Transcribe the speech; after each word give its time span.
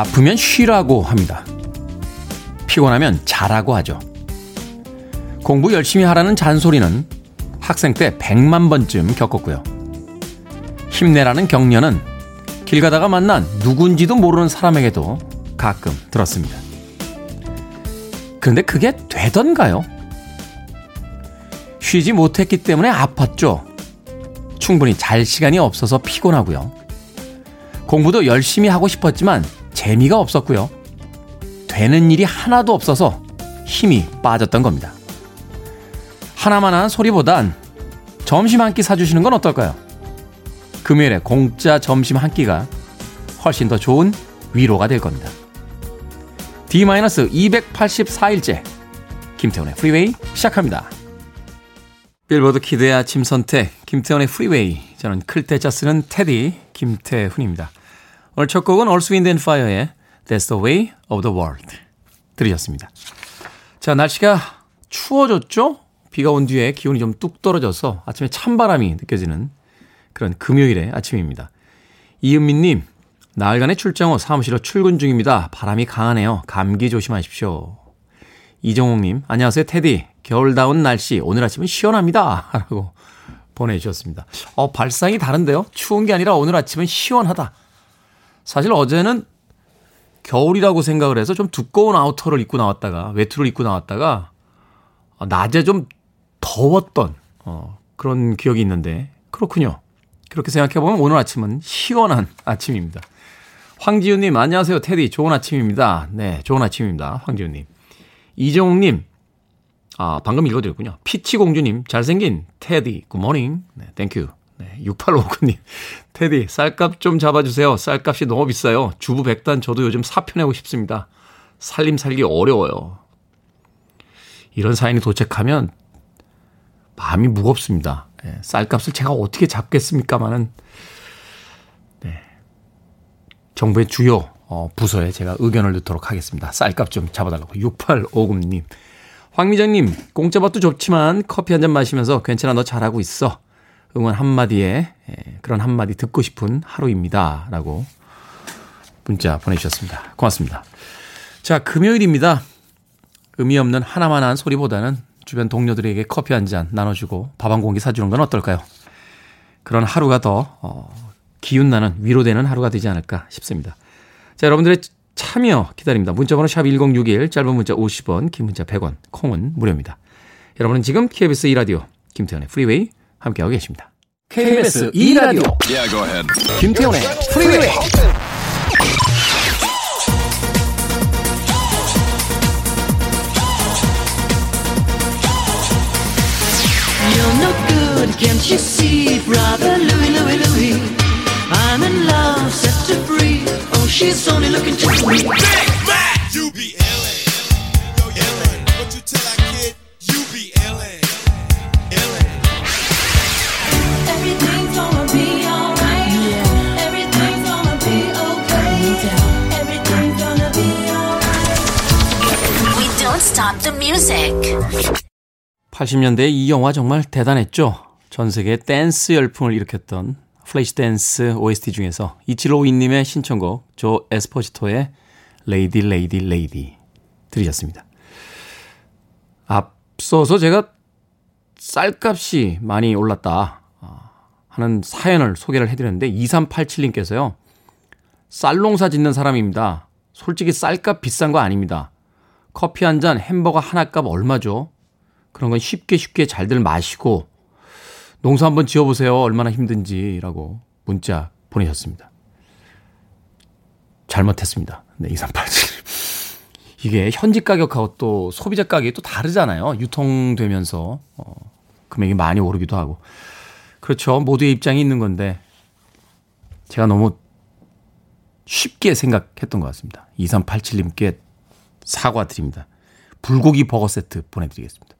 아프면 0.00 0.34
쉬라고 0.34 1.02
합니다. 1.02 1.44
피곤하면 2.66 3.20
자라고 3.26 3.74
하죠. 3.76 3.98
공부 5.44 5.74
열심히 5.74 6.06
하라는 6.06 6.36
잔소리는 6.36 7.04
학생 7.60 7.92
때 7.92 8.16
100만 8.16 8.70
번쯤 8.70 9.14
겪었고요. 9.14 9.62
힘내라는 10.88 11.48
격려는 11.48 12.00
길 12.64 12.80
가다가 12.80 13.08
만난 13.08 13.46
누군지도 13.58 14.14
모르는 14.16 14.48
사람에게도 14.48 15.18
가끔 15.58 15.92
들었습니다. 16.10 16.56
그런데 18.40 18.62
그게 18.62 18.96
되던가요? 19.10 19.84
쉬지 21.78 22.12
못했기 22.12 22.58
때문에 22.58 22.90
아팠죠. 22.90 23.64
충분히 24.58 24.96
잘 24.96 25.26
시간이 25.26 25.58
없어서 25.58 25.98
피곤하고요. 25.98 26.72
공부도 27.86 28.24
열심히 28.24 28.70
하고 28.70 28.88
싶었지만 28.88 29.44
재미가 29.80 30.18
없었고요. 30.18 30.68
되는 31.66 32.10
일이 32.10 32.22
하나도 32.22 32.74
없어서 32.74 33.22
힘이 33.64 34.04
빠졌던 34.22 34.60
겁니다. 34.62 34.92
하나마나한 36.36 36.90
소리보단 36.90 37.54
점심 38.26 38.60
한 38.60 38.74
끼 38.74 38.82
사주시는 38.82 39.22
건 39.22 39.32
어떨까요? 39.32 39.74
금요일에 40.82 41.20
공짜 41.20 41.78
점심 41.78 42.18
한 42.18 42.30
끼가 42.30 42.66
훨씬 43.42 43.68
더 43.68 43.78
좋은 43.78 44.12
위로가 44.52 44.86
될 44.86 45.00
겁니다. 45.00 45.30
D-284일째 46.68 48.62
김태훈의 49.38 49.74
프리웨이 49.76 50.12
시작합니다. 50.34 50.90
빌보드 52.28 52.60
키드의 52.60 52.92
아침 52.92 53.24
선택 53.24 53.70
김태훈의 53.86 54.26
프리웨이 54.26 54.78
저는 54.98 55.22
클 55.26 55.46
태자 55.46 55.70
쓰는 55.70 56.02
테디 56.06 56.52
김태훈입니다. 56.74 57.70
오늘 58.40 58.48
첫 58.48 58.64
곡은 58.64 58.88
Earth, 58.88 59.12
Wind 59.12 59.28
and 59.28 59.42
Fire의 59.42 59.90
That's 60.24 60.48
the 60.48 60.64
Way 60.64 60.92
of 61.10 61.20
the 61.20 61.36
World 61.36 61.76
들으셨습니다. 62.36 62.88
자 63.80 63.94
날씨가 63.94 64.40
추워졌죠? 64.88 65.80
비가 66.10 66.30
온 66.30 66.46
뒤에 66.46 66.72
기온이 66.72 66.98
좀 66.98 67.12
뚝 67.20 67.42
떨어져서 67.42 68.02
아침에 68.06 68.28
찬바람이 68.30 68.94
느껴지는 68.94 69.50
그런 70.14 70.32
금요일의 70.38 70.92
아침입니다. 70.94 71.50
이은미님, 72.22 72.84
나흘간의 73.34 73.76
출장 73.76 74.10
후 74.10 74.16
사무실로 74.16 74.60
출근 74.60 74.98
중입니다. 74.98 75.50
바람이 75.52 75.84
강하네요. 75.84 76.42
감기 76.46 76.88
조심하십시오. 76.88 77.76
이정옥님, 78.62 79.24
안녕하세요, 79.28 79.64
테디. 79.64 80.06
겨울다운 80.22 80.82
날씨, 80.82 81.20
오늘 81.22 81.44
아침은 81.44 81.66
시원합니다. 81.66 82.48
라고 82.54 82.94
보내주셨습니다. 83.54 84.24
어, 84.54 84.72
발상이 84.72 85.18
다른데요? 85.18 85.66
추운 85.72 86.06
게 86.06 86.14
아니라 86.14 86.36
오늘 86.36 86.56
아침은 86.56 86.86
시원하다. 86.86 87.52
사실 88.44 88.72
어제는 88.72 89.24
겨울이라고 90.22 90.82
생각을 90.82 91.18
해서 91.18 91.34
좀 91.34 91.48
두꺼운 91.48 91.96
아우터를 91.96 92.40
입고 92.40 92.56
나왔다가, 92.56 93.10
외투를 93.10 93.46
입고 93.46 93.62
나왔다가, 93.62 94.30
어, 95.18 95.26
낮에 95.26 95.64
좀 95.64 95.86
더웠던, 96.40 97.14
어, 97.44 97.78
그런 97.96 98.36
기억이 98.36 98.60
있는데, 98.60 99.10
그렇군요. 99.30 99.80
그렇게 100.28 100.50
생각해 100.50 100.74
보면 100.74 101.00
오늘 101.00 101.16
아침은 101.16 101.60
시원한 101.62 102.28
아침입니다. 102.44 103.00
황지훈님, 103.78 104.36
안녕하세요. 104.36 104.80
테디. 104.80 105.10
좋은 105.10 105.32
아침입니다. 105.32 106.08
네, 106.12 106.40
좋은 106.44 106.62
아침입니다. 106.62 107.22
황지훈님. 107.24 107.64
이정욱님, 108.36 109.04
아, 109.98 110.20
방금 110.22 110.46
읽어드렸군요. 110.46 110.98
피치공주님, 111.04 111.84
잘생긴 111.88 112.46
테디. 112.60 113.04
good 113.08 113.27
morning. 113.27 113.64
네, 113.74 113.86
thank 113.94 114.13
you. 114.13 114.28
네, 114.60 114.78
6859님. 114.84 115.56
테디, 116.12 116.46
쌀값 116.50 117.00
좀 117.00 117.18
잡아주세요. 117.18 117.76
쌀값이 117.78 118.26
너무 118.26 118.46
비싸요. 118.46 118.92
주부 118.98 119.22
백단 119.22 119.62
저도 119.62 119.82
요즘 119.82 120.02
사표 120.02 120.38
내고 120.38 120.52
싶습니다. 120.52 121.08
살림 121.58 121.96
살기 121.96 122.22
어려워요. 122.22 122.98
이런 124.54 124.74
사연이 124.74 125.00
도착하면 125.00 125.70
마음이 126.96 127.28
무겁습니다. 127.28 128.08
네, 128.22 128.38
쌀값을 128.42 128.92
제가 128.92 129.12
어떻게 129.12 129.46
잡겠습니까마는 129.46 130.50
네, 132.00 132.20
정부의 133.54 133.86
주요 133.86 134.28
어, 134.46 134.68
부서에 134.76 135.10
제가 135.10 135.36
의견을 135.38 135.72
넣도록 135.72 136.10
하겠습니다. 136.10 136.52
쌀값 136.52 136.90
좀 136.90 137.08
잡아달라고. 137.10 137.54
6850님. 137.54 138.64
황미정님, 139.32 139.94
공짜밥도 140.12 140.60
좋지만 140.60 141.22
커피 141.26 141.52
한 141.54 141.62
잔 141.62 141.70
마시면서 141.70 142.22
괜찮아 142.22 142.52
너 142.52 142.62
잘하고 142.64 143.00
있어. 143.00 143.38
응원 143.96 144.14
한마디에 144.14 144.92
예, 145.10 145.14
그런 145.42 145.60
한마디 145.60 145.94
듣고 145.94 146.22
싶은 146.22 146.62
하루입니다. 146.64 147.48
라고 147.50 147.84
문자 149.04 149.38
보내주셨습니다. 149.38 150.12
고맙습니다. 150.16 150.62
자, 151.42 151.58
금요일입니다. 151.60 152.42
의미 153.38 153.58
없는 153.58 153.82
하나만한 153.82 154.36
소리보다는 154.36 154.96
주변 155.24 155.48
동료들에게 155.48 156.04
커피 156.04 156.34
한 156.34 156.46
잔 156.46 156.68
나눠주고 156.72 157.30
밥 157.38 157.50
한 157.50 157.60
공기 157.60 157.80
사주는 157.80 158.08
건 158.10 158.20
어떨까요? 158.20 158.60
그런 159.62 159.84
하루가 159.84 160.20
더 160.20 160.58
어, 160.62 160.94
기운나는 161.40 161.96
위로되는 162.00 162.44
하루가 162.46 162.68
되지 162.68 162.88
않을까 162.88 163.26
싶습니다. 163.30 163.76
자, 164.36 164.46
여러분들의 164.46 164.80
참여 165.14 165.70
기다립니다. 165.76 166.12
문자번호 166.12 166.46
샵 166.46 166.62
1061, 166.62 167.28
짧은 167.30 167.54
문자 167.54 167.74
50원, 167.74 168.30
긴 168.30 168.46
문자 168.46 168.64
100원, 168.64 168.96
콩은 169.10 169.52
무료입니다. 169.56 169.98
여러분은 170.58 170.82
지금 170.82 171.08
KBS 171.08 171.48
2라디오 171.48 171.84
김태훈의 172.14 172.48
프리웨이 172.48 172.90
함께하고 173.20 173.52
계십니다. 173.52 173.90
KBS 174.28 174.90
2라디오 174.92 175.42
yeah, 175.68 176.26
김태훈의 176.60 177.00
프리웨이 177.32 177.68
You're 187.10 187.36
no 187.40 187.52
good, 187.66 188.10
can't 188.18 188.48
you 188.48 188.58
see, 188.58 189.18
brother 189.26 189.78
Louie, 189.78 190.10
Louie, 190.10 190.38
Louie? 190.38 190.80
I'm 191.50 191.82
in 191.82 192.06
love, 192.06 192.52
set 192.52 192.86
to 192.86 192.94
free. 193.04 193.42
Oh, 193.74 193.86
she's 193.88 194.28
only 194.28 194.48
looking 194.48 194.76
to 194.76 195.06
me. 195.08 195.79
Stop 213.50 213.62
the 213.62 213.76
music. 213.76 214.32
80년대 215.70 216.28
이 216.30 216.50
영화 216.50 216.72
정말 216.72 217.02
대단했죠. 217.02 217.74
전 218.08 218.30
세계 218.30 218.56
댄스 218.56 219.12
열풍을 219.12 219.52
일으켰던 219.54 220.16
Flashdance 220.44 221.34
OST 221.36 221.72
중에서 221.72 222.18
이치로우인님의 222.26 223.04
신청곡 223.04 223.66
조 223.76 224.06
에스포지토의 224.10 224.90
Lady 225.46 225.80
Lady 225.80 226.18
Lady 226.18 226.76
들으셨습니다. 227.30 227.84
앞서서 229.46 230.38
제가 230.38 230.68
쌀값이 231.58 232.58
많이 232.60 232.94
올랐다 232.94 233.62
하는 234.48 234.80
사연을 234.84 235.36
소개를 235.36 235.68
해드렸는데 235.70 236.10
2387님께서요. 236.12 237.34
쌀농사 238.28 238.88
짓는 238.88 239.12
사람입니다. 239.12 239.88
솔직히 240.12 240.52
쌀값 240.52 241.00
비싼 241.00 241.32
거 241.32 241.38
아닙니다. 241.38 241.90
커피 242.52 242.84
한 242.84 243.00
잔, 243.00 243.18
햄버거 243.18 243.58
하나 243.58 243.90
값 243.90 244.06
얼마죠? 244.06 244.70
그런 245.32 245.50
건 245.50 245.58
쉽게 245.58 245.96
쉽게 245.96 246.26
잘들 246.26 246.60
마시고 246.60 247.28
농사 248.22 248.46
한번 248.46 248.66
지어보세요. 248.66 249.16
얼마나 249.16 249.50
힘든지라고 249.50 250.60
문자 250.84 251.30
보내셨습니다. 251.50 252.10
잘못했습니다. 254.08 254.84
네, 254.96 255.08
2387. 255.10 255.80
이게 256.82 257.10
현지 257.12 257.40
가격하고 257.40 257.94
또 257.96 258.30
소비자 258.30 258.64
가격이 258.64 258.92
또 258.92 259.02
다르잖아요. 259.02 259.76
유통되면서 259.78 261.00
어, 261.16 261.34
금액이 261.88 262.14
많이 262.14 262.40
오르기도 262.40 262.76
하고. 262.76 262.98
그렇죠. 263.80 264.20
모두의 264.20 264.52
입장이 264.52 264.80
있는 264.80 264.98
건데 264.98 265.38
제가 266.68 266.86
너무 266.86 267.16
쉽게 268.46 268.94
생각했던 268.94 269.60
것 269.60 269.66
같습니다. 269.68 270.08
2387님께 270.18 271.18
사과드립니다. 271.90 272.66
불고기 273.20 273.66
버거 273.66 273.88
세트 273.88 274.22
보내드리겠습니다. 274.30 274.94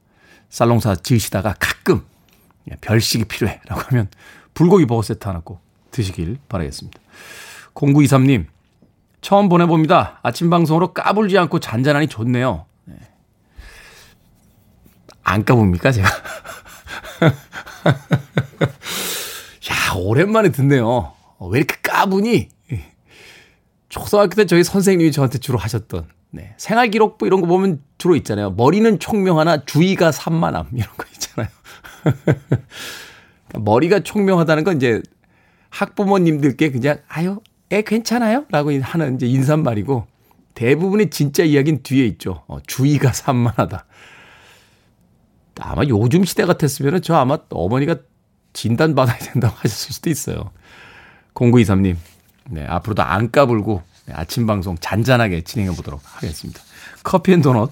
쌀농사 0.49 0.95
지으시다가 0.95 1.55
가끔 1.57 2.05
별식이 2.81 3.25
필요해라고 3.25 3.81
하면 3.87 4.09
불고기 4.53 4.85
버거 4.85 5.01
세트 5.01 5.27
하나 5.27 5.39
꼭 5.39 5.61
드시길 5.91 6.37
바라겠습니다. 6.49 6.99
0923님 7.73 8.45
처음 9.21 9.47
보내봅니다. 9.49 10.19
아침 10.21 10.49
방송으로 10.49 10.93
까불지 10.93 11.37
않고 11.37 11.59
잔잔하니 11.59 12.07
좋네요. 12.07 12.65
네. 12.85 12.95
안 15.23 15.45
까봅니까 15.45 15.91
제가? 15.93 16.09
야 19.71 19.93
오랜만에 19.95 20.51
듣네요. 20.51 21.13
왜 21.39 21.59
이렇게 21.59 21.77
까부니? 21.81 22.49
초등학교 23.87 24.35
때 24.35 24.45
저희 24.45 24.63
선생님이 24.63 25.11
저한테 25.11 25.37
주로 25.37 25.57
하셨던 25.57 26.07
네. 26.31 26.53
생활기록부 26.57 27.27
이런 27.27 27.41
거 27.41 27.47
보면 27.47 27.81
주로 27.97 28.15
있잖아요. 28.15 28.51
머리는 28.51 28.99
총명하나 28.99 29.65
주의가 29.65 30.11
산만함 30.11 30.69
이런 30.73 30.89
거 30.97 31.05
있잖아요. 31.13 31.49
머리가 33.59 33.99
총명하다는 33.99 34.63
건 34.63 34.77
이제 34.77 35.01
학부모님들께 35.69 36.71
그냥 36.71 36.99
아유 37.07 37.39
애 37.71 37.81
괜찮아요? 37.81 38.45
라고 38.49 38.71
하는 38.81 39.15
이제 39.15 39.27
인사말이고 39.27 40.07
대부분의 40.55 41.09
진짜 41.09 41.43
이야기는 41.43 41.83
뒤에 41.83 42.05
있죠. 42.07 42.43
어, 42.47 42.59
주의가 42.65 43.13
산만하다. 43.13 43.85
아마 45.59 45.83
요즘 45.87 46.23
시대 46.25 46.45
같았으면 46.45 47.01
저 47.01 47.15
아마 47.15 47.37
어머니가 47.49 47.97
진단받아야 48.53 49.17
된다고 49.17 49.55
하셨을 49.59 49.93
수도 49.93 50.09
있어요. 50.09 50.51
0923님, 51.33 51.95
네, 52.49 52.65
앞으로도 52.65 53.01
안 53.03 53.31
까불고 53.31 53.81
네, 53.85 53.90
아침 54.11 54.45
방송 54.47 54.77
잔잔하게 54.77 55.41
진행해 55.41 55.75
보도록 55.75 56.01
하겠습니다. 56.03 56.61
커피 57.03 57.33
and 57.33 57.41
도넛 57.41 57.71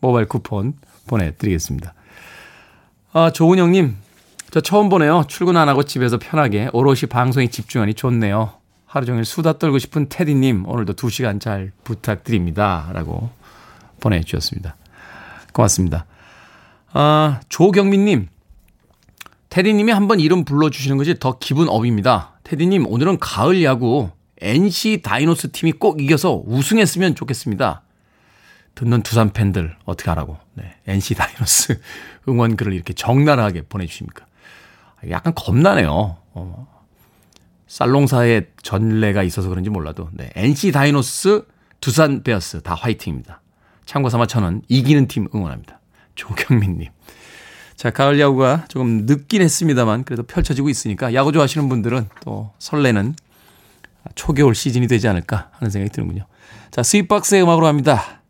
모바일 0.00 0.26
쿠폰 0.26 0.74
보내드리겠습니다. 1.06 1.94
아, 3.12 3.30
조은영님, 3.30 3.96
저 4.50 4.60
처음 4.60 4.88
보네요. 4.88 5.24
출근 5.28 5.56
안 5.56 5.68
하고 5.68 5.82
집에서 5.82 6.18
편하게 6.18 6.68
오롯이 6.72 7.02
방송에 7.08 7.48
집중하니 7.48 7.94
좋네요. 7.94 8.52
하루 8.86 9.06
종일 9.06 9.24
수다 9.24 9.58
떨고 9.58 9.78
싶은 9.78 10.08
테디님, 10.08 10.68
오늘도 10.68 10.94
2시간 10.94 11.40
잘 11.40 11.72
부탁드립니다. 11.82 12.90
라고 12.92 13.30
보내주셨습니다. 14.00 14.76
고맙습니다. 15.52 16.06
아, 16.92 17.40
조경민님, 17.48 18.28
테디님이 19.48 19.92
한번 19.92 20.20
이름 20.20 20.44
불러주시는 20.44 20.96
것이 20.96 21.16
더 21.18 21.38
기분 21.38 21.68
업입니다. 21.68 22.38
테디님, 22.44 22.86
오늘은 22.86 23.18
가을 23.18 23.62
야구 23.64 24.10
NC 24.44 25.00
다이노스 25.02 25.50
팀이 25.52 25.72
꼭 25.72 26.00
이겨서 26.00 26.42
우승했으면 26.44 27.14
좋겠습니다. 27.14 27.82
듣는 28.74 29.02
두산 29.02 29.32
팬들 29.32 29.76
어떻게 29.84 30.10
하라고. 30.10 30.36
네, 30.54 30.76
NC 30.86 31.14
다이노스 31.14 31.80
응원 32.28 32.56
글을 32.56 32.72
이렇게 32.72 32.92
적나라하게 32.92 33.62
보내주십니까. 33.62 34.26
약간 35.10 35.34
겁나네요. 35.34 36.16
어. 36.32 36.74
살롱사의 37.66 38.48
전례가 38.62 39.22
있어서 39.22 39.48
그런지 39.48 39.70
몰라도 39.70 40.08
네, 40.12 40.30
NC 40.34 40.72
다이노스, 40.72 41.44
두산 41.80 42.22
베어스 42.22 42.60
다 42.62 42.74
화이팅입니다. 42.74 43.40
참고 43.86 44.08
삼아 44.08 44.26
저는 44.26 44.62
이기는 44.68 45.08
팀 45.08 45.28
응원합니다. 45.34 45.80
조경민님. 46.14 46.90
자, 47.76 47.90
가을 47.90 48.20
야구가 48.20 48.66
조금 48.68 49.04
늦긴 49.04 49.42
했습니다만 49.42 50.04
그래도 50.04 50.22
펼쳐지고 50.22 50.68
있으니까 50.68 51.12
야구 51.14 51.32
좋아하시는 51.32 51.68
분들은 51.68 52.08
또 52.24 52.52
설레는 52.58 53.14
초겨울 54.14 54.54
시즌이 54.54 54.86
되지 54.86 55.08
않을까 55.08 55.50
하는 55.52 55.70
생각이 55.70 55.92
드는군요. 55.92 56.26
자, 56.70 56.82
스윗박스의 56.82 57.42
음악으로 57.42 57.66
합니다. 57.66 58.22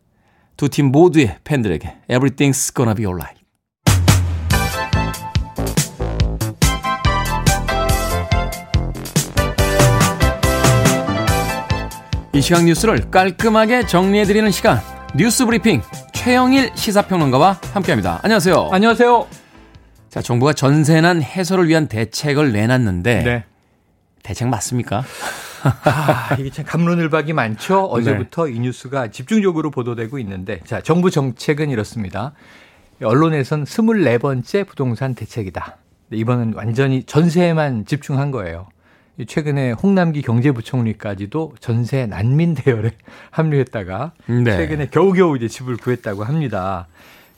두 0.56 0.68
팀 0.68 0.86
모두의 0.92 1.38
팬들에게 1.44 1.96
Everything's 2.08 2.74
Gonna 2.74 2.94
Be 2.94 3.04
Alright. 3.06 3.42
이 12.32 12.40
시각 12.40 12.64
뉴스를 12.64 13.10
깔끔하게 13.10 13.86
정리해드리는 13.86 14.50
시간 14.50 14.80
뉴스 15.14 15.46
브리핑 15.46 15.82
최영일 16.12 16.72
시사평론가와 16.74 17.60
함께합니다. 17.72 18.18
안녕하세요. 18.22 18.70
안녕하세요. 18.72 19.26
자, 20.08 20.22
정부가 20.22 20.52
전세난 20.52 21.22
해소를 21.22 21.68
위한 21.68 21.86
대책을 21.86 22.52
내놨는데 22.52 23.22
네. 23.22 23.44
대책 24.22 24.48
맞습니까? 24.48 25.04
아, 25.64 26.36
이게 26.38 26.50
참 26.50 26.64
감론을박이 26.64 27.32
많죠. 27.32 27.84
어제부터 27.84 28.46
네. 28.46 28.52
이 28.52 28.58
뉴스가 28.60 29.08
집중적으로 29.10 29.70
보도되고 29.70 30.18
있는데, 30.18 30.60
자, 30.64 30.80
정부 30.80 31.10
정책은 31.10 31.70
이렇습니다. 31.70 32.32
언론에선 33.02 33.64
24번째 33.64 34.66
부동산 34.66 35.14
대책이다. 35.14 35.78
이번은 36.12 36.54
완전히 36.54 37.02
전세에만 37.04 37.86
집중한 37.86 38.30
거예요. 38.30 38.68
최근에 39.26 39.72
홍남기 39.72 40.22
경제부총리까지도 40.22 41.54
전세 41.60 42.06
난민 42.06 42.54
대열에 42.54 42.90
합류했다가 43.30 44.12
네. 44.26 44.56
최근에 44.56 44.88
겨우겨우 44.88 45.36
이제 45.36 45.48
집을 45.48 45.76
구했다고 45.76 46.24
합니다. 46.24 46.88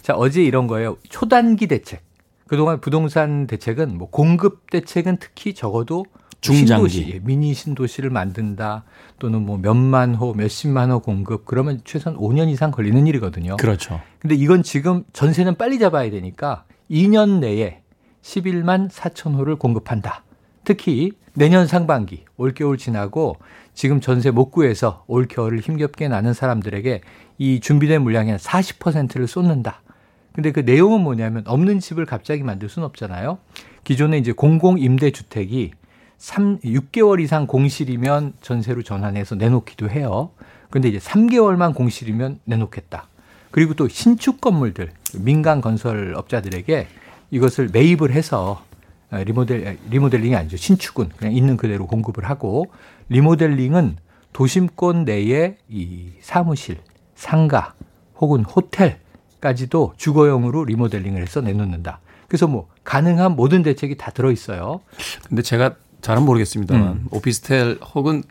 자, 0.00 0.14
어제 0.14 0.43
이런 0.43 0.67
거예요. 0.67 0.96
초단기 1.08 1.67
대책. 1.67 2.02
그동안 2.46 2.81
부동산 2.81 3.46
대책은 3.46 3.99
뭐 3.99 4.08
공급 4.08 4.70
대책은 4.70 5.19
특히 5.19 5.52
적어도 5.52 6.06
중장기. 6.40 6.88
신도시, 6.88 7.20
미니 7.24 7.54
신도시를 7.54 8.10
만든다 8.10 8.84
또는 9.18 9.42
뭐 9.44 9.58
몇만 9.58 10.14
호, 10.14 10.34
몇십만 10.34 10.90
호 10.90 11.00
공급 11.00 11.44
그러면 11.44 11.80
최소한 11.84 12.18
5년 12.18 12.48
이상 12.48 12.70
걸리는 12.70 13.06
일이거든요. 13.06 13.56
그렇죠. 13.56 14.00
근데 14.18 14.34
이건 14.34 14.62
지금 14.62 15.04
전세는 15.12 15.56
빨리 15.56 15.78
잡아야 15.78 16.10
되니까 16.10 16.64
2년 16.90 17.40
내에 17.40 17.80
11만 18.22 18.90
4천 18.90 19.34
호를 19.36 19.56
공급한다. 19.56 20.24
특히 20.64 21.12
내년 21.34 21.66
상반기 21.66 22.24
올겨울 22.36 22.78
지나고 22.78 23.36
지금 23.74 24.00
전세 24.00 24.30
못 24.30 24.50
구해서 24.50 25.04
올겨울을 25.06 25.60
힘겹게 25.60 26.08
나는 26.08 26.32
사람들에게 26.32 27.02
이 27.38 27.60
준비된 27.60 28.02
물량의 28.02 28.32
한 28.32 28.38
40%를 28.38 29.28
쏟는다. 29.28 29.82
근데 30.32 30.52
그 30.52 30.60
내용은 30.60 31.02
뭐냐면 31.02 31.44
없는 31.46 31.80
집을 31.80 32.04
갑자기 32.04 32.42
만들 32.42 32.68
수는 32.68 32.86
없잖아요. 32.86 33.38
기존에 33.84 34.18
이제 34.18 34.32
공공 34.32 34.78
임대 34.78 35.10
주택이 35.10 35.72
3 36.18 36.61
6개월 36.61 37.20
이상 37.20 37.46
공실이면 37.46 38.35
전세로 38.40 38.82
전환해서 38.82 39.35
내놓기도 39.35 39.90
해요. 39.90 40.30
근데 40.70 40.88
이제 40.88 40.99
3개월만 40.99 41.75
공실이면 41.75 42.40
내놓겠다. 42.44 43.08
그리고 43.50 43.75
또 43.75 43.88
신축 43.88 44.40
건물들 44.40 44.92
민간 45.18 45.61
건설 45.61 46.14
업자들에게 46.16 46.88
이것을 47.30 47.70
매입을 47.73 48.12
해서 48.12 48.62
아, 49.11 49.18
리모델 49.18 49.68
아, 49.68 49.75
리모델링이 49.90 50.35
아니죠. 50.35 50.56
신축은 50.56 51.11
그냥 51.16 51.35
있는 51.35 51.56
그대로 51.56 51.87
공급을 51.87 52.25
하고 52.28 52.66
리모델링은 53.08 53.96
도심권 54.32 55.04
내에 55.04 55.56
이 55.68 56.11
사무실, 56.20 56.78
상가 57.14 57.75
혹은 58.18 58.44
호텔까지도 58.44 59.94
주거용으로 59.96 60.64
리모델링을 60.64 61.23
해서 61.23 61.40
내놓는다. 61.40 62.00
그래서 62.28 62.46
뭐 62.46 62.68
가능한 62.85 63.37
모든 63.37 63.62
대책이 63.62 63.96
다 63.96 64.11
들어 64.11 64.30
있어요. 64.30 64.80
근데 65.28 65.42
제가 65.42 65.76
잘은 66.06 66.22
모르겠습니다만 66.25 66.88
음. 66.88 67.06
오피스텔 67.10 67.78
혹은 67.94 68.22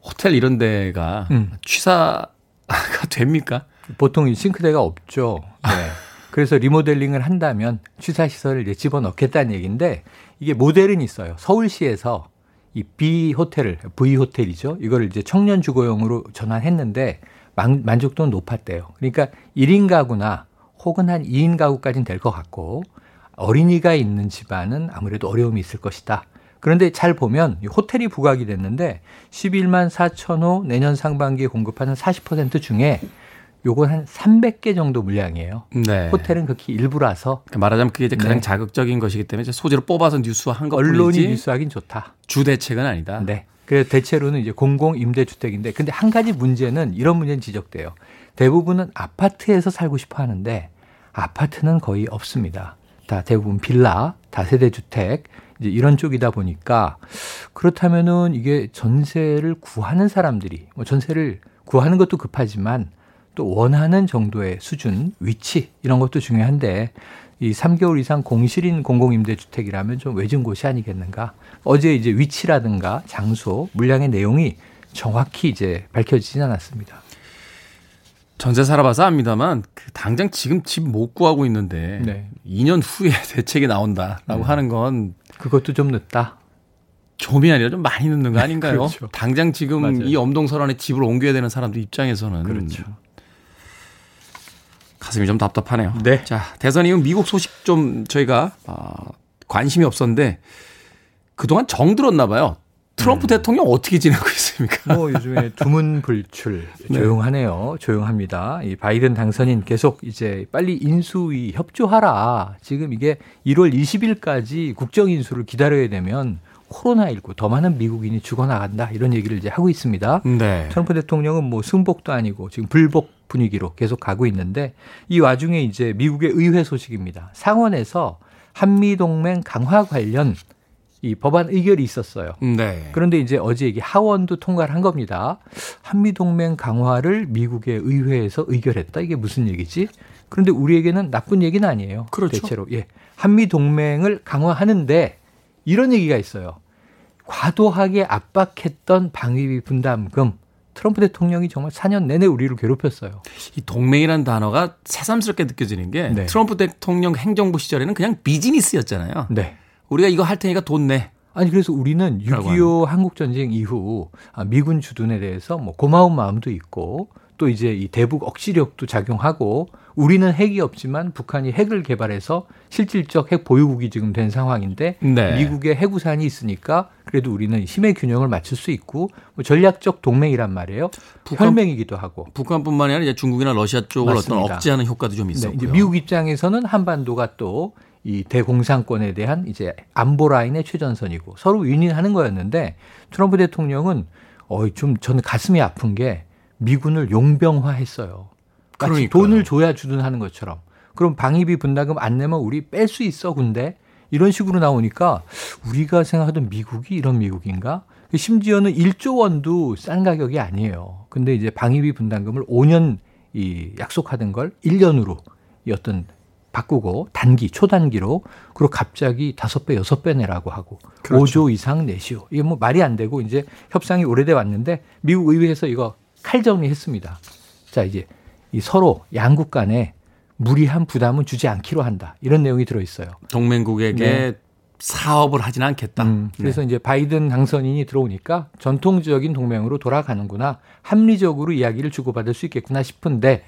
호텔 0.00 0.32
이런 0.32 0.58
데가 0.58 1.26
음. 1.32 1.50
취사가 1.64 2.28
됩니까? 3.10 3.64
보통 3.98 4.32
싱크대가 4.32 4.80
없죠. 4.80 5.40
네. 5.64 5.70
그래서 6.30 6.56
리모델링을 6.56 7.20
한다면 7.22 7.80
취사 7.98 8.28
시설을 8.28 8.62
이제 8.62 8.74
집어넣겠다는 8.74 9.52
얘기인데 9.52 10.04
이게 10.38 10.54
모델은 10.54 11.00
있어요. 11.00 11.34
서울시에서 11.36 12.28
이 12.74 12.84
B 12.84 13.32
호텔을 13.36 13.78
V 13.96 14.14
호텔이죠. 14.14 14.78
이거를 14.80 15.06
이제 15.06 15.22
청년 15.22 15.60
주거용으로 15.60 16.22
전환했는데 16.32 17.18
만, 17.56 17.82
만족도는 17.84 18.30
높았대요. 18.30 18.86
그러니까 18.98 19.26
1인 19.56 19.88
가구나 19.88 20.46
혹은 20.84 21.10
한 21.10 21.24
2인 21.24 21.56
가구까지는 21.58 22.04
될 22.04 22.20
것 22.20 22.30
같고 22.30 22.84
어린이가 23.34 23.94
있는 23.94 24.28
집안은 24.28 24.90
아무래도 24.92 25.28
어려움이 25.28 25.58
있을 25.58 25.80
것이다. 25.80 26.22
그런데 26.60 26.90
잘 26.90 27.14
보면 27.14 27.58
호텔이 27.74 28.08
부각이 28.08 28.46
됐는데 28.46 29.00
11만 29.30 29.90
4천 29.90 30.42
호 30.42 30.64
내년 30.66 30.94
상반기에 30.94 31.46
공급하는 31.46 31.94
40% 31.94 32.60
중에 32.60 33.00
요건 33.66 33.90
한 33.90 34.04
300개 34.06 34.74
정도 34.74 35.02
물량이에요. 35.02 35.64
네. 35.86 36.08
호텔은 36.08 36.46
극히 36.46 36.72
일부라서. 36.72 37.42
그러니까 37.44 37.58
말하자면 37.58 37.92
그게 37.92 38.06
이제 38.06 38.16
가장 38.16 38.36
네. 38.36 38.40
자극적인 38.40 38.98
것이기 38.98 39.24
때문에 39.24 39.50
소재로 39.50 39.82
뽑아서 39.82 40.18
뉴스화한 40.18 40.68
것 40.68 40.76
언론이 40.76 41.28
뉴스하긴 41.28 41.68
좋다. 41.68 42.14
주 42.26 42.44
대책은 42.44 42.84
아니다. 42.86 43.22
네. 43.24 43.46
그래서 43.66 43.88
대체로는 43.88 44.40
이제 44.40 44.50
공공 44.50 44.98
임대주택인데 44.98 45.72
근데 45.72 45.92
한 45.92 46.10
가지 46.10 46.32
문제는 46.32 46.94
이런 46.94 47.16
문제는 47.18 47.40
지적돼요. 47.40 47.94
대부분은 48.36 48.90
아파트에서 48.94 49.70
살고 49.70 49.98
싶어 49.98 50.22
하는데 50.22 50.70
아파트는 51.12 51.80
거의 51.80 52.06
없습니다. 52.10 52.76
다 53.06 53.22
대부분 53.22 53.58
빌라, 53.58 54.14
다세대 54.30 54.70
주택 54.70 55.24
이제 55.60 55.68
이런 55.68 55.96
쪽이다 55.96 56.30
보니까 56.30 56.96
그렇다면은 57.52 58.34
이게 58.34 58.68
전세를 58.72 59.56
구하는 59.60 60.08
사람들이 60.08 60.66
뭐 60.74 60.84
전세를 60.84 61.40
구하는 61.64 61.98
것도 61.98 62.16
급하지만 62.16 62.90
또 63.34 63.48
원하는 63.54 64.06
정도의 64.06 64.58
수준, 64.60 65.12
위치 65.20 65.70
이런 65.82 66.00
것도 66.00 66.18
중요한데 66.18 66.92
이 67.38 67.52
3개월 67.52 67.98
이상 67.98 68.22
공실인 68.22 68.82
공공임대주택이라면 68.82 69.98
좀 69.98 70.16
외진 70.16 70.42
곳이 70.42 70.66
아니겠는가? 70.66 71.32
어제 71.64 71.94
이제 71.94 72.10
위치라든가 72.10 73.02
장소, 73.06 73.68
물량의 73.72 74.08
내용이 74.08 74.56
정확히 74.92 75.48
이제 75.48 75.86
밝혀지진 75.92 76.42
않았습니다. 76.42 77.00
전세 78.36 78.64
살아봐서 78.64 79.04
압니다만 79.04 79.62
그 79.74 79.90
당장 79.92 80.30
지금 80.30 80.62
집 80.62 80.82
못 80.82 81.14
구하고 81.14 81.46
있는데 81.46 82.00
네. 82.04 82.28
2년 82.46 82.82
후에 82.82 83.10
대책이 83.34 83.66
나온다라고 83.66 84.38
네. 84.38 84.42
하는 84.42 84.68
건 84.68 85.14
그것도 85.40 85.72
좀 85.72 85.88
늦다. 85.88 86.36
좀이 87.16 87.52
아니라 87.52 87.68
좀 87.68 87.82
많이 87.82 88.08
늦는 88.08 88.32
거 88.32 88.40
아닌가요? 88.40 88.78
그렇죠. 88.78 89.08
당장 89.08 89.52
지금 89.52 89.82
맞아요. 89.82 90.02
이 90.02 90.16
엄동설안에 90.16 90.76
집을 90.76 91.02
옮겨야 91.02 91.32
되는 91.32 91.48
사람들 91.48 91.80
입장에서는 91.82 92.44
그렇죠. 92.44 92.84
가슴이 94.98 95.26
좀 95.26 95.36
답답하네요. 95.36 95.94
네. 96.02 96.24
자, 96.24 96.42
대선 96.58 96.86
이후 96.86 96.98
미국 96.98 97.26
소식 97.26 97.64
좀 97.64 98.06
저희가 98.06 98.52
어, 98.66 98.94
관심이 99.48 99.84
없었는데 99.84 100.38
그동안 101.34 101.66
정 101.66 101.96
들었나 101.96 102.26
봐요. 102.26 102.56
트럼프 103.00 103.26
대통령 103.26 103.66
어떻게 103.66 103.98
지내고 103.98 104.28
있습니까? 104.28 104.94
뭐 104.94 105.10
요즘에 105.12 105.50
두문불출 105.56 106.66
네. 106.88 106.98
조용하네요. 106.98 107.76
조용합니다. 107.80 108.60
이 108.62 108.76
바이든 108.76 109.14
당선인 109.14 109.64
계속 109.64 110.00
이제 110.02 110.46
빨리 110.52 110.76
인수위 110.76 111.52
협조하라. 111.54 112.56
지금 112.60 112.92
이게 112.92 113.16
1월 113.46 113.72
20일까지 113.74 114.74
국정 114.74 115.10
인수를 115.10 115.44
기다려야 115.46 115.88
되면 115.88 116.38
코로나19 116.68 117.36
더 117.36 117.48
많은 117.48 117.78
미국인이 117.78 118.20
죽어나간다 118.20 118.90
이런 118.92 119.12
얘기를 119.14 119.36
이제 119.36 119.48
하고 119.48 119.68
있습니다. 119.70 120.22
네. 120.24 120.68
트럼프 120.70 120.94
대통령은 120.94 121.44
뭐 121.44 121.62
승복도 121.62 122.12
아니고 122.12 122.50
지금 122.50 122.68
불복 122.68 123.10
분위기로 123.28 123.74
계속 123.74 123.98
가고 123.98 124.26
있는데 124.26 124.74
이 125.08 125.20
와중에 125.20 125.62
이제 125.62 125.94
미국의 125.96 126.30
의회 126.34 126.62
소식입니다. 126.64 127.30
상원에서 127.32 128.18
한미 128.52 128.96
동맹 128.96 129.40
강화 129.44 129.84
관련 129.84 130.34
이 131.02 131.14
법안 131.14 131.48
의결이 131.48 131.82
있었어요. 131.82 132.32
네. 132.40 132.90
그런데 132.92 133.18
이제 133.18 133.38
어제 133.38 133.66
이게 133.66 133.80
하원도 133.80 134.36
통과를 134.36 134.74
한 134.74 134.82
겁니다. 134.82 135.38
한미 135.82 136.12
동맹 136.12 136.56
강화를 136.56 137.26
미국의 137.28 137.80
의회에서 137.82 138.44
의결했다. 138.48 139.00
이게 139.00 139.16
무슨 139.16 139.48
얘기지? 139.48 139.88
그런데 140.28 140.50
우리에게는 140.50 141.10
나쁜 141.10 141.42
얘기는 141.42 141.66
아니에요. 141.66 142.06
그렇죠. 142.10 142.40
대체로 142.40 142.66
예. 142.72 142.86
한미 143.16 143.48
동맹을 143.48 144.20
강화하는데 144.24 145.18
이런 145.64 145.92
얘기가 145.92 146.16
있어요. 146.16 146.58
과도하게 147.24 148.04
압박했던 148.04 149.12
방위비 149.12 149.60
분담금 149.60 150.32
트럼프 150.74 151.00
대통령이 151.00 151.48
정말 151.48 151.70
4년 151.72 152.04
내내 152.04 152.26
우리를 152.26 152.56
괴롭혔어요. 152.56 153.22
이 153.56 153.60
동맹이라는 153.60 154.24
단어가 154.24 154.76
새삼스럽게 154.84 155.44
느껴지는 155.44 155.90
게 155.90 156.08
네. 156.08 156.26
트럼프 156.26 156.56
대통령 156.56 157.14
행정부 157.16 157.58
시절에는 157.58 157.94
그냥 157.94 158.16
비즈니스였잖아요. 158.22 159.26
네. 159.30 159.56
우리가 159.90 160.08
이거 160.08 160.22
할 160.22 160.38
테니까 160.38 160.60
돈 160.60 160.86
내. 160.86 161.10
아니 161.32 161.50
그래서 161.50 161.72
우리는 161.72 162.20
라고 162.26 162.48
6.25 162.50 162.86
한국 162.86 163.14
전쟁 163.14 163.52
이후 163.52 164.08
아, 164.32 164.44
미군 164.44 164.80
주둔에 164.80 165.20
대해서 165.20 165.58
뭐 165.58 165.74
고마운 165.76 166.16
마음도 166.16 166.50
있고 166.50 167.08
또 167.38 167.48
이제 167.48 167.72
이 167.72 167.86
대북 167.88 168.24
억지력도 168.24 168.84
작용하고 168.86 169.68
우리는 169.94 170.30
핵이 170.30 170.60
없지만 170.60 171.12
북한이 171.12 171.52
핵을 171.52 171.82
개발해서 171.84 172.46
실질적 172.68 173.32
핵 173.32 173.44
보유국이 173.44 173.90
지금 173.90 174.12
된 174.12 174.28
상황인데 174.28 174.96
네. 175.00 175.36
미국의 175.38 175.76
해구산이 175.76 176.24
있으니까 176.26 176.90
그래도 177.04 177.32
우리는 177.32 177.58
힘의 177.62 177.94
균형을 177.94 178.28
맞출 178.28 178.56
수 178.58 178.70
있고 178.72 179.08
뭐 179.34 179.42
전략적 179.44 180.02
동맹이란 180.02 180.52
말이에요. 180.52 180.90
북한- 181.24 181.48
혈맹이기도 181.48 181.96
하고. 181.96 182.26
북한뿐만이 182.34 182.92
아니라 182.92 183.10
이제 183.10 183.14
중국이나 183.14 183.52
러시아 183.52 183.82
쪽을 183.88 184.12
어떤 184.16 184.36
맞습니다. 184.36 184.54
억제하는 184.56 184.86
효과도 184.86 185.14
좀 185.14 185.28
네, 185.28 185.32
있었고요. 185.32 185.56
이제 185.56 185.66
미국 185.66 185.96
입장에서는 185.96 186.64
한반도가 186.66 187.36
또 187.36 187.72
이 188.02 188.24
대공산권에 188.24 189.12
대한 189.14 189.46
이제 189.46 189.74
안보 189.92 190.28
라인의 190.28 190.64
최전선이고 190.64 191.34
서로 191.36 191.60
윈윈하는 191.60 192.12
거였는데 192.12 192.76
트럼프 193.10 193.36
대통령은 193.36 194.06
어이 194.48 194.72
좀 194.72 194.96
저는 194.96 195.22
가슴이 195.22 195.60
아픈 195.60 195.94
게 195.94 196.24
미군을 196.58 197.10
용병화했어요. 197.10 198.28
마치 198.78 198.92
그러니까요. 198.92 199.08
돈을 199.08 199.44
줘야 199.44 199.74
주둔하는 199.74 200.18
것처럼. 200.18 200.58
그럼 200.94 201.14
방위비 201.14 201.56
분담금 201.56 201.98
안 201.98 202.18
내면 202.18 202.40
우리 202.40 202.62
뺄 202.68 202.88
수 202.88 203.02
있어 203.02 203.32
군대 203.34 203.76
이런 204.10 204.32
식으로 204.32 204.58
나오니까 204.58 205.22
우리가 205.68 206.02
생각하던 206.02 206.48
미국이 206.48 206.96
이런 206.96 207.18
미국인가? 207.18 207.84
심지어는 208.14 208.74
1조 208.74 209.18
원도 209.18 209.76
싼 209.76 210.02
가격이 210.02 210.40
아니에요. 210.40 211.06
근데 211.10 211.34
이제 211.34 211.50
방위비 211.50 211.92
분담금을 211.92 212.44
5년 212.46 212.98
이 213.32 213.70
약속하던 213.78 214.32
걸 214.32 214.50
1년으로 214.64 215.18
이 215.64 215.72
어떤 215.72 216.06
바꾸고 216.52 217.08
단기 217.12 217.50
초단기로 217.50 218.22
그리고 218.54 218.70
갑자기 218.70 219.34
다섯 219.36 219.66
배 219.66 219.76
여섯 219.76 220.02
배 220.02 220.14
내라고 220.14 220.50
하고 220.50 220.78
그렇죠. 221.02 221.46
5조 221.46 221.52
이상 221.52 221.86
내시오. 221.86 222.26
이게 222.30 222.42
뭐 222.42 222.56
말이 222.58 222.82
안 222.82 222.96
되고 222.96 223.20
이제 223.20 223.44
협상이 223.70 224.04
오래돼 224.04 224.32
왔는데 224.32 224.82
미국 225.00 225.28
의회에서 225.28 225.66
이거 225.66 225.94
칼 226.22 226.42
정리했습니다. 226.42 227.18
자 227.70 227.82
이제 227.82 228.06
이 228.52 228.60
서로 228.60 229.04
양국 229.14 229.50
간에 229.50 229.94
무리한 230.36 230.86
부담은 230.86 231.26
주지 231.26 231.48
않기로 231.48 231.82
한다. 231.82 232.16
이런 232.20 232.42
내용이 232.42 232.64
들어 232.64 232.80
있어요. 232.80 233.10
동맹국에게 233.30 234.04
네. 234.04 234.32
사업을 234.78 235.40
하진 235.40 235.62
않겠다. 235.62 236.02
음, 236.04 236.30
그래서 236.36 236.62
이제 236.62 236.78
바이든 236.78 237.28
당선인이 237.28 237.84
들어오니까 237.84 238.48
전통적인 238.58 239.34
동맹으로 239.34 239.78
돌아가는구나. 239.78 240.58
합리적으로 240.82 241.52
이야기를 241.52 241.90
주고받을 241.90 242.32
수 242.32 242.46
있겠구나 242.46 242.82
싶은데 242.82 243.44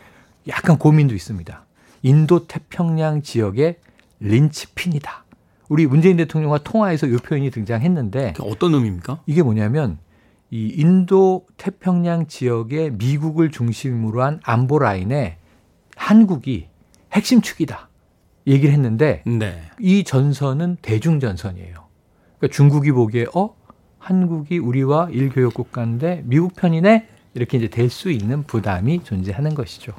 약간 0.48 0.76
고민도 0.76 1.14
있습니다. 1.14 1.64
인도 2.02 2.46
태평양 2.46 3.22
지역의 3.22 3.76
린치핀이다. 4.20 5.24
우리 5.68 5.86
문재인 5.86 6.16
대통령과 6.16 6.58
통화에서 6.58 7.06
이 7.06 7.16
표현이 7.16 7.50
등장했는데 7.50 8.34
그게 8.36 8.48
어떤 8.48 8.74
의미입니까? 8.74 9.20
이게 9.26 9.42
뭐냐면 9.42 9.98
이 10.50 10.68
인도 10.76 11.46
태평양 11.56 12.26
지역의 12.26 12.92
미국을 12.92 13.50
중심으로 13.50 14.22
한 14.22 14.40
안보 14.42 14.78
라인에 14.78 15.38
한국이 15.96 16.68
핵심 17.12 17.40
축이다. 17.40 17.88
얘기를 18.46 18.74
했는데 18.74 19.22
네. 19.24 19.62
이 19.78 20.04
전선은 20.04 20.78
대중 20.82 21.20
전선이에요. 21.20 21.74
그러니까 22.38 22.54
중국이 22.54 22.90
보기에 22.92 23.26
어 23.34 23.54
한국이 23.98 24.58
우리와 24.58 25.08
일교역 25.10 25.54
국가인데 25.54 26.22
미국 26.26 26.54
편이네 26.56 27.06
이렇게 27.34 27.56
이제 27.56 27.68
될 27.68 27.88
수 27.88 28.10
있는 28.10 28.42
부담이 28.42 29.04
존재하는 29.04 29.54
것이죠. 29.54 29.92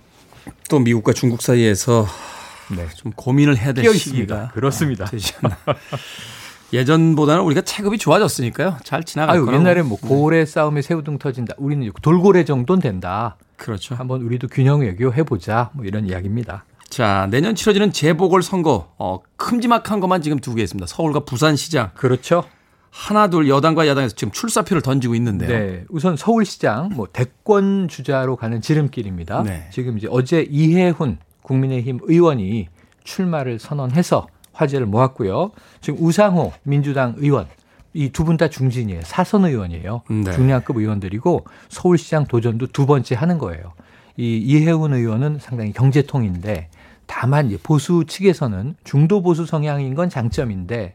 또 0.70 0.80
미국과 0.80 1.14
중국 1.14 1.42
사이에서 1.42 2.06
네. 2.76 2.88
좀 2.96 3.12
고민을 3.16 3.58
해야 3.58 3.74
될 3.74 3.84
시기가 3.86 3.96
있습니다. 3.96 4.52
그렇습니다. 4.54 5.06
되지 5.06 5.34
않나. 5.42 5.58
예전보다는 6.74 7.44
우리가 7.44 7.62
체급이 7.62 7.98
좋아졌으니까요. 8.00 8.78
잘 8.84 9.04
지나갈 9.04 9.40
거라고. 9.40 9.54
옛날에 9.58 9.84
뭐 9.84 9.98
고래 10.00 10.44
싸움에 10.46 10.82
새우등 10.82 11.20
터진다. 11.20 11.54
우리는 11.58 11.90
돌고래 12.02 12.46
정도는 12.46 12.82
된다. 12.82 13.36
그렇죠. 13.58 13.94
한번 13.96 14.22
우리도 14.24 14.48
균형 14.48 14.82
외교 14.82 15.14
해보자. 15.14 15.70
뭐 15.74 15.86
이런 15.86 16.08
이야기입니다. 16.08 16.66
자, 16.90 17.28
내년 17.30 17.54
치러지는 17.56 17.92
재보궐 17.92 18.42
선거 18.44 18.92
어, 18.98 19.20
큼지막한 19.38 20.00
것만 20.00 20.22
지금 20.24 20.40
두 20.40 20.56
개 20.56 20.64
있습니다. 20.64 20.88
서울과 20.88 21.22
부산시장 21.22 21.92
그렇죠. 21.96 22.44
하나 22.96 23.28
둘 23.28 23.50
여당과 23.50 23.88
야당에서 23.88 24.14
지금 24.16 24.32
출사표를 24.32 24.84
던지고 24.84 25.16
있는데요. 25.16 25.50
네, 25.50 25.84
우선 25.90 26.16
서울시장 26.16 26.90
뭐 26.94 27.08
대권 27.12 27.88
주자로 27.88 28.36
가는 28.36 28.62
지름길입니다. 28.62 29.42
네. 29.44 29.68
지금 29.72 29.98
이제 29.98 30.08
어제 30.12 30.46
이해훈 30.48 31.18
국민의힘 31.42 32.00
의원이 32.04 32.68
출마를 33.04 33.58
선언해서 33.58 34.28
화제를 34.52 34.86
모았고요. 34.86 35.52
지금 35.82 36.00
우상호 36.06 36.54
민주당 36.62 37.16
의원 37.18 37.48
이 37.96 38.10
두 38.12 38.24
분 38.26 38.38
다 38.38 38.48
중진이에요. 38.48 39.02
사선 39.04 39.46
의원이에요. 39.46 40.04
네. 40.10 40.32
중량급 40.32 40.78
의원들이고 40.78 41.46
서울시장 41.70 42.26
도전도 42.26 42.68
두 42.68 42.86
번째 42.86 43.16
하는 43.16 43.40
거예요. 43.40 43.74
이 44.18 44.38
이해훈 44.38 44.94
의원은 44.94 45.40
상당히 45.42 45.74
경제통인데 45.74 46.70
다만 47.08 47.48
이제 47.48 47.58
보수 47.62 48.04
측에서는 48.08 48.76
중도 48.84 49.24
보수 49.24 49.48
성향인 49.48 49.96
건 49.96 50.10
장점인데 50.10 50.94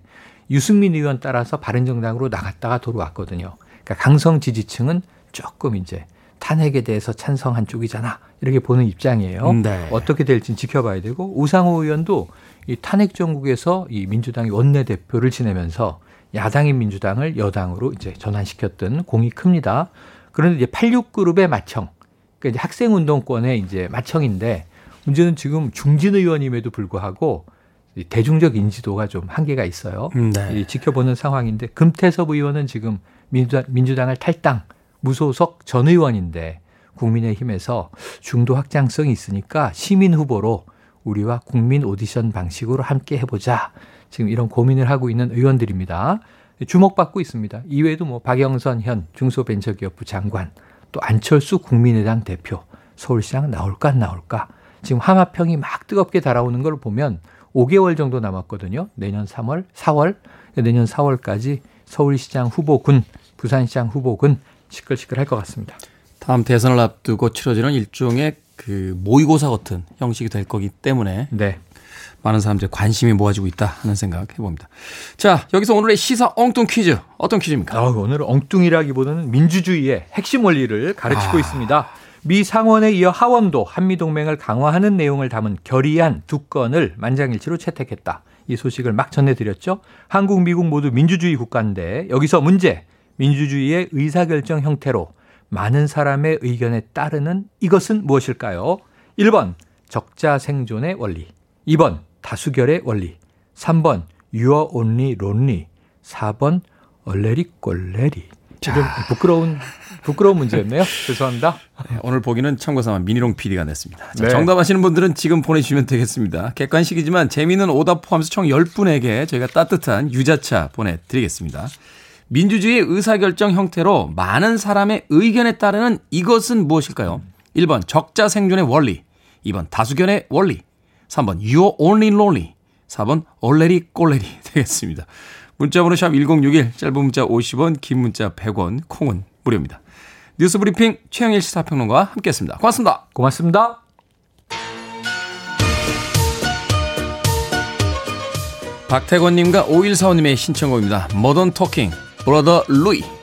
유승민 0.50 0.94
의원 0.94 1.20
따라서 1.20 1.58
바른정당으로 1.58 2.28
나갔다가 2.28 2.78
돌아왔거든요. 2.78 3.56
그러니까 3.84 3.94
강성 3.96 4.40
지지층은 4.40 5.02
조금 5.32 5.76
이제 5.76 6.06
탄핵에 6.38 6.82
대해서 6.82 7.12
찬성한 7.12 7.66
쪽이잖아 7.66 8.18
이렇게 8.40 8.60
보는 8.60 8.86
입장이에요. 8.86 9.52
네. 9.54 9.88
어떻게 9.90 10.24
될지 10.24 10.54
지켜봐야 10.56 11.00
되고 11.00 11.32
우상호 11.36 11.82
의원도 11.82 12.28
이 12.66 12.76
탄핵 12.80 13.14
정국에서 13.14 13.86
이 13.90 14.06
민주당이 14.06 14.50
원내 14.50 14.84
대표를 14.84 15.30
지내면서 15.30 16.00
야당인 16.34 16.78
민주당을 16.78 17.36
여당으로 17.36 17.92
이제 17.92 18.12
전환시켰던 18.12 19.04
공이 19.04 19.30
큽니다. 19.30 19.88
그런데 20.32 20.58
이제 20.58 20.66
86그룹의 20.66 21.48
마청, 21.48 21.88
그러니까 22.38 22.50
이제 22.50 22.58
학생운동권의 22.60 23.58
이제 23.60 23.88
마청인데 23.90 24.66
문제는 25.04 25.36
지금 25.36 25.70
중진 25.72 26.14
의원임에도 26.14 26.70
불구하고 26.70 27.46
이 27.46 27.57
대중적 28.04 28.56
인지도가 28.56 29.06
좀 29.06 29.24
한계가 29.28 29.64
있어요. 29.64 30.10
네. 30.14 30.60
이 30.60 30.66
지켜보는 30.66 31.14
상황인데 31.14 31.68
금태섭 31.68 32.30
의원은 32.30 32.66
지금 32.66 32.98
민주당, 33.28 33.64
민주당을 33.68 34.16
탈당 34.16 34.62
무소속 35.00 35.66
전 35.66 35.88
의원인데 35.88 36.60
국민의힘에서 36.94 37.90
중도 38.20 38.54
확장성이 38.56 39.12
있으니까 39.12 39.72
시민 39.72 40.14
후보로 40.14 40.64
우리와 41.04 41.40
국민 41.44 41.84
오디션 41.84 42.32
방식으로 42.32 42.82
함께 42.82 43.18
해보자. 43.18 43.72
지금 44.10 44.28
이런 44.28 44.48
고민을 44.48 44.90
하고 44.90 45.10
있는 45.10 45.30
의원들입니다. 45.30 46.20
주목받고 46.66 47.20
있습니다. 47.20 47.62
이외에도 47.68 48.04
뭐 48.04 48.18
박영선 48.18 48.82
현 48.82 49.06
중소벤처기업부 49.14 50.04
장관, 50.04 50.50
또 50.90 51.00
안철수 51.00 51.58
국민의당 51.60 52.24
대표, 52.24 52.62
서울시장 52.96 53.50
나올까 53.50 53.90
안 53.90 53.98
나올까. 54.00 54.48
지금 54.82 55.00
하마평이 55.00 55.56
막 55.56 55.86
뜨겁게 55.86 56.20
달아오는 56.20 56.62
걸 56.62 56.78
보면 56.80 57.20
5개월 57.54 57.96
정도 57.96 58.20
남았거든요. 58.20 58.88
내년 58.94 59.24
3월, 59.26 59.64
4월, 59.74 60.16
내년 60.54 60.84
4월까지 60.84 61.60
서울시장 61.86 62.48
후보군, 62.48 63.04
부산시장 63.36 63.88
후보군 63.88 64.40
시끌시끌할 64.68 65.26
것 65.26 65.36
같습니다. 65.36 65.76
다음 66.18 66.44
대선을 66.44 66.78
앞두고 66.78 67.30
치러지는 67.30 67.72
일종의 67.72 68.36
그 68.56 68.94
모의고사 68.98 69.48
같은 69.50 69.84
형식이 69.98 70.28
될 70.28 70.44
거기 70.44 70.68
때문에 70.68 71.28
네. 71.30 71.58
많은 72.22 72.40
사람들의 72.40 72.70
관심이 72.72 73.12
모아지고 73.12 73.46
있다 73.46 73.66
하는 73.66 73.94
생각 73.94 74.32
해봅니다. 74.32 74.68
자, 75.16 75.46
여기서 75.54 75.74
오늘의 75.74 75.96
시사 75.96 76.32
엉뚱 76.36 76.66
퀴즈 76.68 76.98
어떤 77.16 77.38
퀴즈입니까? 77.38 77.78
아, 77.78 77.82
오늘은 77.82 78.26
엉뚱이라기보다는 78.26 79.30
민주주의의 79.30 80.06
핵심 80.12 80.44
원리를 80.44 80.94
가르치고 80.94 81.36
아. 81.36 81.40
있습니다. 81.40 81.88
미 82.28 82.44
상원에 82.44 82.92
이어 82.92 83.08
하원도 83.08 83.64
한미동맹을 83.64 84.36
강화하는 84.36 84.98
내용을 84.98 85.30
담은 85.30 85.56
결의안 85.64 86.22
두 86.26 86.40
건을 86.40 86.92
만장일치로 86.98 87.56
채택했다. 87.56 88.22
이 88.48 88.54
소식을 88.54 88.92
막 88.92 89.10
전해드렸죠. 89.10 89.80
한국, 90.08 90.42
미국 90.42 90.66
모두 90.66 90.90
민주주의 90.90 91.34
국가인데 91.36 92.06
여기서 92.10 92.42
문제. 92.42 92.84
민주주의의 93.16 93.88
의사결정 93.92 94.60
형태로 94.60 95.08
많은 95.48 95.86
사람의 95.86 96.40
의견에 96.42 96.82
따르는 96.92 97.44
이것은 97.60 98.06
무엇일까요? 98.06 98.76
1번 99.18 99.54
적자 99.88 100.38
생존의 100.38 100.96
원리. 100.98 101.28
2번 101.66 102.00
다수결의 102.20 102.82
원리. 102.84 103.16
3번 103.54 104.02
유어 104.34 104.68
온리 104.70 105.14
론리. 105.14 105.66
4번 106.02 106.60
얼레리 107.06 107.52
꼴레리. 107.60 108.28
좀 108.60 108.74
부끄러운 109.08 109.58
부끄러운 110.02 110.38
문제였네요. 110.38 110.84
죄송합니다. 111.06 111.58
네, 111.90 111.98
오늘 112.02 112.20
보기는 112.20 112.56
참고 112.56 112.82
삼아 112.82 113.00
미니롱 113.00 113.34
PD가 113.34 113.64
냈습니다. 113.64 114.12
자, 114.14 114.24
네. 114.24 114.28
정답하시는 114.30 114.80
분들은 114.80 115.14
지금 115.14 115.42
보내주시면 115.42 115.86
되겠습니다. 115.86 116.52
객관식이지만 116.54 117.28
재미있는 117.28 117.68
오답 117.70 118.02
포함해서 118.02 118.30
총 118.30 118.46
10분에게 118.46 119.28
저희가 119.28 119.48
따뜻한 119.48 120.12
유자차 120.12 120.68
보내드리겠습니다. 120.72 121.68
민주주의의 122.28 122.84
의사결정 122.86 123.52
형태로 123.52 124.12
많은 124.14 124.58
사람의 124.58 125.04
의견에 125.08 125.58
따르는 125.58 125.98
이것은 126.10 126.68
무엇일까요? 126.68 127.22
1번 127.56 127.86
적자 127.86 128.28
생존의 128.28 128.66
원리, 128.66 129.02
2번 129.46 129.68
다수결의 129.70 130.26
원리, 130.28 130.60
3번 131.08 131.40
you're 131.40 131.74
only 131.78 132.08
lonely, 132.08 132.54
4번 132.88 133.24
얼레리 133.40 133.88
꼴레리 133.92 134.24
되겠습니다. 134.44 135.06
문자번호 135.58 135.96
샵 135.96 136.12
1061, 136.12 136.72
짧은 136.76 136.94
문자 136.94 137.26
50원, 137.26 137.80
긴 137.80 137.98
문자 137.98 138.30
100원, 138.30 138.82
콩은 138.86 139.24
무료입니다. 139.42 139.80
뉴스 140.38 140.56
브리핑 140.58 140.98
최영일 141.10 141.42
시사평론가와 141.42 142.04
함께했습니다. 142.04 142.58
고맙습니다. 142.58 143.08
고맙습니다. 143.12 143.82
박태권님과 148.88 149.66
5145님의 149.66 150.36
신청곡입니다. 150.36 151.08
모던 151.14 151.50
토킹, 151.50 151.90
Brother 152.24 152.62
Louie. 152.68 153.17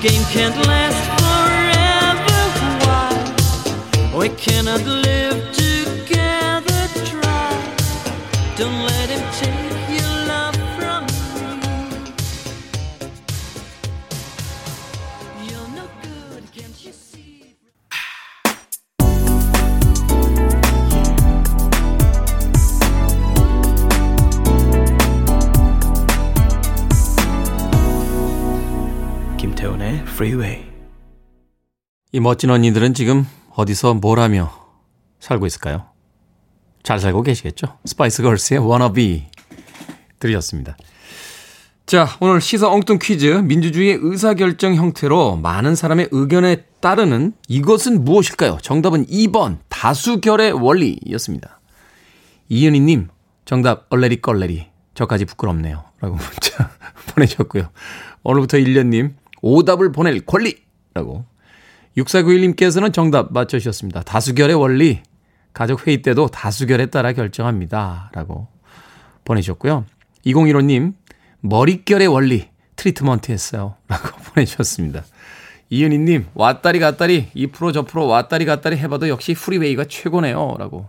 Game 0.00 0.24
can't 0.32 0.56
last 0.66 1.02
forever. 1.20 2.40
Why? 2.86 4.18
We 4.18 4.30
cannot 4.30 4.82
live 4.86 5.38
together 5.52 6.88
try 7.04 7.52
don't 8.56 8.89
freeway. 30.20 30.66
이 32.12 32.20
멋진 32.20 32.50
언니들은 32.50 32.92
지금 32.92 33.26
어디서 33.54 33.94
뭘 33.94 34.18
하며 34.18 34.52
살고 35.18 35.46
있을까요? 35.46 35.86
잘 36.82 36.98
살고 36.98 37.22
계시겠죠? 37.22 37.78
스파이스 37.86 38.22
걸스의 38.22 38.60
wannabe 38.60 39.28
들으셨습니다. 40.18 40.76
자, 41.86 42.06
오늘 42.20 42.42
시사 42.42 42.68
엉뚱 42.68 42.98
퀴즈 43.00 43.24
민주주의의 43.26 43.98
의사결정 44.02 44.74
형태로 44.74 45.36
많은 45.36 45.74
사람의 45.74 46.08
의견에 46.10 46.64
따르는 46.80 47.32
이것은 47.48 48.04
무엇일까요? 48.04 48.58
정답은 48.60 49.06
2번 49.06 49.60
다수결의 49.70 50.52
원리였습니다. 50.52 51.60
이은희님 52.50 53.08
정답 53.46 53.86
얼레리 53.88 54.20
껄레리 54.20 54.66
저까지 54.92 55.24
부끄럽네요 55.24 55.82
라고 56.00 56.16
문자 56.16 56.70
보내셨고요. 57.14 57.70
오늘부터 58.22 58.58
1년님 58.58 59.14
오답을 59.42 59.92
보낼 59.92 60.20
권리라고 60.24 61.24
6491님께서는 61.96 62.92
정답 62.92 63.32
맞춰주셨습니다. 63.32 64.02
다수결의 64.02 64.54
원리 64.56 65.00
가족 65.52 65.86
회의 65.86 66.02
때도 66.02 66.28
다수결에 66.28 66.86
따라 66.86 67.12
결정합니다. 67.12 68.10
라고 68.14 68.46
보내주셨고요. 69.24 69.84
2015님 70.26 70.94
머릿결의 71.40 72.06
원리 72.06 72.48
트리트먼트 72.76 73.32
했어요. 73.32 73.74
라고 73.88 74.16
보내주셨습니다. 74.34 75.04
이은희님 75.70 76.26
왔다리 76.34 76.78
갔다리 76.80 77.28
이 77.34 77.82
프로 77.84 77.93
저 77.93 77.98
프로 77.98 78.06
왔다리 78.06 78.44
갔다리 78.44 78.76
해봐도 78.76 79.08
역시 79.08 79.34
프리웨이가 79.34 79.84
최고네요. 79.84 80.56
라고 80.58 80.88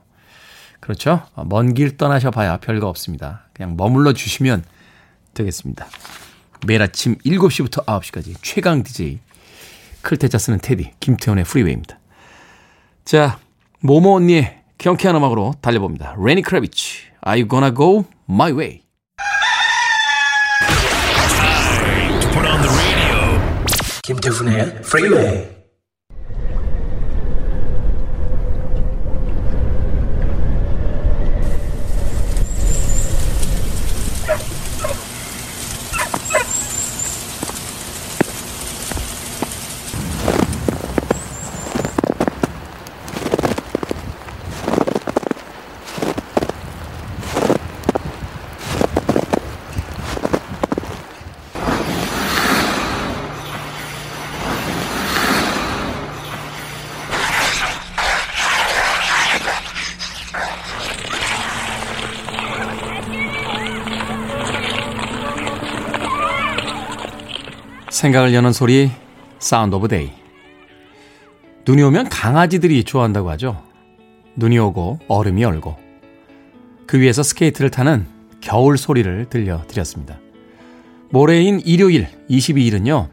그렇죠. 0.79 1.21
먼 1.45 1.73
길 1.75 1.97
떠나셔 1.97 2.31
봐야 2.31 2.57
별거 2.57 2.87
없습니다. 2.87 3.43
그냥 3.53 3.75
머물러 3.77 4.13
주시면 4.13 4.63
되겠습니다. 5.35 5.85
매일 6.67 6.81
아침 6.81 7.15
7시부터 7.19 7.85
9시까지 7.85 8.35
최강 8.41 8.83
DJ 8.83 9.19
클 10.01 10.17
태자 10.17 10.37
쓰는 10.37 10.59
테디 10.59 10.91
김태훈의 10.99 11.43
프리웨이입니다. 11.43 11.99
자 13.05 13.39
모모 13.79 14.15
언니의 14.15 14.61
경쾌한 14.77 15.15
음악으로 15.15 15.53
달려봅니다. 15.61 16.15
레니 16.23 16.41
크래비츠 16.41 17.11
Are 17.27 17.41
you 17.41 17.47
gonna 17.47 17.73
go 17.75 18.05
my 18.29 18.51
way? 18.51 18.81
김태훈의 24.03 24.81
프리웨이 24.81 25.60
생각을 68.01 68.33
여는 68.33 68.51
소리 68.51 68.89
sound 69.37 69.75
of 69.75 69.87
day 69.87 70.11
눈이 71.67 71.83
오면 71.83 72.09
강아지들이 72.09 72.83
좋아한다고 72.83 73.29
하죠. 73.31 73.63
눈이 74.35 74.57
오고 74.57 75.01
얼음이 75.07 75.45
얼고 75.45 75.77
그 76.87 76.99
위에서 76.99 77.21
스케이트를 77.21 77.69
타는 77.69 78.07
겨울 78.41 78.79
소리를 78.79 79.27
들려드렸습니다. 79.29 80.19
모레인 81.11 81.59
일요일 81.59 82.07
22일은요. 82.27 83.09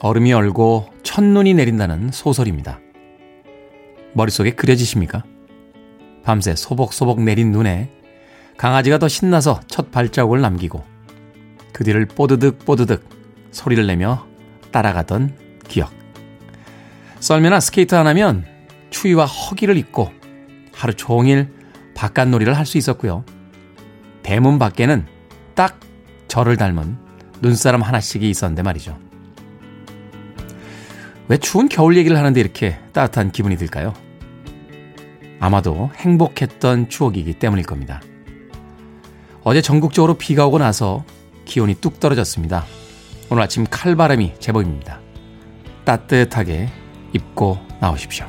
얼음이 0.00 0.32
얼고 0.32 0.88
첫눈이 1.04 1.54
내린다는 1.54 2.10
소설입니다. 2.10 2.80
머릿속에 4.12 4.56
그려지십니까? 4.56 5.22
밤새 6.24 6.56
소복소복 6.56 7.22
내린 7.22 7.52
눈에 7.52 7.92
강아지가 8.56 8.98
더 8.98 9.06
신나서 9.06 9.60
첫 9.68 9.92
발자국을 9.92 10.40
남기고 10.40 10.82
그 11.72 11.84
뒤를 11.84 12.06
뽀드득 12.06 12.64
뽀드득 12.64 13.15
소리를 13.56 13.86
내며 13.86 14.26
따라가던 14.70 15.34
기억. 15.66 15.90
썰매나 17.20 17.58
스케이트 17.60 17.94
하나면 17.94 18.44
추위와 18.90 19.24
허기를 19.24 19.78
잊고 19.78 20.12
하루 20.74 20.92
종일 20.92 21.48
바깥놀이를 21.94 22.54
할 22.56 22.66
수 22.66 22.76
있었고요. 22.76 23.24
대문 24.22 24.58
밖에는 24.58 25.06
딱 25.54 25.80
저를 26.28 26.58
닮은 26.58 26.98
눈사람 27.40 27.80
하나씩이 27.80 28.28
있었는데 28.28 28.62
말이죠. 28.62 28.98
왜 31.28 31.38
추운 31.38 31.70
겨울 31.70 31.96
얘기를 31.96 32.16
하는데 32.16 32.38
이렇게 32.38 32.78
따뜻한 32.92 33.32
기분이 33.32 33.56
들까요? 33.56 33.94
아마도 35.40 35.90
행복했던 35.96 36.90
추억이기 36.90 37.38
때문일 37.38 37.64
겁니다. 37.64 38.02
어제 39.44 39.62
전국적으로 39.62 40.14
비가 40.14 40.46
오고 40.46 40.58
나서 40.58 41.04
기온이 41.46 41.74
뚝 41.74 42.00
떨어졌습니다. 42.00 42.66
오늘 43.28 43.42
아침 43.42 43.66
칼바람이 43.68 44.34
제법입니다. 44.38 45.00
따뜻하게 45.84 46.68
입고 47.12 47.58
나오십시오. 47.80 48.26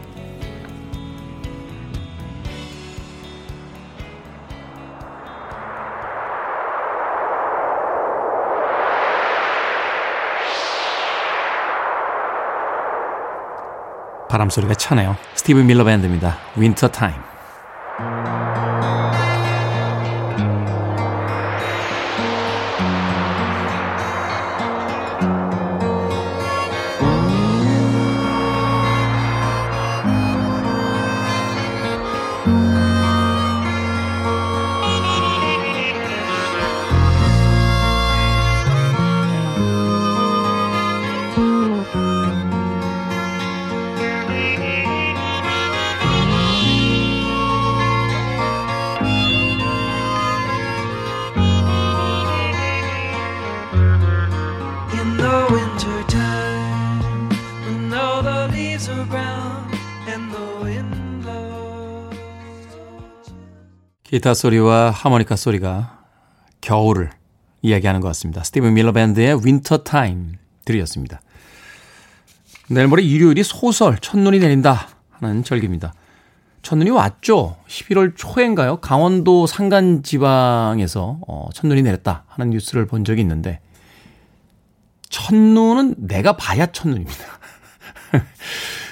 바람 14.30 14.50
소리가 14.50 14.74
차네요. 14.74 15.16
스티브 15.36 15.60
밀러 15.60 15.84
밴드입니다. 15.84 16.38
winter 16.58 16.90
time. 16.90 17.27
기타 64.28 64.34
소리와 64.34 64.92
하모니카 64.92 65.38
소리가 65.38 66.04
겨울을 66.60 67.12
이야기하는 67.62 68.02
것 68.02 68.10
같습니다. 68.10 68.44
스티브 68.44 68.74
밀러 68.74 68.92
밴드의 68.92 69.40
winter 69.42 69.84
time 69.84 70.34
들으셨습니다. 70.66 71.22
내일 72.68 72.88
모레 72.88 73.04
일요일이 73.04 73.42
소설 73.44 73.98
첫눈이 73.98 74.40
내린다 74.40 74.90
하는 75.12 75.46
절기입니다. 75.46 75.94
첫눈이 76.62 76.90
왔죠. 76.90 77.56
11월 77.70 78.18
초인가요? 78.18 78.82
강원도 78.82 79.48
산간 79.48 80.04
지방에서 80.04 81.20
어, 81.26 81.48
첫눈이 81.54 81.82
내렸다 81.84 82.26
하는 82.28 82.50
뉴스를 82.50 82.86
본 82.86 83.06
적이 83.06 83.22
있는데 83.22 83.62
첫눈은 85.08 85.96
내가 86.00 86.36
봐야 86.36 86.66
첫눈입니다. 86.66 87.24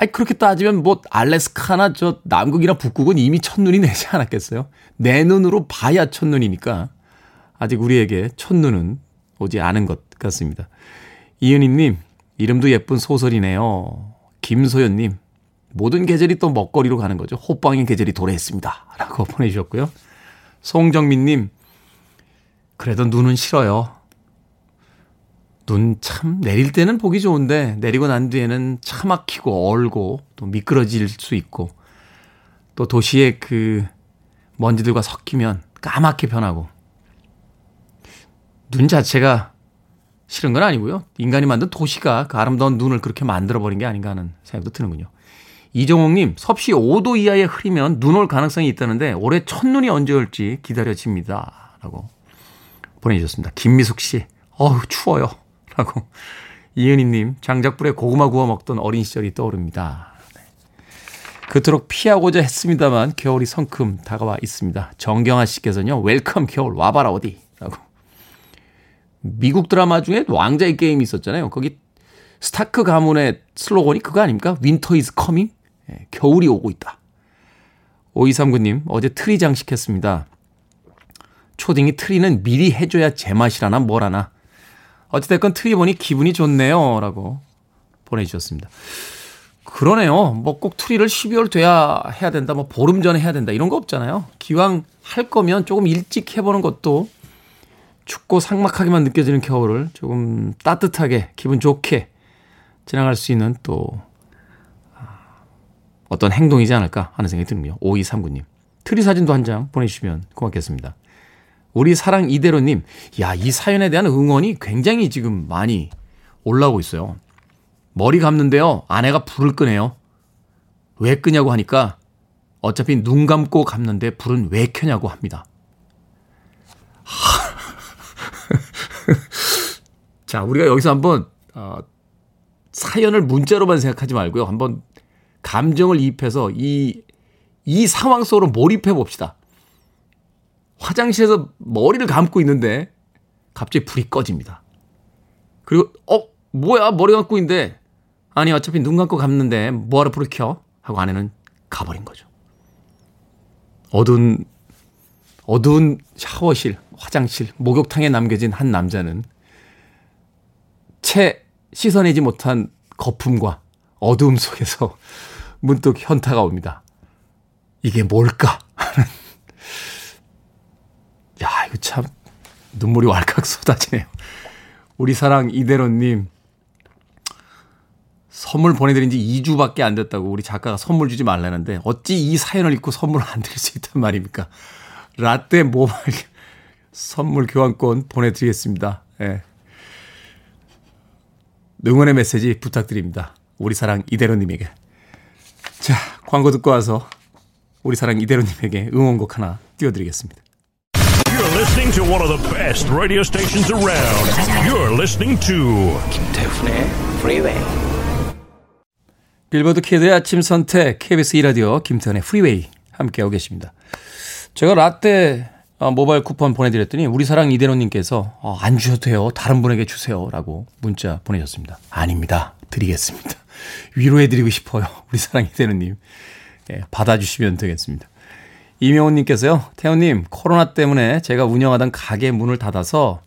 아니 0.00 0.12
그렇게 0.12 0.32
따지면 0.34 0.84
뭐 0.84 1.02
알래스카나 1.10 1.92
저 1.92 2.20
남극이나 2.22 2.74
북극은 2.74 3.18
이미 3.18 3.40
첫눈이 3.40 3.80
내지 3.80 4.06
않았겠어요? 4.06 4.68
내 4.96 5.24
눈으로 5.24 5.66
봐야 5.66 6.06
첫눈이니까 6.06 6.90
아직 7.58 7.82
우리에게 7.82 8.28
첫눈은 8.36 9.00
오지 9.40 9.58
않은 9.58 9.86
것 9.86 10.08
같습니다. 10.20 10.68
이은희님 11.40 11.96
이름도 12.38 12.70
예쁜 12.70 12.96
소설이네요. 12.96 14.14
김소연님 14.40 15.18
모든 15.72 16.06
계절이 16.06 16.36
또 16.36 16.50
먹거리로 16.50 16.96
가는 16.96 17.16
거죠. 17.16 17.34
호빵인 17.34 17.84
계절이 17.84 18.12
도래했습니다. 18.12 18.86
라고 18.98 19.24
보내주셨고요. 19.26 19.90
송정민님 20.62 21.50
그래도 22.76 23.04
눈은 23.04 23.34
싫어요. 23.34 23.97
눈 25.68 25.96
참 26.00 26.40
내릴 26.40 26.72
때는 26.72 26.96
보기 26.96 27.20
좋은데 27.20 27.76
내리고 27.78 28.06
난 28.06 28.30
뒤에는 28.30 28.78
차 28.80 29.06
막히고 29.06 29.70
얼고 29.70 30.20
또 30.34 30.46
미끄러질 30.46 31.08
수 31.10 31.34
있고 31.34 31.70
또 32.74 32.86
도시의 32.86 33.38
그 33.38 33.84
먼지들과 34.56 35.02
섞이면 35.02 35.62
까맣게 35.82 36.28
변하고 36.28 36.68
눈 38.70 38.88
자체가 38.88 39.52
싫은 40.26 40.52
건 40.54 40.62
아니고요. 40.62 41.04
인간이 41.18 41.44
만든 41.46 41.68
도시가 41.70 42.28
그 42.28 42.38
아름다운 42.38 42.78
눈을 42.78 43.00
그렇게 43.00 43.24
만들어버린 43.24 43.78
게 43.78 43.84
아닌가 43.86 44.10
하는 44.10 44.32
생각도 44.44 44.70
드는군요. 44.70 45.10
이정옥님, 45.74 46.34
섭씨 46.38 46.72
5도 46.72 47.18
이하에 47.18 47.44
흐리면 47.44 48.00
눈 48.00 48.16
올 48.16 48.26
가능성이 48.26 48.68
있다는데 48.68 49.12
올해 49.12 49.44
첫눈이 49.44 49.88
언제 49.90 50.12
올지 50.14 50.60
기다려집니다. 50.62 51.78
라고 51.82 52.08
보내주셨습니다. 53.02 53.52
김미숙 53.54 54.00
씨, 54.00 54.24
어우, 54.52 54.80
추워요. 54.88 55.28
라고. 55.78 56.02
이은희님, 56.74 57.36
장작불에 57.40 57.92
고구마 57.92 58.28
구워 58.28 58.46
먹던 58.46 58.78
어린 58.78 59.04
시절이 59.04 59.34
떠오릅니다. 59.34 60.12
네. 60.34 60.42
그토록 61.48 61.86
피하고자 61.88 62.40
했습니다만 62.40 63.14
겨울이 63.16 63.46
성큼 63.46 63.98
다가와 64.04 64.36
있습니다. 64.42 64.92
정경아 64.98 65.46
씨께서는요, 65.46 66.02
Welcome 66.02 66.46
겨울 66.46 66.74
와봐라 66.74 67.10
어디. 67.10 67.40
라고. 67.58 67.76
미국 69.20 69.68
드라마 69.68 70.02
중에 70.02 70.24
왕좌의 70.28 70.76
게임이 70.76 71.02
있었잖아요. 71.02 71.50
거기 71.50 71.78
스타크 72.40 72.84
가문의 72.84 73.40
슬로건이 73.56 74.00
그거 74.00 74.20
아닙니까? 74.20 74.56
Winter 74.60 74.96
is 74.96 75.14
coming? 75.14 75.50
예, 75.90 76.06
겨울이 76.10 76.46
오고 76.48 76.70
있다. 76.70 76.98
5239님, 78.14 78.82
어제 78.86 79.08
트리 79.08 79.38
장식했습니다. 79.38 80.26
초딩이 81.56 81.96
트리는 81.96 82.42
미리 82.42 82.72
해줘야 82.72 83.14
제맛이라나 83.14 83.80
뭐라나. 83.80 84.30
어찌됐건 85.08 85.54
트리 85.54 85.74
보니 85.74 85.94
기분이 85.94 86.32
좋네요. 86.32 87.00
라고 87.00 87.40
보내주셨습니다. 88.04 88.68
그러네요. 89.64 90.32
뭐 90.32 90.58
꼭 90.60 90.76
트리를 90.76 91.04
12월 91.06 91.50
돼야 91.50 92.02
해야 92.20 92.30
된다. 92.30 92.54
뭐 92.54 92.66
보름 92.68 93.02
전에 93.02 93.20
해야 93.20 93.32
된다. 93.32 93.52
이런 93.52 93.68
거 93.68 93.76
없잖아요. 93.76 94.24
기왕 94.38 94.84
할 95.02 95.28
거면 95.30 95.66
조금 95.66 95.86
일찍 95.86 96.36
해보는 96.36 96.60
것도 96.62 97.08
춥고 98.06 98.40
삭막하게만 98.40 99.04
느껴지는 99.04 99.40
겨울을 99.42 99.90
조금 99.92 100.54
따뜻하게 100.64 101.30
기분 101.36 101.60
좋게 101.60 102.08
지나갈 102.86 103.14
수 103.16 103.32
있는 103.32 103.54
또 103.62 104.00
어떤 106.08 106.32
행동이지 106.32 106.72
않을까 106.72 107.12
하는 107.14 107.28
생각이 107.28 107.46
드는군요. 107.48 107.76
5239님. 107.82 108.44
트리 108.84 109.02
사진도 109.02 109.34
한 109.34 109.44
장 109.44 109.68
보내주시면 109.72 110.24
고맙겠습니다. 110.34 110.94
우리 111.78 111.94
사랑 111.94 112.28
이대로님, 112.28 112.82
야, 113.20 113.34
이 113.34 113.52
사연에 113.52 113.88
대한 113.88 114.06
응원이 114.06 114.56
굉장히 114.60 115.10
지금 115.10 115.46
많이 115.46 115.90
올라오고 116.42 116.80
있어요. 116.80 117.20
머리 117.92 118.18
감는데요, 118.18 118.82
아내가 118.88 119.24
불을 119.24 119.54
끄네요. 119.54 119.94
왜 120.96 121.14
끄냐고 121.14 121.52
하니까 121.52 121.98
어차피 122.60 123.04
눈 123.04 123.26
감고 123.26 123.64
감는데 123.64 124.16
불은 124.16 124.48
왜 124.50 124.66
켜냐고 124.66 125.06
합니다. 125.06 125.44
자, 130.26 130.42
우리가 130.42 130.66
여기서 130.66 130.90
한번, 130.90 131.28
어, 131.54 131.78
사연을 132.72 133.22
문자로만 133.22 133.78
생각하지 133.78 134.14
말고요. 134.14 134.46
한번 134.46 134.82
감정을 135.42 136.00
이입해서 136.00 136.50
이, 136.50 137.02
이 137.64 137.86
상황 137.86 138.24
속으로 138.24 138.48
몰입해 138.48 138.92
봅시다. 138.94 139.36
화장실에서 140.78 141.52
머리를 141.58 142.06
감고 142.06 142.40
있는데 142.40 142.92
갑자기 143.54 143.84
불이 143.84 144.10
꺼집니다. 144.10 144.62
그리고, 145.64 145.92
어, 146.06 146.22
뭐야? 146.52 146.92
머리 146.92 147.12
감고 147.12 147.36
있는데. 147.38 147.78
아니, 148.34 148.52
어차피 148.52 148.80
눈 148.80 148.96
감고 148.96 149.16
감는데 149.16 149.72
뭐하러 149.72 150.10
불을 150.10 150.28
켜? 150.30 150.62
하고 150.80 151.00
아내는 151.00 151.30
가버린 151.68 152.04
거죠. 152.04 152.26
어두운, 153.90 154.44
어두운 155.44 155.98
샤워실, 156.16 156.78
화장실, 156.96 157.48
목욕탕에 157.56 158.08
남겨진 158.08 158.52
한 158.52 158.70
남자는 158.70 159.24
채 161.02 161.44
씻어내지 161.72 162.20
못한 162.20 162.70
거품과 162.96 163.60
어두움 163.98 164.36
속에서 164.36 164.96
문득 165.60 165.96
현타가 165.98 166.42
옵니다. 166.42 166.82
이게 167.82 168.02
뭘까? 168.02 168.58
하는. 168.74 169.08
야, 171.68 171.72
이거 171.72 171.76
참 171.78 172.04
눈물이 172.72 173.06
왈칵 173.06 173.44
쏟아지네요. 173.44 174.06
우리 174.96 175.14
사랑 175.14 175.50
이대로님. 175.50 176.28
선물 178.30 178.74
보내드린 178.74 179.10
지 179.10 179.18
2주밖에 179.18 179.80
안 179.80 179.96
됐다고 179.96 180.30
우리 180.30 180.44
작가가 180.44 180.76
선물 180.76 181.08
주지 181.08 181.24
말라는데 181.24 181.80
어찌 181.82 182.16
이 182.16 182.36
사연을 182.36 182.72
읽고 182.74 182.92
선물을 182.92 183.26
안 183.26 183.42
드릴 183.42 183.58
수 183.58 183.76
있단 183.76 184.00
말입니까? 184.00 184.48
라떼 185.16 185.64
모바일 185.64 186.14
선물 186.92 187.48
교환권 187.48 188.08
보내드리겠습니다. 188.08 189.02
예. 189.22 189.42
응원의 191.84 192.14
메시지 192.14 192.60
부탁드립니다. 192.60 193.34
우리 193.56 193.74
사랑 193.74 194.04
이대로님에게. 194.10 194.68
자, 195.80 195.94
광고 196.26 196.52
듣고 196.52 196.70
와서 196.70 197.08
우리 197.82 197.96
사랑 197.96 198.20
이대로님에게 198.20 198.90
응원곡 198.94 199.36
하나 199.36 199.58
띄워드리겠습니다. 199.78 200.40
Listening 201.58 201.92
to 201.96 202.04
one 202.04 202.22
of 202.22 202.28
the 202.28 202.54
best 202.54 202.88
radio 202.88 203.22
stations 203.22 203.68
around. 203.72 204.26
You're 204.64 204.94
listening 204.94 205.40
to 205.40 205.98
김태훈의 206.08 206.86
Freeway. 207.18 207.58
빌보드 209.50 209.80
키드의 209.80 210.12
아침 210.12 210.40
선택 210.40 211.00
KBS 211.00 211.36
2 211.36 211.42
라디오 211.42 211.80
김태훈의 211.80 212.22
프리웨이 212.22 212.68
함께하고 212.92 213.30
계십니다. 213.30 213.72
제가 214.54 214.74
라떼 214.74 215.50
어, 215.80 215.90
모바일 215.90 216.22
쿠폰 216.22 216.54
보내드렸더니 216.54 217.06
우리 217.06 217.24
사랑 217.24 217.50
이대로님께서 217.50 218.38
어, 218.40 218.56
안 218.60 218.78
주셔도 218.78 219.00
돼요. 219.00 219.30
다른 219.34 219.60
분에게 219.60 219.84
주세요. 219.84 220.28
라고 220.30 220.66
문자 220.80 221.18
보내셨습니다. 221.24 221.78
아닙니다. 221.90 222.54
드리겠습니다. 222.70 223.30
위로해드리고 223.96 224.48
싶어요. 224.50 224.86
우리 225.10 225.18
사랑 225.18 225.46
이대로님. 225.46 225.96
예, 226.70 226.82
받아주시면 226.92 227.56
되겠습니다. 227.56 228.08
이명훈님께서요. 228.80 229.64
태훈님 229.76 230.24
코로나 230.30 230.72
때문에 230.72 231.20
제가 231.20 231.44
운영하던 231.44 231.90
가게 231.90 232.30
문을 232.30 232.58
닫아서 232.58 233.20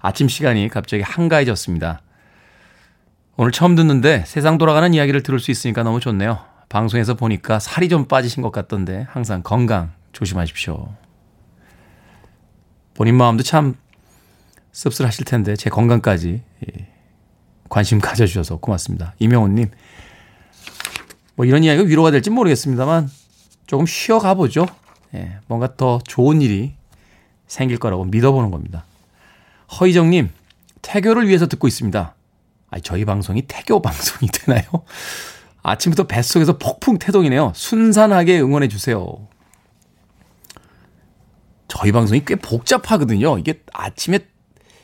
아침 0.00 0.28
시간이 0.28 0.68
갑자기 0.68 1.02
한가해졌습니다. 1.02 2.00
오늘 3.36 3.52
처음 3.52 3.74
듣는데 3.74 4.24
세상 4.26 4.58
돌아가는 4.58 4.92
이야기를 4.92 5.22
들을 5.22 5.38
수 5.38 5.50
있으니까 5.50 5.82
너무 5.82 6.00
좋네요. 6.00 6.38
방송에서 6.68 7.14
보니까 7.14 7.58
살이 7.58 7.88
좀 7.88 8.06
빠지신 8.06 8.42
것 8.42 8.52
같던데 8.52 9.06
항상 9.10 9.42
건강 9.42 9.92
조심하십시오. 10.12 10.94
본인 12.94 13.16
마음도 13.16 13.42
참 13.42 13.76
씁쓸하실 14.72 15.24
텐데 15.24 15.56
제 15.56 15.68
건강까지 15.68 16.42
예, 16.66 16.86
관심 17.68 17.98
가져주셔서 17.98 18.58
고맙습니다. 18.58 19.14
이명훈님, 19.18 19.70
뭐 21.34 21.46
이런 21.46 21.64
이야기가 21.64 21.88
위로가 21.88 22.10
될지 22.10 22.30
모르겠습니다만 22.30 23.08
조금 23.70 23.86
쉬어가 23.86 24.34
보죠. 24.34 24.66
예, 25.14 25.38
뭔가 25.46 25.76
더 25.76 26.00
좋은 26.04 26.42
일이 26.42 26.74
생길 27.46 27.78
거라고 27.78 28.04
믿어보는 28.04 28.50
겁니다. 28.50 28.84
허희정님, 29.78 30.28
태교를 30.82 31.28
위해서 31.28 31.46
듣고 31.46 31.68
있습니다. 31.68 32.16
아니, 32.68 32.82
저희 32.82 33.04
방송이 33.04 33.42
태교 33.42 33.80
방송이 33.82 34.28
되나요? 34.32 34.64
아침부터 35.62 36.08
뱃속에서 36.08 36.58
폭풍 36.58 36.98
태동이네요. 36.98 37.52
순산하게 37.54 38.40
응원해 38.40 38.66
주세요. 38.66 39.28
저희 41.68 41.92
방송이 41.92 42.24
꽤 42.24 42.34
복잡하거든요. 42.34 43.38
이게 43.38 43.62
아침에 43.72 44.18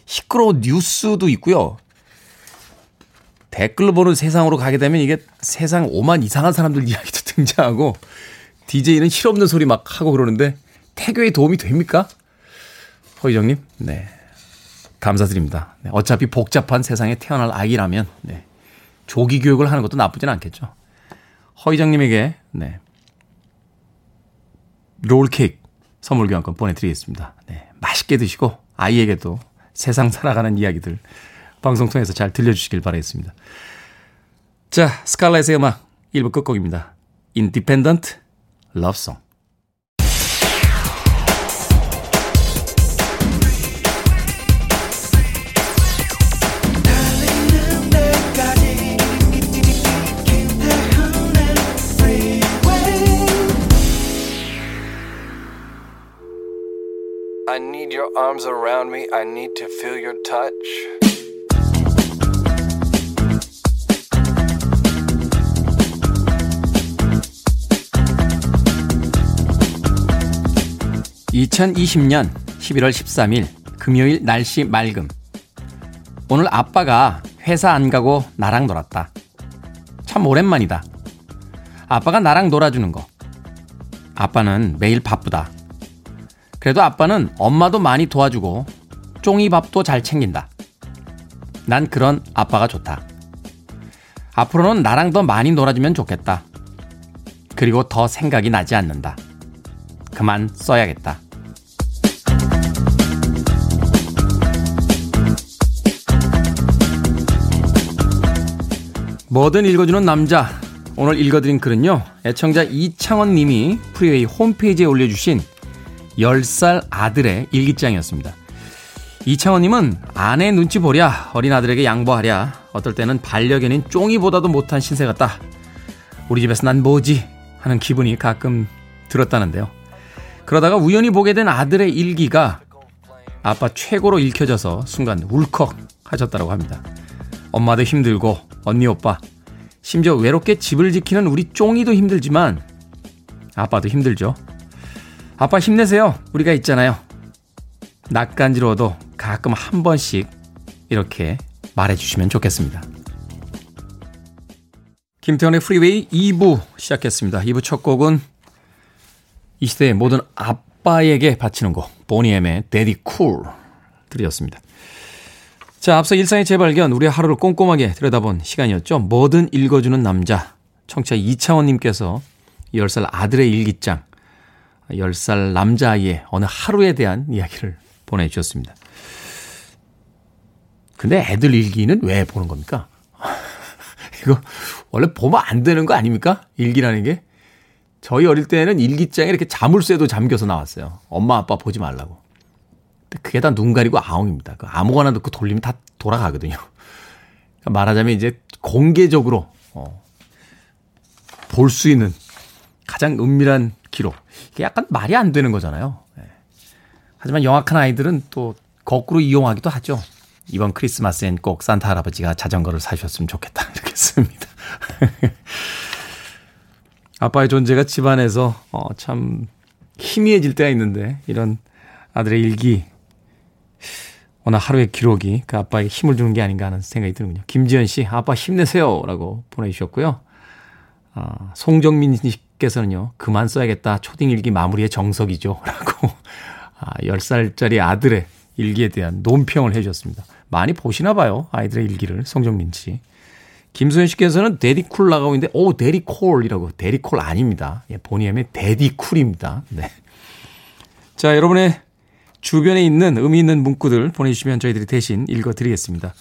시끄러운 0.04 0.60
뉴스도 0.60 1.28
있고요. 1.30 1.76
댓글로 3.50 3.94
보는 3.94 4.14
세상으로 4.14 4.56
가게 4.58 4.78
되면 4.78 5.00
이게 5.00 5.18
세상 5.40 5.88
오만 5.90 6.22
이상한 6.22 6.52
사람들 6.52 6.88
이야기도 6.88 7.18
등장하고 7.34 7.96
DJ는 8.66 9.08
실없는 9.08 9.46
소리 9.46 9.64
막 9.64 10.00
하고 10.00 10.12
그러는데 10.12 10.56
태교에 10.94 11.30
도움이 11.30 11.56
됩니까? 11.56 12.08
허희정님, 13.22 13.58
네. 13.78 14.08
감사드립니다. 15.00 15.76
네, 15.82 15.90
어차피 15.92 16.26
복잡한 16.26 16.82
세상에 16.82 17.14
태어날 17.16 17.52
아이라면 17.52 18.06
네, 18.22 18.44
조기 19.06 19.40
교육을 19.40 19.70
하는 19.70 19.82
것도 19.82 19.96
나쁘진 19.96 20.28
않겠죠. 20.28 20.74
허희정님에게 21.64 22.34
네, 22.52 22.80
롤케이크 25.02 25.58
선물 26.00 26.26
교환권 26.28 26.54
보내드리겠습니다. 26.54 27.34
네, 27.46 27.68
맛있게 27.80 28.16
드시고 28.16 28.58
아이에게도 28.76 29.38
세상 29.74 30.10
살아가는 30.10 30.56
이야기들 30.58 30.98
방송 31.62 31.88
통해서 31.88 32.12
잘 32.12 32.32
들려주시길 32.32 32.80
바라겠습니다. 32.80 33.34
자, 34.70 34.88
스칼렛의 35.04 35.56
음악 35.56 35.86
1부 36.14 36.32
끝곡입니다. 36.32 36.94
달리 37.34 38.25
는 47.48 47.88
데까지 47.88 48.96
김태훈의 50.26 51.40
Freeway. 51.96 53.00
I 57.48 57.58
need 57.58 57.94
your 57.94 58.10
arms 58.14 58.44
around 58.44 58.90
me. 58.92 59.08
I 59.10 59.24
need 59.24 59.56
to 59.56 59.68
feel 59.80 59.96
your 59.96 60.16
touch. 60.22 60.52
2020년 71.36 72.30
11월 72.60 72.90
13일 72.90 73.46
금요일 73.78 74.24
날씨 74.24 74.64
맑음. 74.64 75.06
오늘 76.30 76.46
아빠가 76.50 77.22
회사 77.42 77.72
안 77.72 77.90
가고 77.90 78.24
나랑 78.36 78.66
놀았다. 78.66 79.10
참 80.06 80.26
오랜만이다. 80.26 80.82
아빠가 81.88 82.20
나랑 82.20 82.48
놀아주는 82.48 82.90
거. 82.90 83.06
아빠는 84.14 84.76
매일 84.78 85.00
바쁘다. 85.00 85.50
그래도 86.58 86.82
아빠는 86.82 87.28
엄마도 87.38 87.80
많이 87.80 88.06
도와주고 88.06 88.64
쫑이밥도 89.20 89.82
잘 89.82 90.02
챙긴다. 90.02 90.48
난 91.66 91.86
그런 91.88 92.24
아빠가 92.32 92.66
좋다. 92.66 93.02
앞으로는 94.34 94.82
나랑 94.82 95.10
더 95.10 95.22
많이 95.22 95.52
놀아주면 95.52 95.92
좋겠다. 95.92 96.44
그리고 97.54 97.82
더 97.82 98.08
생각이 98.08 98.48
나지 98.48 98.74
않는다. 98.74 99.16
그만 100.14 100.48
써야겠다. 100.50 101.25
뭐든 109.28 109.64
읽어주는 109.66 110.04
남자. 110.04 110.48
오늘 110.94 111.18
읽어드린 111.18 111.58
글은요. 111.58 112.00
애청자 112.24 112.62
이창원 112.62 113.34
님이 113.34 113.78
프리웨이 113.92 114.24
홈페이지에 114.24 114.86
올려주신 114.86 115.42
10살 116.16 116.86
아들의 116.90 117.48
일기장이었습니다. 117.50 118.32
이창원 119.26 119.62
님은 119.62 119.96
아내 120.14 120.52
눈치 120.52 120.78
보랴, 120.78 121.32
어린 121.34 121.52
아들에게 121.52 121.84
양보하랴, 121.84 122.52
어떨 122.72 122.94
때는 122.94 123.20
반려견인 123.20 123.84
쫑이보다도 123.88 124.46
못한 124.46 124.78
신세 124.78 125.04
같다. 125.06 125.40
우리 126.28 126.40
집에서 126.40 126.62
난 126.64 126.82
뭐지? 126.82 127.24
하는 127.58 127.80
기분이 127.80 128.16
가끔 128.16 128.68
들었다는데요. 129.08 129.68
그러다가 130.44 130.76
우연히 130.76 131.10
보게 131.10 131.32
된 131.32 131.48
아들의 131.48 131.90
일기가 131.92 132.60
아빠 133.42 133.68
최고로 133.68 134.20
읽혀져서 134.20 134.84
순간 134.86 135.20
울컥 135.28 135.76
하셨다고 136.04 136.52
합니다. 136.52 136.80
엄마도 137.56 137.84
힘들고 137.84 138.38
언니 138.66 138.86
오빠 138.86 139.18
심지어 139.80 140.14
외롭게 140.14 140.56
집을 140.56 140.92
지키는 140.92 141.26
우리 141.26 141.44
쫑이도 141.54 141.94
힘들지만 141.94 142.62
아빠도 143.54 143.88
힘들죠. 143.88 144.34
아빠 145.38 145.58
힘내세요. 145.58 146.18
우리가 146.34 146.52
있잖아요. 146.52 146.98
낯간지러워도 148.10 148.96
가끔 149.16 149.54
한 149.54 149.82
번씩 149.82 150.28
이렇게 150.90 151.38
말해주시면 151.76 152.28
좋겠습니다. 152.28 152.82
김태훈의 155.22 155.60
프리웨이 155.60 156.08
2부 156.08 156.60
시작했습니다. 156.76 157.40
2부 157.40 157.64
첫 157.64 157.82
곡은 157.82 158.20
이 159.60 159.66
시대의 159.66 159.94
모든 159.94 160.20
아빠에게 160.34 161.38
바치는 161.38 161.72
곡 161.72 162.06
Boney 162.06 162.42
M의 162.42 162.64
Daddy 162.68 162.96
Cool 163.02 163.44
들으셨습니다. 164.10 164.60
자, 165.86 165.98
앞서 165.98 166.16
일상의 166.16 166.44
재발견, 166.44 166.90
우리의 166.90 167.08
하루를 167.12 167.36
꼼꼼하게 167.36 167.92
들여다본 167.92 168.40
시간이었죠. 168.42 168.98
뭐든 168.98 169.50
읽어주는 169.52 170.02
남자. 170.02 170.56
청취자 170.88 171.14
이창원님께서 171.14 172.20
10살 172.74 173.08
아들의 173.08 173.48
일기장, 173.48 174.02
10살 174.90 175.52
남자아이의 175.52 176.24
어느 176.30 176.44
하루에 176.48 176.94
대한 176.94 177.26
이야기를 177.30 177.76
보내주셨습니다. 178.04 178.74
근데 180.96 181.24
애들 181.30 181.54
일기는 181.54 182.00
왜 182.02 182.24
보는 182.24 182.48
겁니까? 182.48 182.88
이거 184.24 184.40
원래 184.90 185.14
보면 185.14 185.40
안 185.44 185.62
되는 185.62 185.86
거 185.86 185.94
아닙니까? 185.94 186.40
일기라는 186.56 187.04
게. 187.04 187.22
저희 188.00 188.26
어릴 188.26 188.46
때는 188.46 188.80
일기장에 188.80 189.28
이렇게 189.28 189.44
자물쇠도 189.44 190.08
잠겨서 190.08 190.46
나왔어요. 190.46 190.98
엄마 191.08 191.36
아빠 191.36 191.54
보지 191.54 191.78
말라고. 191.78 192.25
그게 193.22 193.40
다 193.40 193.50
눈 193.50 193.72
가리고 193.72 193.98
아웅입니다. 193.98 194.56
그 194.56 194.66
아무거나 194.68 195.10
넣고 195.12 195.30
돌리면 195.30 195.60
다 195.60 195.74
돌아가거든요. 195.98 196.56
그러니까 197.60 197.70
말하자면 197.70 198.14
이제 198.14 198.40
공개적으로 198.60 199.48
어, 199.74 200.02
볼 201.48 201.70
수 201.70 201.88
있는 201.88 202.12
가장 202.86 203.18
은밀한 203.18 203.72
기록. 203.90 204.14
이게 204.52 204.62
약간 204.64 204.86
말이 204.90 205.16
안 205.16 205.32
되는 205.32 205.50
거잖아요. 205.52 205.98
예. 206.18 206.22
하지만 207.18 207.42
영악한 207.44 207.76
아이들은 207.76 208.24
또 208.30 208.54
거꾸로 208.84 209.20
이용하기도 209.20 209.68
하죠. 209.70 210.00
이번 210.52 210.72
크리스마스엔 210.72 211.36
꼭 211.38 211.62
산타 211.62 211.88
할아버지가 211.88 212.34
자전거를 212.34 212.78
사주셨으면 212.78 213.26
좋겠다. 213.28 213.66
이렇게 213.74 213.94
씁니다. 213.96 214.46
아빠의 217.18 217.48
존재가 217.48 217.84
집안에서 217.84 218.54
어, 218.72 218.92
참 218.96 219.46
희미해질 219.98 220.54
때가 220.54 220.68
있는데 220.70 221.18
이런 221.26 221.58
아들의 222.12 222.40
일기 222.40 222.84
오늘 224.48 224.60
하루의 224.60 224.92
기록이 224.92 225.42
그 225.44 225.58
아빠에게 225.58 225.88
힘을 225.88 226.16
주는 226.16 226.32
게 226.32 226.40
아닌가 226.40 226.66
하는 226.66 226.80
생각이 226.80 227.14
드는군요. 227.14 227.42
김지현 227.48 227.86
씨, 227.86 228.06
아빠 228.08 228.32
힘내세요. 228.32 229.02
라고 229.04 229.42
보내주셨고요. 229.50 230.20
아, 231.14 231.52
송정민 231.54 232.14
씨께서는요, 232.14 233.10
그만 233.16 233.48
써야겠다. 233.48 233.98
초딩 233.98 234.30
일기 234.30 234.52
마무리의 234.52 234.88
정석이죠. 234.88 235.60
라고, 235.66 236.08
아, 236.78 236.92
10살짜리 237.02 237.80
아들의 237.80 238.26
일기에 238.56 238.88
대한 238.88 239.20
논평을 239.24 239.74
해주셨습니다. 239.74 240.24
많이 240.48 240.74
보시나 240.74 241.12
봐요. 241.12 241.48
아이들의 241.50 241.84
일기를. 241.86 242.24
송정민 242.24 242.70
씨. 242.72 243.00
김소연 243.72 244.06
씨께서는 244.06 244.60
데디쿨 244.60 245.10
나가고 245.10 245.34
있는데, 245.34 245.48
오, 245.54 245.76
데디콜이라고. 245.76 246.70
데디콜 246.76 247.18
아닙니다. 247.18 247.82
예, 247.90 247.96
본의함에 247.96 248.50
데디쿨입니다. 248.52 249.64
네. 249.70 249.90
자, 251.16 251.34
여러분의 251.34 251.80
주변에 252.40 252.84
있는 252.84 253.18
의미 253.18 253.40
있는 253.40 253.62
문구들 253.62 254.12
보내주시면 254.12 254.60
저희들이 254.60 254.86
대신 254.86 255.26
읽어드리겠습니다. 255.28 256.14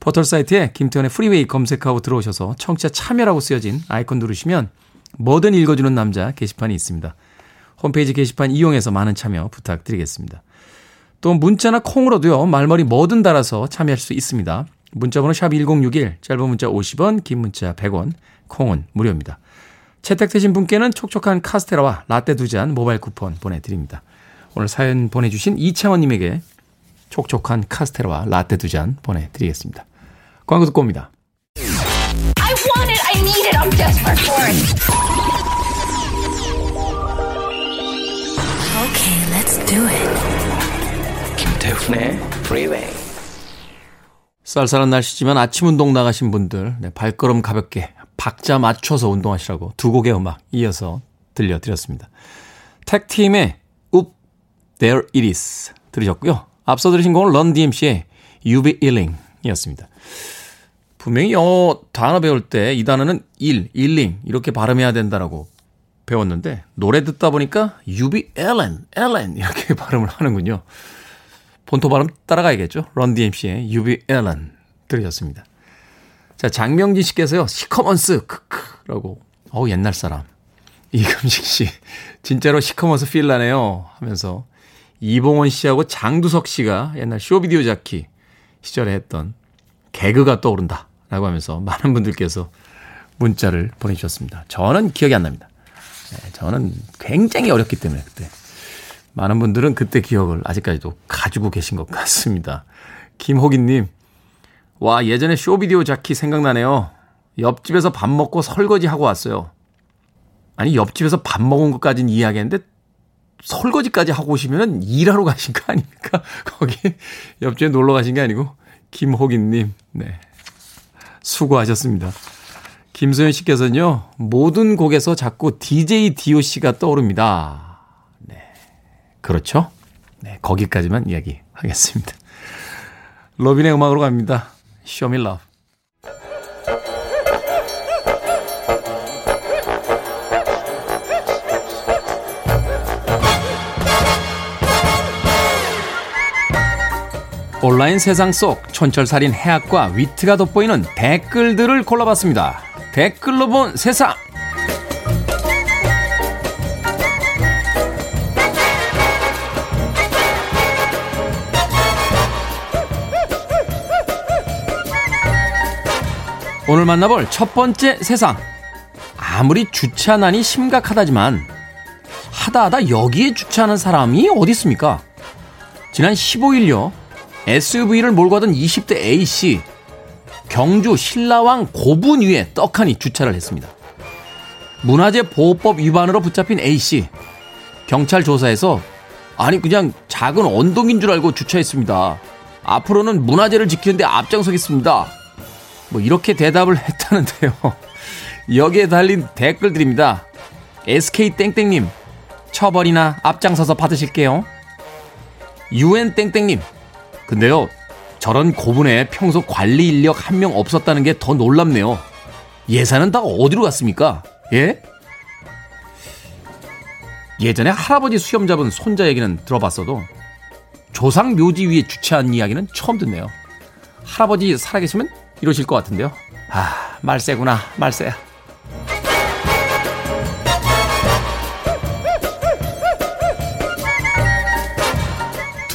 포털 0.00 0.24
사이트에 0.24 0.70
김태훈의 0.72 1.10
프리웨이 1.10 1.46
검색하고 1.46 2.00
들어오셔서 2.00 2.54
청취자 2.58 2.90
참여라고 2.90 3.40
쓰여진 3.40 3.80
아이콘 3.88 4.18
누르시면 4.18 4.68
뭐든 5.18 5.54
읽어주는 5.54 5.94
남자 5.94 6.32
게시판이 6.32 6.74
있습니다. 6.74 7.14
홈페이지 7.82 8.12
게시판 8.12 8.50
이용해서 8.50 8.90
많은 8.90 9.14
참여 9.14 9.48
부탁드리겠습니다. 9.48 10.42
또 11.20 11.34
문자나 11.34 11.80
콩으로도요, 11.80 12.46
말머리 12.46 12.84
뭐든 12.84 13.22
달아서 13.22 13.66
참여할 13.68 13.98
수 13.98 14.12
있습니다. 14.12 14.66
문자번호 14.92 15.32
샵 15.32 15.52
1061, 15.52 16.18
짧은 16.20 16.48
문자 16.48 16.68
50원, 16.68 17.24
긴 17.24 17.40
문자 17.40 17.74
100원, 17.74 18.12
콩은 18.48 18.84
무료입니다. 18.92 19.38
채택되신 20.02 20.52
분께는 20.52 20.92
촉촉한 20.92 21.42
카스테라와 21.42 22.04
라떼 22.06 22.36
두 22.36 22.46
잔 22.46 22.74
모바일 22.74 23.00
쿠폰 23.00 23.34
보내드립니다. 23.34 24.02
오늘 24.56 24.68
사연 24.68 25.08
보내주신 25.10 25.58
이창원님에게 25.58 26.40
촉촉한 27.10 27.64
카스테라와 27.68 28.24
라떼 28.28 28.56
두 28.56 28.68
잔 28.68 28.96
보내드리겠습니다. 29.02 29.84
광고 30.46 30.64
듣고 30.64 30.80
옵니다. 30.80 31.10
I 32.40 32.54
want 32.54 32.90
it. 32.90 33.00
I 33.14 33.20
need 33.20 33.46
it. 33.46 33.56
I'm 33.58 33.70
desperate 33.76 34.20
for 34.24 34.42
it. 34.48 34.56
Okay, 38.86 39.18
let's 39.30 39.58
do 39.66 39.86
it. 39.86 41.36
김태훈의 41.36 42.16
Freeway. 42.46 42.86
쌀쌀한 44.44 44.88
날씨지만 44.90 45.36
아침 45.36 45.66
운동 45.68 45.92
나가신 45.92 46.30
분들 46.30 46.76
네, 46.80 46.90
발걸음 46.90 47.42
가볍게 47.42 47.90
박자 48.16 48.58
맞춰서 48.58 49.08
운동하시라고 49.10 49.74
두 49.76 49.92
곡의 49.92 50.14
음악 50.14 50.38
이어서 50.52 51.02
들려드렸습니다. 51.34 52.08
택팀의 52.86 53.56
There 54.78 55.02
It 55.14 55.26
Is 55.26 55.72
들으셨고요. 55.92 56.46
앞서 56.64 56.90
들으신 56.90 57.12
곡은 57.12 57.32
런 57.32 57.52
DMC의 57.52 58.04
You 58.44 58.62
Be 58.62 58.78
Illing 58.82 59.16
이었습니다. 59.44 59.88
분명히 60.98 61.32
영어 61.32 61.80
단어 61.92 62.20
배울 62.20 62.40
때 62.42 62.74
이 62.74 62.84
단어는 62.84 63.22
일, 63.38 63.68
일링 63.72 64.18
이렇게 64.24 64.50
발음해야 64.50 64.92
된다라고 64.92 65.46
배웠는데 66.04 66.64
노래 66.74 67.04
듣다 67.04 67.30
보니까 67.30 67.78
You 67.86 68.10
Be 68.10 68.30
Ellen, 68.36 68.86
Ellen 68.96 69.36
이렇게 69.36 69.74
발음을 69.74 70.08
하는군요. 70.08 70.62
본토 71.64 71.88
발음 71.88 72.06
따라가야겠죠. 72.26 72.86
런 72.94 73.14
DMC의 73.14 73.66
You 73.74 73.84
Be 73.84 73.98
Ellen 74.08 74.52
들으셨습니다. 74.88 75.44
자, 76.36 76.48
장명진 76.48 77.02
씨께서요, 77.02 77.46
시커먼스, 77.46 78.26
크크라고. 78.26 79.20
어우, 79.50 79.68
옛날 79.70 79.94
사람. 79.94 80.22
이금식 80.92 81.44
씨, 81.44 81.68
진짜로 82.22 82.60
시커먼스 82.60 83.10
필 83.10 83.26
나네요. 83.26 83.86
하면서 83.94 84.46
이봉원 85.00 85.50
씨하고 85.50 85.84
장두석 85.84 86.46
씨가 86.46 86.94
옛날 86.96 87.20
쇼비디오 87.20 87.62
자키 87.62 88.06
시절에 88.62 88.92
했던 88.92 89.34
개그가 89.92 90.40
떠오른다. 90.40 90.88
라고 91.08 91.26
하면서 91.26 91.60
많은 91.60 91.94
분들께서 91.94 92.50
문자를 93.18 93.70
보내주셨습니다. 93.78 94.44
저는 94.48 94.90
기억이 94.92 95.14
안 95.14 95.22
납니다. 95.22 95.48
네, 96.10 96.32
저는 96.32 96.72
굉장히 96.98 97.50
어렸기 97.50 97.76
때문에 97.76 98.02
그때. 98.04 98.28
많은 99.12 99.38
분들은 99.38 99.74
그때 99.74 100.00
기억을 100.00 100.42
아직까지도 100.44 100.98
가지고 101.08 101.50
계신 101.50 101.76
것 101.76 101.86
같습니다. 101.86 102.64
김호기님, 103.18 103.86
와, 104.78 105.06
예전에 105.06 105.36
쇼비디오 105.36 105.84
자키 105.84 106.14
생각나네요. 106.14 106.90
옆집에서 107.38 107.92
밥 107.92 108.10
먹고 108.10 108.42
설거지 108.42 108.86
하고 108.86 109.04
왔어요. 109.04 109.50
아니, 110.56 110.76
옆집에서 110.76 111.22
밥 111.22 111.40
먹은 111.40 111.70
것까지는 111.70 112.10
이해하겠는데, 112.10 112.58
설거지까지 113.42 114.12
하고 114.12 114.32
오시면 114.32 114.82
일하러 114.82 115.24
가신 115.24 115.52
거 115.52 115.62
아닙니까? 115.66 116.22
거기 116.44 116.76
옆집에 117.42 117.70
놀러 117.70 117.92
가신 117.92 118.14
게 118.14 118.20
아니고, 118.20 118.50
김호기님, 118.90 119.74
네. 119.92 120.20
수고하셨습니다. 121.22 122.12
김소연 122.92 123.32
씨께서는요, 123.32 124.10
모든 124.16 124.76
곡에서 124.76 125.14
자꾸 125.14 125.58
DJ 125.58 126.14
DOC가 126.14 126.78
떠오릅니다. 126.78 127.80
네. 128.18 128.42
그렇죠? 129.20 129.70
네, 130.20 130.38
거기까지만 130.40 131.08
이야기하겠습니다. 131.08 132.12
로빈의 133.36 133.74
음악으로 133.74 134.00
갑니다. 134.00 134.48
Show 134.86 135.14
me 135.14 135.20
love. 135.20 135.55
온라인 147.68 147.98
세상 147.98 148.30
속 148.30 148.72
촌철살인 148.72 149.34
해학과 149.34 149.86
위트가 149.86 150.36
돋보이는 150.36 150.84
댓글들을 150.94 151.82
골라봤습니다. 151.82 152.60
댓글로 152.92 153.48
본 153.48 153.76
세상! 153.76 154.14
오늘 166.68 166.84
만나볼 166.84 167.26
첫 167.30 167.52
번째 167.52 167.98
세상. 168.00 168.36
아무리 169.16 169.68
주차난이 169.72 170.44
심각하다지만 170.44 171.40
하다 172.30 172.66
하다 172.66 172.88
여기에 172.88 173.34
주차하는 173.34 173.76
사람이 173.76 174.28
어디 174.36 174.52
있습니까? 174.52 175.00
지난 175.90 176.12
15일요. 176.12 177.05
SUV를 177.46 178.12
몰고 178.12 178.34
가던 178.34 178.52
20대 178.52 178.96
A씨 178.96 179.60
경주 180.48 180.96
신라왕 180.96 181.68
고분 181.72 182.22
위에 182.22 182.50
떡하니 182.54 182.96
주차를 182.96 183.34
했습니다. 183.34 183.68
문화재 184.82 185.22
보호법 185.22 185.78
위반으로 185.78 186.20
붙잡힌 186.20 186.60
A씨 186.60 187.08
경찰 187.86 188.24
조사에서 188.24 188.80
아니 189.36 189.60
그냥 189.60 189.92
작은 190.08 190.44
언덕인 190.44 191.00
줄 191.00 191.10
알고 191.10 191.32
주차했습니다. 191.32 192.20
앞으로는 192.64 193.24
문화재를 193.24 193.68
지키는데 193.68 194.04
앞장서겠습니다. 194.04 195.06
뭐 195.90 196.00
이렇게 196.00 196.34
대답을 196.34 196.76
했다는데요. 196.76 197.52
여기에 198.54 198.88
달린 198.88 199.26
댓글들입니다. 199.34 200.24
SK 200.86 201.30
땡땡님 201.30 201.88
처벌이나 202.50 203.18
앞장서서 203.22 203.74
받으실게요. 203.74 204.44
UN 205.72 206.14
땡땡님 206.14 206.60
근데요 207.26 207.68
저런 208.18 208.52
고분에 208.52 209.08
평소 209.08 209.42
관리 209.42 209.88
인력 209.88 210.28
한 210.28 210.38
명 210.38 210.56
없었다는 210.56 211.02
게 211.02 211.14
더 211.18 211.34
놀랍네요. 211.34 211.98
예산은 212.68 213.10
다 213.12 213.20
어디로 213.20 213.62
갔습니까? 213.62 214.22
예? 214.52 214.82
예전에 217.40 217.70
할아버지 217.70 218.18
수염 218.18 218.46
잡은 218.46 218.70
손자 218.70 219.06
얘기는 219.06 219.38
들어봤어도 219.44 220.02
조상 220.92 221.36
묘지 221.36 221.66
위에 221.66 221.86
주차한 221.86 222.32
이야기는 222.34 222.68
처음 222.74 222.98
듣네요. 222.98 223.28
할아버지 224.04 224.56
살아계시면 224.56 225.08
이러실 225.42 225.66
것 225.66 225.76
같은데요. 225.76 226.10
아, 226.50 226.96
말세구나, 227.02 227.58
말세야. 227.76 228.16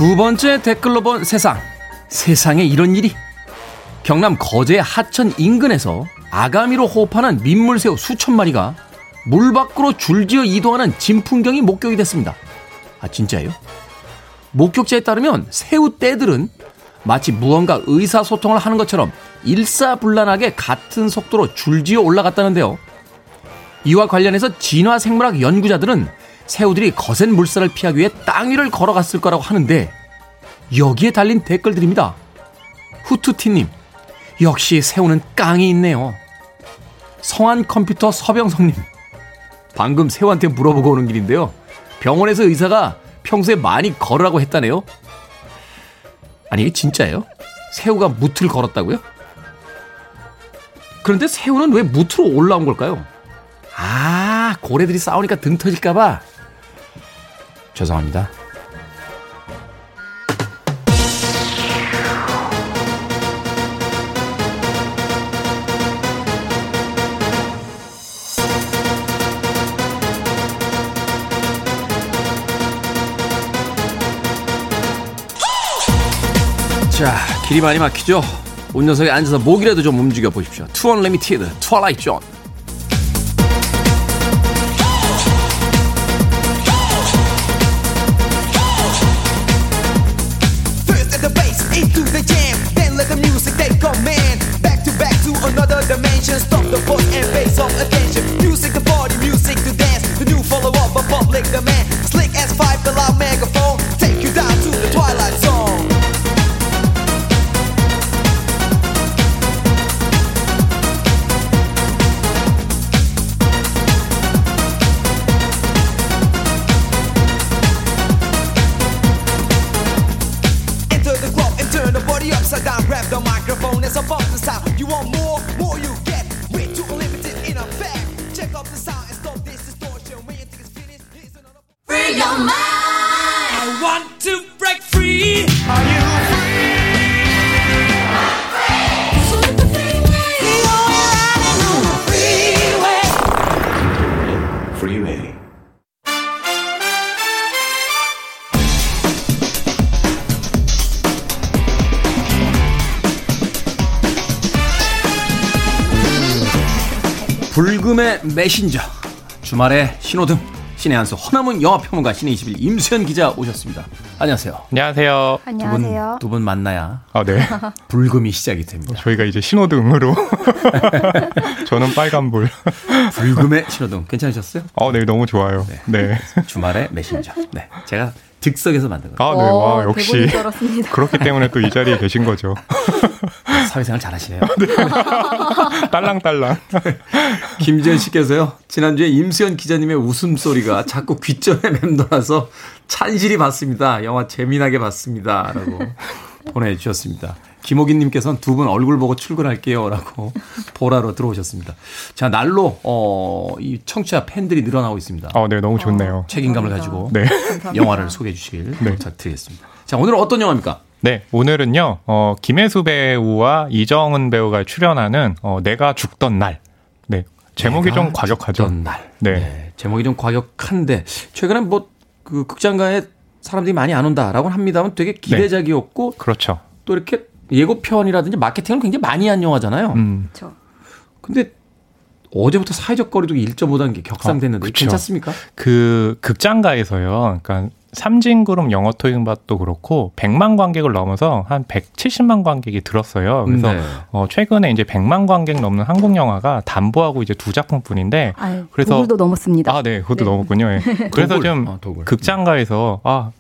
두두 0.02 0.16
번째 0.16 0.64
댓글로 0.64 1.02
본 1.02 1.24
세상. 1.24 1.60
세상에 2.08 2.64
이런 2.64 2.96
일이. 2.96 3.14
경남 4.02 4.36
거제 4.40 4.80
하천 4.80 5.32
인근에서 5.38 6.08
아가미로 6.32 6.88
호흡하는 6.88 7.40
민물새우 7.44 7.98
수천 7.98 8.36
마리가 8.36 8.74
물 9.28 9.54
밖으로 9.54 9.96
줄지어 9.96 10.44
이동하는 10.44 10.98
진풍경이 10.98 11.62
목격이 11.62 11.98
됐습니다. 11.98 12.34
아, 13.00 13.10
진짜예요? 13.10 13.52
목격자에 14.54 15.02
따르면 15.02 15.46
새우 15.52 15.96
떼들은 16.00 16.50
마치 17.04 17.32
무언가 17.32 17.80
의사소통을 17.86 18.58
하는 18.58 18.80
것처럼 18.80 19.12
일사불란하게 19.44 20.56
같은 20.56 21.10
속도로 21.10 21.54
줄지어 21.54 22.02
올라갔다는데요. 22.02 22.80
이와 23.84 24.08
관련해서 24.08 24.58
진화생물학 24.58 25.42
연구자들은 25.42 26.21
새우들이 26.52 26.92
거센 26.92 27.34
물살을 27.34 27.70
피하기 27.70 27.98
위해 27.98 28.10
땅 28.26 28.52
위를 28.52 28.70
걸어갔을 28.70 29.22
거라고 29.22 29.42
하는데 29.42 29.90
여기에 30.76 31.12
달린 31.12 31.46
댓글들입니다. 31.46 32.14
후투티님, 33.06 33.70
역시 34.42 34.82
새우는 34.82 35.22
깡이 35.38 35.70
있네요. 35.70 36.14
성한 37.22 37.68
컴퓨터 37.68 38.12
서병성님, 38.12 38.76
방금 39.78 40.10
새우한테 40.10 40.50
물어보고 40.50 40.92
오는 40.92 41.08
길인데요. 41.08 41.54
병원에서 42.02 42.44
의사가 42.44 42.98
평소에 43.24 43.56
많이 43.56 43.98
걸으라고 43.98 44.42
했다네요. 44.42 44.84
아니, 46.50 46.64
이게 46.64 46.74
진짜예요? 46.74 47.24
새우가 47.76 48.10
무트를 48.10 48.52
걸었다고요? 48.52 49.00
그런데 51.02 51.30
새우는 51.30 51.72
왜 51.72 51.82
무트로 51.82 52.28
올라온 52.28 52.66
걸까요? 52.66 53.02
아, 53.78 54.58
고래들이 54.60 54.98
싸우니까 54.98 55.36
등 55.36 55.58
터질까봐. 55.58 56.32
죄송합니다. 57.74 58.30
자, 77.02 77.16
길이 77.48 77.62
많이 77.62 77.80
막히죠? 77.80 78.22
운전석에 78.76 79.10
앉아서 79.10 79.40
목이라도 79.40 79.82
좀 79.82 79.98
움직여 80.00 80.30
보십시오. 80.30 80.68
투원 80.72 81.02
리미티드, 81.02 81.50
트와라이트 81.60 82.00
존. 82.00 82.20
come 93.82 94.08
in 94.10 94.21
메신저 158.42 158.80
주말에 159.44 159.96
신호등 160.00 160.36
신의 160.76 160.98
한수 160.98 161.14
허남은 161.14 161.62
영화평론가 161.62 162.12
신의 162.12 162.34
21 162.34 162.56
임수현 162.58 163.06
기자 163.06 163.30
오셨습니다. 163.38 163.86
안녕하세요. 164.18 164.58
안녕하세요. 164.72 165.40
안녕하세요. 165.46 166.18
두 166.20 166.28
분 166.28 166.42
만나야 166.42 167.04
아, 167.14 167.24
네. 167.24 167.40
불금이 167.88 168.32
시작이 168.32 168.66
됩니다. 168.66 168.96
저희가 169.04 169.26
이제 169.26 169.42
신호등으로. 169.42 170.16
저는 171.70 171.94
빨간불. 171.94 172.50
불금의 173.14 173.66
신호등 173.70 174.06
괜찮으셨어요? 174.10 174.64
어, 174.74 174.92
네, 174.92 175.06
너무 175.06 175.28
좋아요. 175.28 175.68
네. 175.86 176.18
주말에 176.48 176.88
메신저. 176.90 177.34
네, 177.52 177.68
제가 177.86 178.12
즉석에서 178.40 178.88
만든 178.90 179.16
거. 179.16 179.24
아, 179.24 179.36
네. 179.36 179.44
와, 179.52 179.84
역시. 179.84 180.28
그렇기 180.92 181.20
때문에 181.20 181.50
또 181.50 181.60
이 181.60 181.70
자리에 181.70 182.00
계신 182.00 182.26
거죠. 182.26 182.56
사회생활 183.68 184.00
잘하시네요. 184.00 184.42
딸랑딸랑. 185.92 186.58
김지현 187.60 187.98
씨께서요. 187.98 188.54
지난주에 188.68 189.08
임수현 189.08 189.58
기자님의 189.58 189.96
웃음소리가 189.98 190.86
자꾸 190.86 191.18
귀점에 191.20 191.62
맴돌아서 191.82 192.50
찬실이 192.88 193.38
봤습니다. 193.38 194.04
영화 194.04 194.28
재미나게 194.28 194.80
봤습니다. 194.80 195.52
라고 195.54 195.80
보내주셨습니다. 196.54 197.36
김호긴 197.64 198.00
님께서는 198.00 198.40
두 198.42 198.56
분 198.56 198.68
얼굴 198.68 198.98
보고 198.98 199.16
출근할게요. 199.16 199.90
라고 199.90 200.34
보라로 200.74 201.14
들어오셨습니다. 201.14 201.76
자, 202.16 202.30
날로, 202.30 202.80
어, 202.84 203.50
이 203.60 203.80
청취자 203.86 204.26
팬들이 204.26 204.64
늘어나고 204.64 204.98
있습니다. 204.98 205.30
어, 205.36 205.48
네, 205.48 205.62
너무 205.62 205.78
좋네요. 205.78 206.26
책임감을 206.28 206.70
가지고 206.72 207.12
네. 207.14 207.26
영화를 207.76 208.10
소개해 208.10 208.34
주시길 208.34 208.76
네. 208.80 208.96
부탁드리겠습니다. 208.96 209.68
자, 209.86 209.98
오늘은 209.98 210.18
어떤 210.18 210.42
영화입니까? 210.42 210.82
네, 211.02 211.24
오늘은요, 211.32 212.00
어, 212.06 212.36
김혜수 212.42 212.84
배우와 212.84 213.68
이정은 213.72 214.30
배우가 214.30 214.64
출연하는, 214.64 215.36
어, 215.42 215.60
내가 215.64 215.94
죽던 215.94 216.40
날. 216.40 216.60
네. 217.08 217.26
제목이 217.56 217.90
내가 217.90 217.96
좀 217.96 218.14
과격하죠. 218.14 218.64
죽던 218.64 218.84
날. 218.84 219.12
네. 219.20 219.74
제목이 219.78 220.04
좀 220.04 220.16
과격한데 220.16 221.04
최근에 221.34 221.62
뭐 221.62 221.92
그 222.32 222.46
극장가에 222.46 223.02
사람들이 223.42 223.74
많이 223.74 223.94
안 223.94 224.06
온다라고 224.06 224.48
합니다만 224.48 224.96
되게 224.96 225.12
기대작이었고 225.12 226.12
그렇죠. 226.12 226.60
또 226.86 226.94
이렇게 226.94 227.26
예고편이라든지 227.52 228.38
마케팅을 228.38 228.80
굉장히 228.80 229.02
많이 229.02 229.28
한 229.28 229.44
영화잖아요. 229.44 229.92
음. 229.98 230.30
그렇죠. 230.32 230.54
근데 231.20 231.52
어제부터 232.34 232.74
사회적 232.74 233.12
거리두기 233.12 233.46
1.5단계 233.46 234.02
격상됐는데 234.04 234.64
어, 234.64 234.68
그쵸. 234.68 234.86
괜찮습니까? 234.86 235.34
그 235.56 236.18
극장가에서요. 236.22 237.42
그러니까 237.44 237.76
삼진그룹 237.94 238.72
영어 238.72 238.92
토익맛도 238.92 239.58
그렇고 239.58 240.14
100만 240.16 240.56
관객을 240.58 240.94
넘어서 240.94 241.46
한 241.50 241.64
170만 241.66 242.44
관객이 242.44 242.82
들었어요. 242.82 243.44
그래서 243.46 243.74
네. 243.74 243.82
어, 244.12 244.28
최근에 244.30 244.72
이제 244.72 244.84
100만 244.84 245.28
관객 245.28 245.60
넘는 245.60 245.84
한국 245.84 246.16
영화가 246.16 246.62
담보하고 246.66 247.22
이제 247.22 247.34
두 247.34 247.52
작품뿐인데 247.52 248.34
아유, 248.38 248.66
그래서- 248.72 248.92
도굴도 248.96 249.18
넘었습니다. 249.18 249.76
아, 249.76 249.82
네, 249.82 250.02
그것도 250.02 250.24
네. 250.24 250.32
넘었군요. 250.32 250.66
예. 250.72 250.80
그래서. 251.12 251.42
좀 251.42 251.66
어, 251.68 251.78
도굴. 251.82 252.06
극장가에서 252.06 253.02
아, 253.04 253.32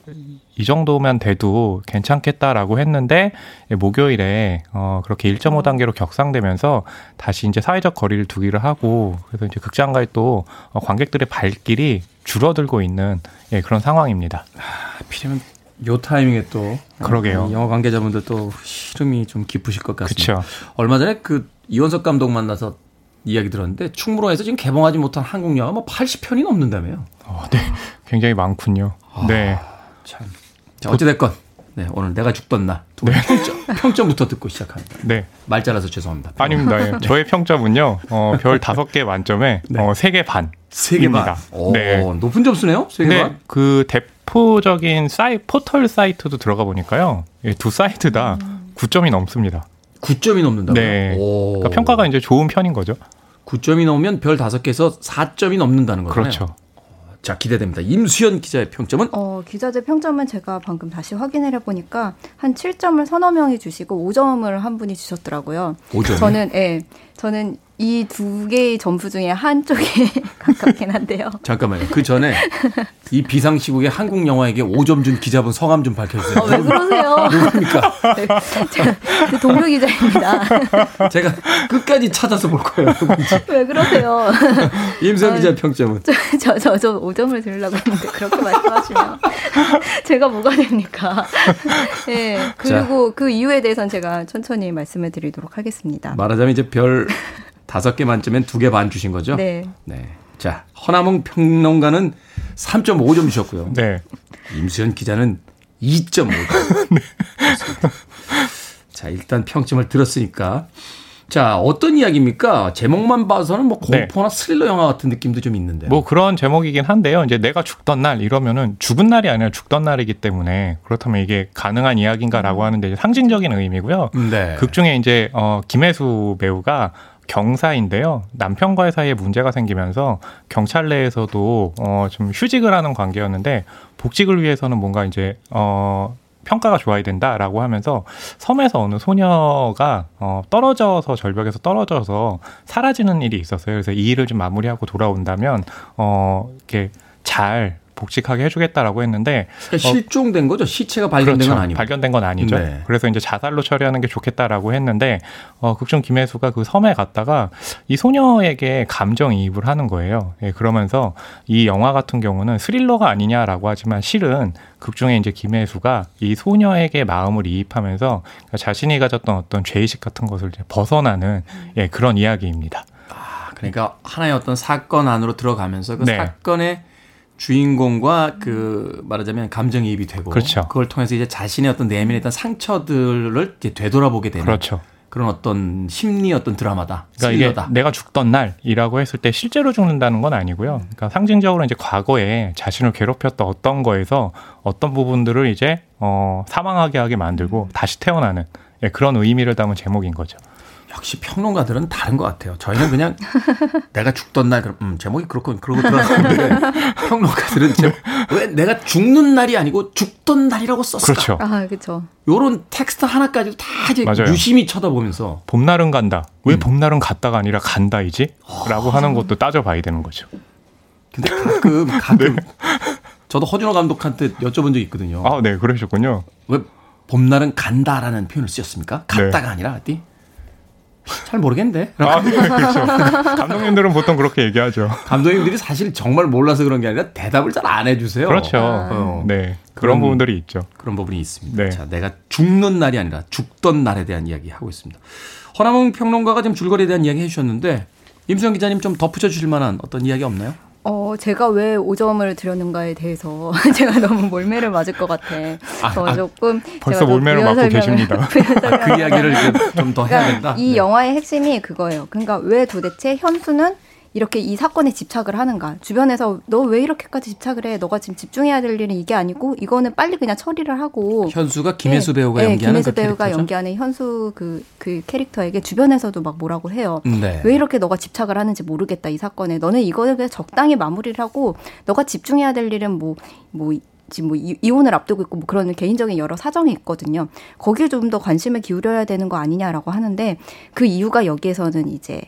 이 0.58 0.66
정도면 0.66 1.20
돼도 1.20 1.82
괜찮겠다라고 1.86 2.80
했는데 2.80 3.32
예, 3.70 3.76
목요일에 3.76 4.64
어, 4.74 5.02
그렇게 5.04 5.32
1.5 5.34 5.62
단계로 5.64 5.92
격상되면서 5.94 6.84
다시 7.18 7.48
이제 7.48 7.62
사회적 7.62 7.94
거리를 7.94 8.26
두기를 8.26 8.64
하고 8.64 9.18
그래서 9.28 9.46
이제 9.46 9.60
극장가에 9.60 10.08
또 10.14 10.46
어, 10.72 10.80
관객들의 10.80 11.28
발길이 11.30 12.02
줄어들고 12.24 12.82
있는 12.82 13.20
예, 13.54 13.62
그런 13.62 13.80
상황입니다. 13.80 14.46
하필이면 14.56 15.42
요 15.88 15.98
타이밍에 15.98 16.46
또 16.50 16.78
그러게요. 17.00 17.48
이 17.50 17.54
영화 17.54 17.68
관계자분들 17.68 18.24
또 18.26 18.52
시름이 18.64 19.26
좀 19.26 19.46
깊으실 19.48 19.82
것 19.82 19.96
같습니다. 19.96 20.34
그렇죠. 20.34 20.48
얼마 20.76 21.00
전에 21.00 21.20
그 21.20 21.50
이원석 21.68 22.04
감독 22.04 22.30
만나서 22.32 22.78
이야기 23.26 23.50
들었는데 23.50 23.92
충무로에서 23.92 24.44
지금 24.44 24.56
개봉하지 24.58 24.98
못한 24.98 25.24
한국 25.24 25.58
영화 25.58 25.72
뭐 25.72 25.86
80편이 25.86 26.44
넘는다며요. 26.44 27.06
어, 27.26 27.44
네, 27.52 27.60
굉장히 28.08 28.34
많군요. 28.34 28.96
네, 29.28 29.60
참. 30.04 30.28
자, 30.80 30.90
어찌 30.90 31.06
됐건, 31.06 31.32
네, 31.76 31.88
오늘 31.94 32.14
내가 32.14 32.34
죽던 32.34 32.66
날. 32.66 32.82
두분 32.96 33.14
평점, 33.14 33.66
평점부터 33.78 34.28
듣고 34.28 34.50
시작합니다. 34.50 34.98
네. 35.04 35.26
말 35.46 35.64
잘라서 35.64 35.88
죄송합니다. 35.88 36.32
아닙니다. 36.38 36.80
예. 36.86 36.98
저의 37.02 37.26
평점은요, 37.26 38.00
어, 38.10 38.38
별 38.42 38.60
다섯 38.62 38.92
개 38.92 39.04
만점에 39.04 39.62
네. 39.70 39.80
어, 39.82 39.94
세개 39.94 40.24
반. 40.24 40.52
세개 40.70 41.10
반. 41.10 41.22
입니다. 41.22 41.38
오, 41.52 41.72
네. 41.72 41.98
높은 42.20 42.44
점수네요? 42.44 42.88
세개 42.90 43.08
근데 43.10 43.24
반? 43.24 43.40
그 43.48 43.86
교포적인 44.32 45.08
사이 45.10 45.38
포털 45.40 45.88
사이트도 45.88 46.38
들어가 46.38 46.64
보니까요. 46.64 47.26
예, 47.46 47.54
두 47.54 47.70
사이트 47.70 48.12
다 48.12 48.38
9점이 48.76 49.12
넘습니다. 49.12 49.68
9점이 50.02 50.42
넘는다고요? 50.42 50.82
네. 50.82 51.16
오. 51.18 51.54
그러니까 51.60 51.70
평가가 51.76 52.06
이제 52.08 52.20
좋은 52.20 52.48
편인 52.48 52.74
거죠. 52.74 52.96
9점이 53.46 53.86
넘으면 53.86 54.20
별 54.20 54.38
5개에서 54.38 55.02
4점이 55.02 55.58
넘는다는 55.58 56.04
거잖아요. 56.06 56.32
그렇죠. 56.32 56.56
자, 57.22 57.38
기대됩니다. 57.38 57.82
임수연 57.82 58.42
기자의 58.42 58.72
평점은 58.72 59.10
어, 59.12 59.44
기자재 59.48 59.84
평점은 59.84 60.26
제가 60.26 60.60
방금 60.60 60.90
다시 60.90 61.14
확인을 61.14 61.54
해보니까 61.54 62.16
한 62.38 62.54
7점을 62.56 63.06
서너 63.06 63.32
명이 63.32 63.60
주시고 63.60 64.10
5점을 64.12 64.50
한 64.50 64.78
분이 64.78 64.96
주셨더라고요. 64.96 65.76
5점. 65.92 66.18
저는, 66.18 66.52
예, 66.56 66.82
저는 67.18 67.58
이 67.82 68.06
두 68.08 68.48
개의 68.48 68.78
점수 68.78 69.10
중에 69.10 69.32
한쪽에 69.32 69.82
가깝긴 70.38 70.92
한데요. 70.92 71.32
잠깐만요. 71.42 71.88
그 71.92 72.04
전에 72.04 72.36
이 73.10 73.24
비상시국에 73.24 73.88
한국 73.88 74.28
영화에게 74.28 74.62
5점 74.62 75.04
준 75.04 75.20
기자분 75.20 75.52
성함 75.52 75.84
좀 75.84 75.96
밝혀주세요. 75.96 76.38
어, 76.44 76.46
왜 76.48 76.58
그러세요? 76.60 77.28
누굽니까? 77.32 77.94
제가 78.70 78.96
그 79.32 79.40
동료 79.40 79.66
기자입니다. 79.66 80.44
제가 81.10 81.34
끝까지 81.70 82.12
찾아서 82.12 82.48
볼 82.48 82.60
거예요. 82.62 82.94
누군지. 82.94 83.40
왜 83.48 83.66
그러세요? 83.66 84.28
임수연 85.02 85.36
기자의 85.38 85.56
평점은 85.56 86.02
저, 86.40 86.58
저, 86.60 86.78
저 86.78 87.00
5점을 87.02 87.44
드리려고 87.44 87.76
했는데 87.78 88.08
그렇게 88.10 88.36
말씀하시면 88.42 89.20
제가 90.06 90.28
뭐가 90.28 90.52
됩니까? 90.52 91.26
예. 92.10 92.38
그리고 92.58 93.12
그 93.16 93.30
이유에 93.30 93.62
대해서는 93.62 93.90
제가 93.90 94.26
천천히 94.26 94.72
말씀을 94.72 95.10
드리도록 95.12 95.58
하겠습니다. 95.58 96.14
말하자면 96.16 96.52
이제 96.52 96.70
별 96.70 97.08
다섯 97.72 97.96
개 97.96 98.04
만점엔 98.04 98.44
두 98.44 98.60
개 98.60 98.70
반 98.70 98.90
주신 98.90 99.14
거죠? 99.14 99.36
네. 99.38 99.64
네. 99.86 100.10
자, 100.38 100.66
허남웅 100.86 101.24
평론가는 101.24 102.14
3.5점 102.56 103.24
주셨고요. 103.30 103.72
네. 103.74 104.00
임수연 104.58 104.94
기자는 104.94 105.40
2.5점. 105.82 107.00
자, 108.92 109.08
일단 109.10 109.46
평점을 109.46 109.88
들었으니까. 109.88 110.68
자, 111.30 111.58
어떤 111.58 111.98
이야기입니까? 111.98 112.74
제목만 112.74 113.30
봐서는 113.30 113.64
뭐 113.66 113.80
네. 113.90 114.00
공포나 114.02 114.28
스릴러 114.28 114.66
영화 114.68 114.86
같은 114.88 115.10
느낌도 115.10 115.40
좀 115.40 115.56
있는데. 115.56 115.88
뭐 115.88 116.04
그런 116.04 116.36
제목이긴 116.36 116.84
한데요. 116.84 117.24
이제 117.24 117.38
내가 117.38 117.64
죽던 117.64 118.02
날 118.02 118.22
이러면은 118.22 118.76
죽은 118.80 119.08
날이 119.08 119.30
아니라 119.30 119.50
죽던 119.50 119.84
날이기 119.84 120.16
때문에 120.16 120.78
그렇다면 120.84 121.22
이게 121.22 121.48
가능한 121.54 121.98
이야기인가라고 122.00 122.66
하는데 122.66 122.86
이제 122.86 122.98
상징적인 122.98 123.54
의미고요. 123.54 124.10
네. 124.30 124.58
극 124.60 124.74
중에 124.74 124.98
이제 124.98 125.30
어 125.32 125.62
김혜수 125.70 126.36
배우가 126.38 126.92
경사인데요. 127.32 128.24
남편과의 128.34 128.92
사이에 128.92 129.14
문제가 129.14 129.52
생기면서 129.54 130.20
경찰 130.50 130.90
내에서도 130.90 131.74
어 131.80 132.08
좀 132.12 132.32
휴직을 132.34 132.74
하는 132.74 132.94
관계였는데 132.94 133.64
복직을 133.98 134.42
위해서는 134.42 134.78
뭔가 134.78 135.06
이제 135.06 135.38
어 135.50 136.18
평가가 136.44 136.78
좋아야 136.78 137.04
된다라고 137.04 137.62
하면서 137.62 138.04
섬에서 138.38 138.82
어느 138.82 138.98
소녀가 139.00 140.08
어 140.20 140.42
떨어져서 140.50 141.16
절벽에서 141.16 141.60
떨어져서 141.60 142.40
사라지는 142.66 143.22
일이 143.22 143.40
있었어요. 143.40 143.76
그래서 143.76 143.94
이 143.94 144.10
일을 144.10 144.26
좀 144.28 144.38
마무리하고 144.40 144.86
돌아온다면 144.86 145.64
어 145.96 146.50
이렇게 146.58 146.90
잘 147.24 147.78
복직하게 148.02 148.46
해주겠다라고 148.46 149.04
했는데 149.04 149.48
그러니까 149.68 149.78
실종된 149.78 150.48
거죠? 150.48 150.66
시체가 150.66 151.08
발견된 151.08 151.38
그렇죠. 151.38 151.54
건 151.54 151.64
아니고. 151.64 151.78
발견된 151.78 152.12
건 152.12 152.24
아니죠. 152.24 152.58
네. 152.58 152.82
그래서 152.88 153.08
이제 153.08 153.20
자살로 153.20 153.62
처리하는 153.62 154.02
게 154.02 154.08
좋겠다라고 154.08 154.74
했는데 154.74 155.20
어, 155.60 155.78
극중 155.78 156.02
김혜수가 156.02 156.52
그 156.52 156.64
섬에 156.64 156.96
갔다가 156.96 157.52
이 157.88 157.98
소녀에게 157.98 158.86
감정이입을 158.88 159.68
하는 159.68 159.86
거예요. 159.86 160.34
예, 160.42 160.52
그러면서 160.52 161.14
이 161.46 161.68
영화 161.68 161.94
같은 161.94 162.20
경우는 162.20 162.58
스릴러가 162.58 163.08
아니냐라고 163.08 163.70
하지만 163.70 164.02
실은 164.02 164.54
극중에 164.80 165.18
이제 165.18 165.30
김혜수가 165.32 166.06
이 166.22 166.34
소녀에게 166.34 167.04
마음을 167.04 167.46
이입하면서 167.46 168.24
자신이 168.58 168.98
가졌던 168.98 169.36
어떤 169.36 169.64
죄의식 169.64 170.02
같은 170.02 170.26
것을 170.28 170.50
이제 170.50 170.64
벗어나는 170.68 171.44
예, 171.78 171.88
그런 171.88 172.18
이야기입니다. 172.18 172.86
그러니까 173.56 173.98
하나의 174.04 174.34
어떤 174.34 174.56
사건 174.56 175.08
안으로 175.08 175.38
들어가면서 175.38 175.98
그 175.98 176.06
네. 176.06 176.18
사건의 176.18 176.82
주인공과 177.42 178.36
그 178.40 179.02
말하자면 179.04 179.50
감정이입이 179.50 180.06
되고 180.06 180.30
그렇죠. 180.30 180.62
그걸 180.68 180.88
통해서 180.88 181.16
이제 181.16 181.28
자신의 181.28 181.72
어떤 181.72 181.88
내면에 181.88 182.18
있던 182.18 182.32
상처들을 182.32 183.56
이제 183.58 183.74
되돌아보게 183.74 184.30
되는 184.30 184.46
그렇죠. 184.46 184.80
그런 185.10 185.28
어떤 185.28 185.88
심리 185.90 186.34
어떤 186.34 186.56
드라마다. 186.56 187.08
그러니까 187.18 187.36
스릴러다. 187.36 187.64
이게 187.64 187.74
내가 187.74 187.92
죽던 187.92 188.30
날이라고 188.30 189.00
했을 189.00 189.20
때 189.20 189.32
실제로 189.32 189.74
죽는다는 189.74 190.22
건 190.22 190.34
아니고요. 190.34 190.82
그러니까 190.82 191.10
상징적으로 191.10 191.66
이제 191.66 191.74
과거에 191.78 192.54
자신을 192.56 192.92
괴롭혔던 192.92 193.48
어떤 193.48 193.82
거에서 193.82 194.34
어떤 194.62 194.94
부분들을 194.94 195.48
이제 195.48 195.82
어, 195.98 196.46
사망하게 196.48 197.00
하게 197.00 197.16
만들고 197.16 197.70
다시 197.74 198.00
태어나는 198.00 198.46
예, 198.84 198.90
그런 198.90 199.16
의미를 199.16 199.56
담은 199.56 199.74
제목인 199.74 200.14
거죠. 200.14 200.38
역시 200.96 201.20
평론가들은 201.20 201.90
다른 201.90 202.18
것 202.18 202.26
같아요. 202.26 202.56
저희는 202.58 202.90
그냥 202.90 203.16
내가 203.94 204.12
죽던 204.14 204.50
날 204.50 204.62
그럼 204.62 204.78
음, 204.82 204.98
제목이 204.98 205.26
그렇고 205.26 205.56
그러고 205.56 205.82
들어갔는데 205.82 206.94
평론가들은 207.08 207.74
제목, 207.74 207.96
왜 208.32 208.48
내가 208.48 208.80
죽는 208.80 209.36
날이 209.36 209.58
아니고 209.58 209.94
죽던 209.94 210.48
날이라고 210.50 210.84
썼을까? 210.84 211.14
그렇죠. 211.14 211.38
아, 211.42 211.68
그렇죠. 211.68 212.04
요런 212.28 212.66
텍스트 212.70 213.06
하나까지도 213.06 213.58
다 213.58 213.66
이제 213.92 214.04
맞아요. 214.04 214.32
유심히 214.32 214.66
쳐다보면서 214.66 215.44
봄날은 215.48 215.92
간다. 215.92 216.26
음. 216.28 216.50
왜 216.50 216.60
봄날은 216.60 217.00
갔다가 217.00 217.38
아니라 217.38 217.60
간다이지? 217.60 218.36
라고 218.70 218.90
하는 218.92 219.14
것도 219.14 219.36
따져봐야 219.36 219.82
되는 219.82 220.04
거죠. 220.04 220.28
근데 221.14 221.30
가끔 221.30 221.88
가끔 222.00 222.36
저도 223.28 223.46
허준호 223.46 223.74
감독한테 223.74 224.34
여쭤본 224.34 224.68
적이 224.68 224.82
있거든요. 224.84 225.24
아, 225.26 225.42
네, 225.42 225.58
그러셨군요. 225.58 226.24
왜 226.48 226.60
봄날은 227.08 227.56
간다라는 227.56 228.28
표현을 228.28 228.50
쓰셨습니까? 228.50 229.04
갔다가 229.08 229.50
아니라 229.50 229.74
어디? 229.74 230.02
잘 231.26 231.40
모르겠는데. 231.40 231.94
아, 231.98 232.22
네, 232.22 232.32
그렇죠. 232.32 232.86
감독님들은 233.38 233.94
보통 233.94 234.16
그렇게 234.18 234.44
얘기하죠. 234.44 234.90
감독님들이 235.06 235.58
사실 235.58 235.94
정말 235.94 236.26
몰라서 236.28 236.64
그런 236.64 236.82
게 236.82 236.88
아니라 236.88 237.10
대답을 237.10 237.52
잘 237.52 237.66
안 237.66 237.88
해주세요. 237.88 238.28
그렇죠. 238.28 238.58
어. 238.60 239.24
네, 239.28 239.36
그런- 239.36 239.58
그런 239.74 240.00
부분들이 240.02 240.38
있죠. 240.40 240.62
그런 240.78 240.96
부분이 240.96 241.20
있습니다. 241.20 241.64
네. 241.64 241.70
자, 241.70 241.86
내가 241.90 242.12
죽는 242.30 242.80
날이 242.80 242.98
아니라 243.00 243.24
죽던 243.30 243.84
날에 243.84 244.06
대한 244.06 244.28
이야기 244.28 244.50
하고 244.50 244.70
있습니다. 244.70 245.00
허남웅 245.60 245.92
평론가가 245.94 246.42
지금 246.42 246.56
줄거리에 246.56 246.88
대한 246.88 247.04
이야기 247.06 247.22
해주셨는데 247.22 247.88
임수영 248.28 248.54
기자님 248.54 248.80
좀 248.82 248.96
덧붙여 248.96 249.30
주실 249.30 249.48
만한 249.48 249.80
어떤 249.84 250.06
이야기 250.06 250.24
없나요? 250.24 250.54
어, 250.84 251.14
제가 251.20 251.48
왜 251.50 251.78
5점을 251.78 252.36
드렸는가에 252.36 252.94
대해서 252.96 253.52
제가 253.76 254.00
너무 254.00 254.24
몰매를 254.30 254.72
맞을 254.72 254.94
것 254.94 255.08
같아. 255.08 255.28
그래서 255.30 256.06
아, 256.08 256.14
조금 256.16 256.60
벌써 256.80 257.06
몰매를 257.06 257.44
맞고 257.44 257.62
설명을- 257.62 257.72
계십니다. 257.72 258.28
설명을 258.32 258.80
그 258.80 259.00
이야기를 259.00 259.36
좀 259.76 259.94
더 259.94 260.06
해야 260.06 260.22
된다. 260.26 260.40
그러니까 260.40 260.56
이 260.58 260.72
네. 260.72 260.78
영화의 260.78 261.12
핵심이 261.16 261.62
그거예요. 261.62 262.08
그러니까 262.10 262.38
왜 262.38 262.66
도대체 262.66 263.16
현수는 263.16 263.76
이렇게 264.14 264.40
이 264.40 264.56
사건에 264.58 264.92
집착을 264.92 265.38
하는가? 265.40 265.78
주변에서 265.82 266.42
너 266.46 266.62
왜 266.64 266.82
이렇게까지 266.84 267.30
집착을 267.32 267.66
해? 267.66 267.78
너가 267.78 268.00
지금 268.00 268.16
집중해야 268.16 268.60
될 268.62 268.72
일은 268.80 268.92
이게 268.96 269.14
아니고 269.14 269.56
이거는 269.60 269.96
빨리 269.96 270.18
그냥 270.18 270.36
처리를 270.36 270.80
하고 270.80 271.28
현수가 271.30 271.78
김혜수 271.78 272.14
네, 272.14 272.22
배우가 272.22 272.42
네, 272.42 272.50
연기하는 272.52 272.82
김혜수 272.82 272.92
그 272.92 272.96
배우가 272.96 273.18
캐릭터죠? 273.26 273.40
연기하는 273.40 273.76
현수 273.76 274.32
그, 274.36 274.64
그 274.78 275.02
캐릭터에게 275.08 275.62
주변에서도 275.62 276.22
막 276.22 276.38
뭐라고 276.38 276.72
해요. 276.72 277.02
네. 277.06 277.42
왜 277.46 277.56
이렇게 277.56 277.78
너가 277.78 277.96
집착을 277.96 278.38
하는지 278.38 278.64
모르겠다 278.64 279.08
이 279.10 279.18
사건에 279.18 279.58
너는 279.60 279.80
이거에 279.82 280.16
그냥 280.16 280.30
적당히 280.30 280.76
마무리를 280.76 281.18
하고 281.24 281.56
너가 281.86 282.04
집중해야 282.04 282.52
될 282.54 282.72
일은 282.74 282.92
뭐뭐 283.00 283.74
지금 284.10 284.28
뭐 284.28 284.36
이- 284.38 284.58
이혼을 284.62 284.94
앞두고 284.94 285.22
있고 285.24 285.38
뭐 285.38 285.46
그런 285.46 285.74
개인적인 285.74 286.18
여러 286.18 286.36
사정이 286.36 286.72
있거든요. 286.74 287.28
거기에 287.58 287.88
좀 287.88 288.10
더 288.10 288.20
관심을 288.20 288.60
기울여야 288.60 289.06
되는 289.06 289.30
거 289.30 289.38
아니냐라고 289.38 289.90
하는데 289.90 290.38
그 290.74 290.84
이유가 290.86 291.26
여기에서는 291.26 291.88
이제 291.88 292.22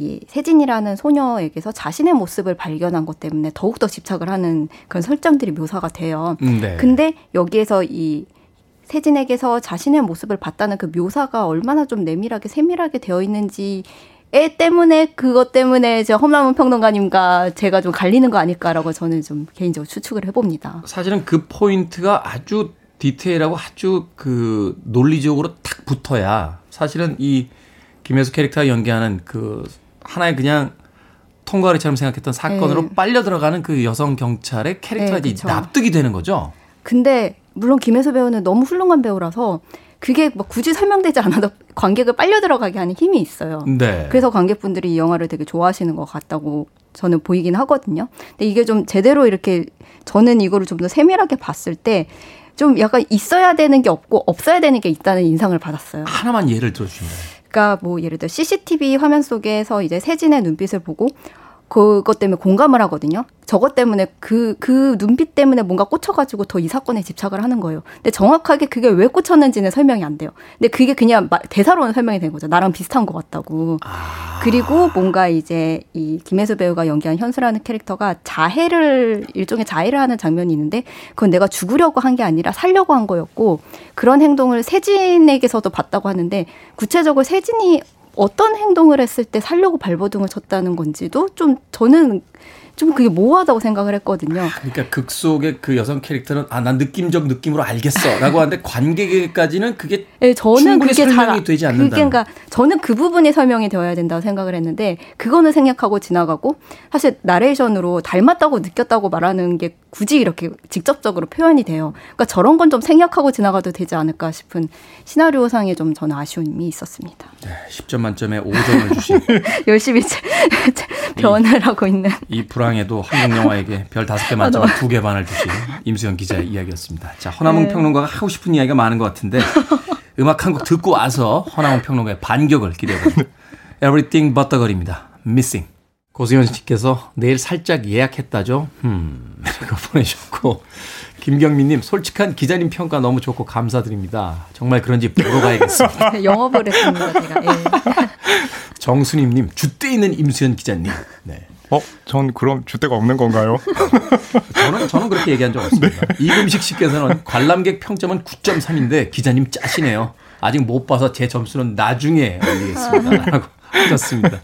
이 0.00 0.20
세진이라는 0.26 0.96
소녀에게서 0.96 1.72
자신의 1.72 2.14
모습을 2.14 2.54
발견한 2.54 3.04
것 3.04 3.20
때문에 3.20 3.50
더욱더 3.52 3.86
집착을 3.86 4.30
하는 4.30 4.68
그런 4.88 5.02
설정들이 5.02 5.52
묘사가 5.52 5.88
돼요. 5.88 6.38
네. 6.40 6.76
근데 6.78 7.12
여기에서 7.34 7.84
이 7.84 8.24
세진에게서 8.84 9.60
자신의 9.60 10.00
모습을 10.00 10.38
봤다는 10.38 10.78
그 10.78 10.86
묘사가 10.86 11.46
얼마나 11.46 11.84
좀 11.84 12.04
내밀하게 12.04 12.48
세밀하게 12.48 12.98
되어 12.98 13.22
있는지 13.22 13.82
에 14.32 14.56
때문에 14.56 15.06
그것 15.16 15.50
때문에 15.50 16.04
저 16.04 16.16
험남은 16.16 16.54
평론가님과 16.54 17.50
제가 17.50 17.80
좀 17.80 17.90
갈리는 17.90 18.30
거 18.30 18.38
아닐까라고 18.38 18.92
저는 18.92 19.22
좀 19.22 19.46
개인적으로 19.54 19.88
추측을 19.88 20.24
해봅니다. 20.26 20.82
사실은 20.86 21.24
그 21.24 21.46
포인트가 21.48 22.32
아주 22.32 22.70
디테일하고 23.00 23.56
아주 23.56 24.06
그 24.14 24.80
논리적으로 24.84 25.56
탁 25.56 25.84
붙어야 25.84 26.60
사실은 26.70 27.16
이 27.18 27.48
김혜수 28.04 28.30
캐릭터가 28.32 28.68
연기하는 28.68 29.20
그 29.24 29.64
하나의 30.10 30.34
그냥 30.36 30.72
통과리처럼 31.44 31.96
생각했던 31.96 32.32
사건으로 32.32 32.82
네. 32.82 32.88
빨려 32.94 33.22
들어가는 33.22 33.62
그 33.62 33.84
여성 33.84 34.16
경찰의 34.16 34.80
캐릭터가 34.80 35.20
네. 35.20 35.34
납득이 35.44 35.90
되는 35.90 36.12
거죠. 36.12 36.52
근데 36.82 37.36
물론 37.54 37.78
김혜수 37.78 38.12
배우는 38.12 38.42
너무 38.42 38.62
훌륭한 38.62 39.02
배우라서 39.02 39.60
그게 39.98 40.30
막 40.34 40.48
굳이 40.48 40.72
설명되지 40.72 41.20
않아도 41.20 41.50
관객을 41.74 42.14
빨려 42.14 42.40
들어가게 42.40 42.78
하는 42.78 42.94
힘이 42.94 43.20
있어요. 43.20 43.64
네. 43.66 44.06
그래서 44.10 44.30
관객분들이 44.30 44.94
이 44.94 44.98
영화를 44.98 45.28
되게 45.28 45.44
좋아하시는 45.44 45.94
것 45.94 46.04
같다고 46.06 46.68
저는 46.92 47.20
보이긴 47.20 47.54
하거든요. 47.56 48.08
근데 48.30 48.46
이게 48.46 48.64
좀 48.64 48.86
제대로 48.86 49.26
이렇게 49.26 49.66
저는 50.04 50.40
이거를 50.40 50.66
좀 50.66 50.78
더 50.78 50.88
세밀하게 50.88 51.36
봤을 51.36 51.74
때 51.74 52.08
좀 52.60 52.78
약간 52.78 53.02
있어야 53.08 53.54
되는 53.54 53.80
게 53.80 53.88
없고 53.88 54.24
없어야 54.26 54.60
되는 54.60 54.80
게 54.82 54.90
있다는 54.90 55.22
인상을 55.22 55.58
받았어요. 55.58 56.04
하나만 56.06 56.50
예를 56.50 56.74
들어주시면. 56.74 57.10
그러니까 57.50 57.78
뭐 57.82 58.00
예를 58.00 58.16
들어 58.16 58.28
CCTV 58.28 58.96
화면 58.96 59.22
속에서 59.22 59.82
이제 59.82 60.00
세진의 60.00 60.42
눈빛을 60.42 60.78
보고 60.78 61.08
그것 61.70 62.18
때문에 62.18 62.36
공감을 62.36 62.82
하거든요. 62.82 63.24
저것 63.46 63.74
때문에 63.74 64.08
그, 64.20 64.54
그 64.60 64.96
눈빛 64.98 65.34
때문에 65.34 65.62
뭔가 65.62 65.84
꽂혀가지고 65.84 66.44
더 66.44 66.58
이 66.60 66.68
사건에 66.68 67.00
집착을 67.02 67.42
하는 67.42 67.58
거예요. 67.60 67.82
근데 67.96 68.10
정확하게 68.10 68.66
그게 68.66 68.88
왜 68.88 69.06
꽂혔는지는 69.06 69.70
설명이 69.70 70.04
안 70.04 70.18
돼요. 70.18 70.30
근데 70.58 70.68
그게 70.68 70.94
그냥 70.94 71.28
마- 71.30 71.38
대사로는 71.38 71.92
설명이 71.94 72.20
된 72.20 72.32
거죠. 72.32 72.48
나랑 72.48 72.72
비슷한 72.72 73.06
것 73.06 73.14
같다고. 73.14 73.78
그리고 74.42 74.88
뭔가 74.94 75.28
이제 75.28 75.80
이 75.94 76.18
김혜수 76.24 76.56
배우가 76.56 76.86
연기한 76.86 77.16
현수라는 77.18 77.62
캐릭터가 77.62 78.16
자해를, 78.24 79.26
일종의 79.34 79.64
자해를 79.64 79.98
하는 79.98 80.18
장면이 80.18 80.52
있는데 80.52 80.82
그건 81.14 81.30
내가 81.30 81.46
죽으려고 81.48 82.00
한 82.00 82.10
게 82.16 82.24
아니라 82.24 82.50
살려고 82.50 82.92
한 82.94 83.06
거였고 83.06 83.60
그런 83.94 84.20
행동을 84.20 84.64
세진에게서도 84.64 85.70
봤다고 85.70 86.08
하는데 86.08 86.46
구체적으로 86.74 87.22
세진이 87.22 87.80
어떤 88.20 88.54
행동을 88.54 89.00
했을 89.00 89.24
때 89.24 89.40
살려고 89.40 89.78
발버둥을 89.78 90.28
쳤다는 90.28 90.76
건지도 90.76 91.30
좀 91.34 91.56
저는 91.72 92.20
좀 92.76 92.92
그게 92.94 93.08
모호하다고 93.08 93.60
생각을 93.60 93.94
했거든요. 93.96 94.46
그러니까 94.58 94.88
극 94.90 95.10
속의 95.10 95.58
그 95.62 95.76
여성 95.76 96.00
캐릭터는 96.02 96.44
아 96.50 96.60
난 96.60 96.76
느낌적 96.76 97.26
느낌으로 97.28 97.62
알겠어라고 97.62 98.38
하는데 98.40 98.60
관객에게까지는 98.62 99.76
그게 99.78 100.06
네, 100.18 100.34
저는 100.34 100.58
충분히 100.58 100.90
그게 100.90 101.04
설명이 101.06 101.26
잘 101.38 101.44
되지 101.44 101.66
않는다. 101.66 101.96
그러니까 101.96 102.26
저는 102.50 102.78
그 102.80 102.94
부분이 102.94 103.32
설명이 103.32 103.70
되어야 103.70 103.94
된다고 103.94 104.20
생각을 104.20 104.54
했는데 104.54 104.98
그거는 105.16 105.52
생략하고 105.52 105.98
지나가고 105.98 106.56
사실 106.92 107.18
나레이션으로 107.22 108.02
닮았다고 108.02 108.58
느꼈다고 108.60 109.08
말하는 109.08 109.56
게 109.56 109.76
굳이 109.90 110.18
이렇게 110.18 110.50
직접적으로 110.68 111.26
표현이 111.26 111.64
돼요. 111.64 111.92
그러니까 111.94 112.24
저런 112.26 112.56
건 112.56 112.70
좀 112.70 112.80
생략하고 112.80 113.32
지나가도 113.32 113.72
되지 113.72 113.96
않을까 113.96 114.30
싶은 114.30 114.68
시나리오상에 115.04 115.74
좀 115.74 115.92
저는 115.92 116.14
아쉬움이 116.16 116.68
있었습니다. 116.68 117.26
10점 117.68 117.98
만점에 117.98 118.40
5점을 118.40 118.94
주신 118.94 119.20
열심히 119.66 120.02
변을 121.16 121.60
하고 121.60 121.86
있는 121.86 122.10
이 122.28 122.46
불황에도 122.46 123.02
한국 123.02 123.36
영화에게 123.36 123.86
별 123.90 124.06
다섯 124.06 124.28
개 124.28 124.36
만점에 124.36 124.66
두개 124.78 125.00
반을 125.00 125.26
주신 125.26 125.50
임수영 125.84 126.16
기자의 126.16 126.46
이야기였습니다. 126.48 127.12
자, 127.18 127.30
허남웅 127.30 127.64
네. 127.64 127.72
평론가가 127.72 128.06
하고 128.06 128.28
싶은 128.28 128.54
이야기가 128.54 128.74
많은 128.74 128.98
것 128.98 129.04
같은데 129.04 129.40
음악 130.20 130.44
한 130.46 130.52
곡 130.52 130.64
듣고 130.64 130.92
와서 130.92 131.40
허남웅 131.56 131.82
평론가의 131.82 132.20
반격을 132.20 132.72
기대해 132.74 133.00
봅니다. 133.00 133.22
Everything 133.82 134.34
but 134.34 134.48
the 134.50 134.60
gir입니다. 134.60 135.08
Missing. 135.26 135.68
고수현 136.20 136.44
씨께서 136.44 137.12
내일 137.14 137.38
살짝 137.38 137.86
예약했다죠? 137.86 138.68
음, 138.84 139.36
이거 139.62 139.74
보내셨고 139.88 140.62
김경민님 141.20 141.80
솔직한 141.80 142.36
기자님 142.36 142.68
평가 142.68 143.00
너무 143.00 143.22
좋고 143.22 143.46
감사드립니다. 143.46 144.44
정말 144.52 144.82
그런지 144.82 145.14
보러 145.14 145.40
가야겠습니다. 145.40 146.20
영업을 146.22 146.66
했습니다. 146.66 147.12
제가. 147.22 147.42
예. 147.42 147.48
정수님님 148.78 149.48
줏대 149.48 149.92
있는 149.92 150.12
임수현 150.18 150.56
기자님. 150.56 150.92
네. 151.22 151.46
어, 151.70 151.80
전 152.04 152.34
그럼 152.34 152.64
주대가 152.66 152.96
없는 152.96 153.16
건가요? 153.16 153.56
저는 154.56 154.88
저는 154.88 155.08
그렇게 155.08 155.30
얘기한 155.30 155.54
적 155.54 155.60
없습니다. 155.64 156.06
이금식 156.18 156.62
씨께서는 156.62 157.24
관람객 157.24 157.80
평점은 157.80 158.24
9.3인데 158.24 159.10
기자님 159.10 159.50
짜시네요. 159.50 160.12
아직 160.42 160.66
못 160.66 160.86
봐서 160.86 161.12
제 161.12 161.28
점수는 161.28 161.76
나중에 161.76 162.40
올리겠습니다. 162.46 163.24
라고 163.24 163.46
하셨습니다. 163.70 164.42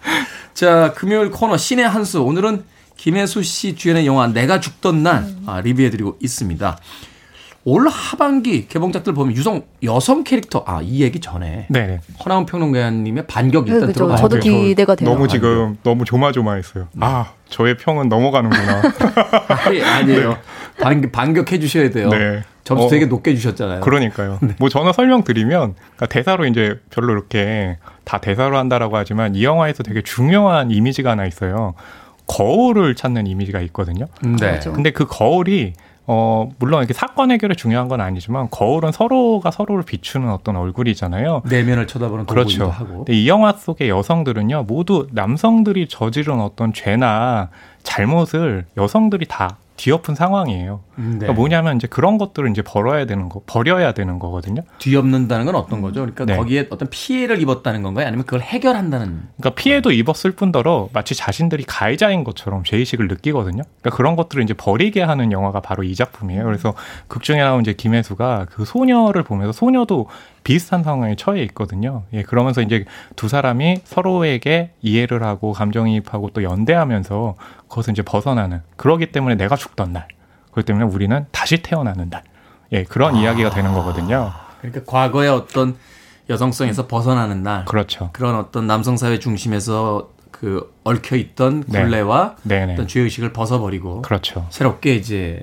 자, 0.56 0.94
금요일 0.96 1.30
코너 1.30 1.58
신의 1.58 1.86
한수. 1.86 2.22
오늘은 2.22 2.64
김혜수 2.96 3.42
씨 3.42 3.74
주연의 3.74 4.06
영화 4.06 4.26
내가 4.26 4.58
죽던 4.58 5.02
날 5.02 5.26
아, 5.44 5.60
리뷰해드리고 5.60 6.16
있습니다. 6.18 6.78
올 7.64 7.88
하반기 7.88 8.66
개봉작들 8.66 9.12
보면 9.12 9.36
유성 9.36 9.64
여성 9.82 10.24
캐릭터 10.24 10.64
아 10.66 10.80
이 10.82 11.02
얘기 11.02 11.20
전에 11.20 11.66
네네. 11.68 12.00
허나운 12.24 12.46
평론가님의 12.46 13.26
반격 13.26 13.66
일단 13.66 13.80
네, 13.82 13.86
그죠. 13.88 13.98
들어가야 13.98 14.16
저도. 14.16 14.38
기대가 14.38 14.94
돼요. 14.94 15.10
너무 15.10 15.28
지금 15.28 15.76
너무 15.82 16.06
조마조마했어요. 16.06 16.88
아, 17.00 17.32
저의 17.50 17.76
평은 17.76 18.08
넘어가는구나. 18.08 18.80
아니, 19.66 19.82
아니에요. 19.82 20.38
반, 20.80 21.02
반격해 21.12 21.58
주셔야 21.58 21.90
돼요. 21.90 22.08
네. 22.08 22.44
점수 22.66 22.86
어, 22.86 22.88
되게 22.88 23.06
높게 23.06 23.32
주셨잖아요. 23.36 23.80
그러니까요. 23.80 24.40
뭐 24.58 24.68
저는 24.68 24.92
설명드리면 24.92 25.74
그러니까 25.76 26.06
대사로 26.06 26.46
이제 26.46 26.80
별로 26.90 27.12
이렇게 27.12 27.78
다 28.02 28.18
대사로 28.18 28.58
한다라고 28.58 28.96
하지만 28.96 29.36
이 29.36 29.44
영화에서 29.44 29.84
되게 29.84 30.02
중요한 30.02 30.72
이미지가 30.72 31.12
하나 31.12 31.26
있어요. 31.26 31.74
거울을 32.26 32.96
찾는 32.96 33.28
이미지가 33.28 33.60
있거든요. 33.62 34.06
네. 34.20 34.36
그렇죠. 34.36 34.72
근데 34.72 34.90
그 34.90 35.06
거울이 35.06 35.74
어 36.08 36.48
물론 36.58 36.80
이렇게 36.80 36.92
사건 36.92 37.30
해결에 37.30 37.54
중요한 37.54 37.86
건 37.86 38.00
아니지만 38.00 38.48
거울은 38.50 38.90
서로가 38.90 39.52
서로를 39.52 39.84
비추는 39.84 40.28
어떤 40.28 40.56
얼굴이잖아요. 40.56 41.42
내면을 41.48 41.86
쳐다보는 41.86 42.26
그렇죠. 42.26 42.68
하고. 42.68 43.04
근데 43.04 43.12
이 43.12 43.28
영화 43.28 43.52
속의 43.52 43.88
여성들은요, 43.88 44.64
모두 44.64 45.06
남성들이 45.12 45.86
저지른 45.86 46.40
어떤 46.40 46.72
죄나 46.72 47.50
잘못을 47.84 48.64
여성들이 48.76 49.26
다 49.28 49.56
뒤엎은 49.76 50.14
상황이에요. 50.14 50.80
네. 50.96 51.04
그러니까 51.04 51.32
뭐냐면 51.34 51.76
이제 51.76 51.86
그런 51.86 52.18
것들을 52.18 52.50
이제 52.50 52.62
벌어야 52.62 53.04
되는 53.04 53.28
거, 53.28 53.42
버려야 53.46 53.92
되는 53.92 54.18
거거든요. 54.18 54.62
뒤엎는다는 54.78 55.46
건 55.46 55.54
어떤 55.54 55.82
거죠? 55.82 56.00
그러니까 56.00 56.24
네. 56.24 56.36
거기에 56.36 56.66
어떤 56.70 56.88
피해를 56.90 57.40
입었다는 57.40 57.82
건가요? 57.82 58.06
아니면 58.06 58.24
그걸 58.24 58.40
해결한다는? 58.40 59.22
그러니까 59.36 59.50
피해도 59.60 59.92
입었을 59.92 60.32
뿐더러 60.32 60.88
마치 60.92 61.14
자신들이 61.14 61.64
가해자인 61.64 62.24
것처럼 62.24 62.64
죄의식을 62.64 63.08
느끼거든요. 63.08 63.62
그러니까 63.80 63.96
그런 63.96 64.16
것들을 64.16 64.42
이제 64.42 64.54
버리게 64.54 65.02
하는 65.02 65.32
영화가 65.32 65.60
바로 65.60 65.82
이 65.82 65.94
작품이에요. 65.94 66.44
그래서 66.44 66.74
극 67.08 67.22
중에 67.22 67.38
나온 67.38 67.60
이제 67.60 67.72
김혜수가 67.72 68.46
그 68.50 68.64
소녀를 68.64 69.22
보면서 69.22 69.52
소녀도 69.52 70.08
비슷한 70.46 70.84
상황에 70.84 71.16
처해 71.16 71.42
있거든요. 71.42 72.04
예, 72.12 72.22
그러면서 72.22 72.62
이제 72.62 72.84
두 73.16 73.26
사람이 73.26 73.80
서로에게 73.82 74.70
이해를 74.80 75.24
하고 75.24 75.50
감정이입하고 75.50 76.30
또 76.30 76.44
연대하면서 76.44 77.34
그것을 77.68 77.90
이제 77.90 78.02
벗어나는 78.02 78.62
그러기 78.76 79.10
때문에 79.10 79.34
내가 79.34 79.56
죽던 79.56 79.92
날. 79.92 80.06
그렇기 80.52 80.64
때문에 80.64 80.84
우리는 80.84 81.26
다시 81.32 81.62
태어나는 81.64 82.10
날. 82.10 82.22
예, 82.70 82.84
그런 82.84 83.16
이야기가 83.16 83.50
되는 83.50 83.72
거거든요. 83.72 84.30
그러니까 84.60 84.84
과거의 84.86 85.30
어떤 85.30 85.74
여성성에서 86.30 86.86
벗어나는 86.86 87.42
날. 87.42 87.64
그렇죠. 87.64 88.10
그런 88.12 88.36
어떤 88.36 88.68
남성 88.68 88.96
사회 88.96 89.18
중심에서 89.18 90.10
그 90.30 90.72
얽혀 90.84 91.16
있던 91.16 91.64
네. 91.66 91.82
굴레와 91.82 92.36
네네. 92.44 92.74
어떤 92.74 92.86
죄의식을 92.86 93.32
벗어버리고 93.32 94.02
그렇죠. 94.02 94.46
새롭게 94.50 94.94
이제 94.94 95.42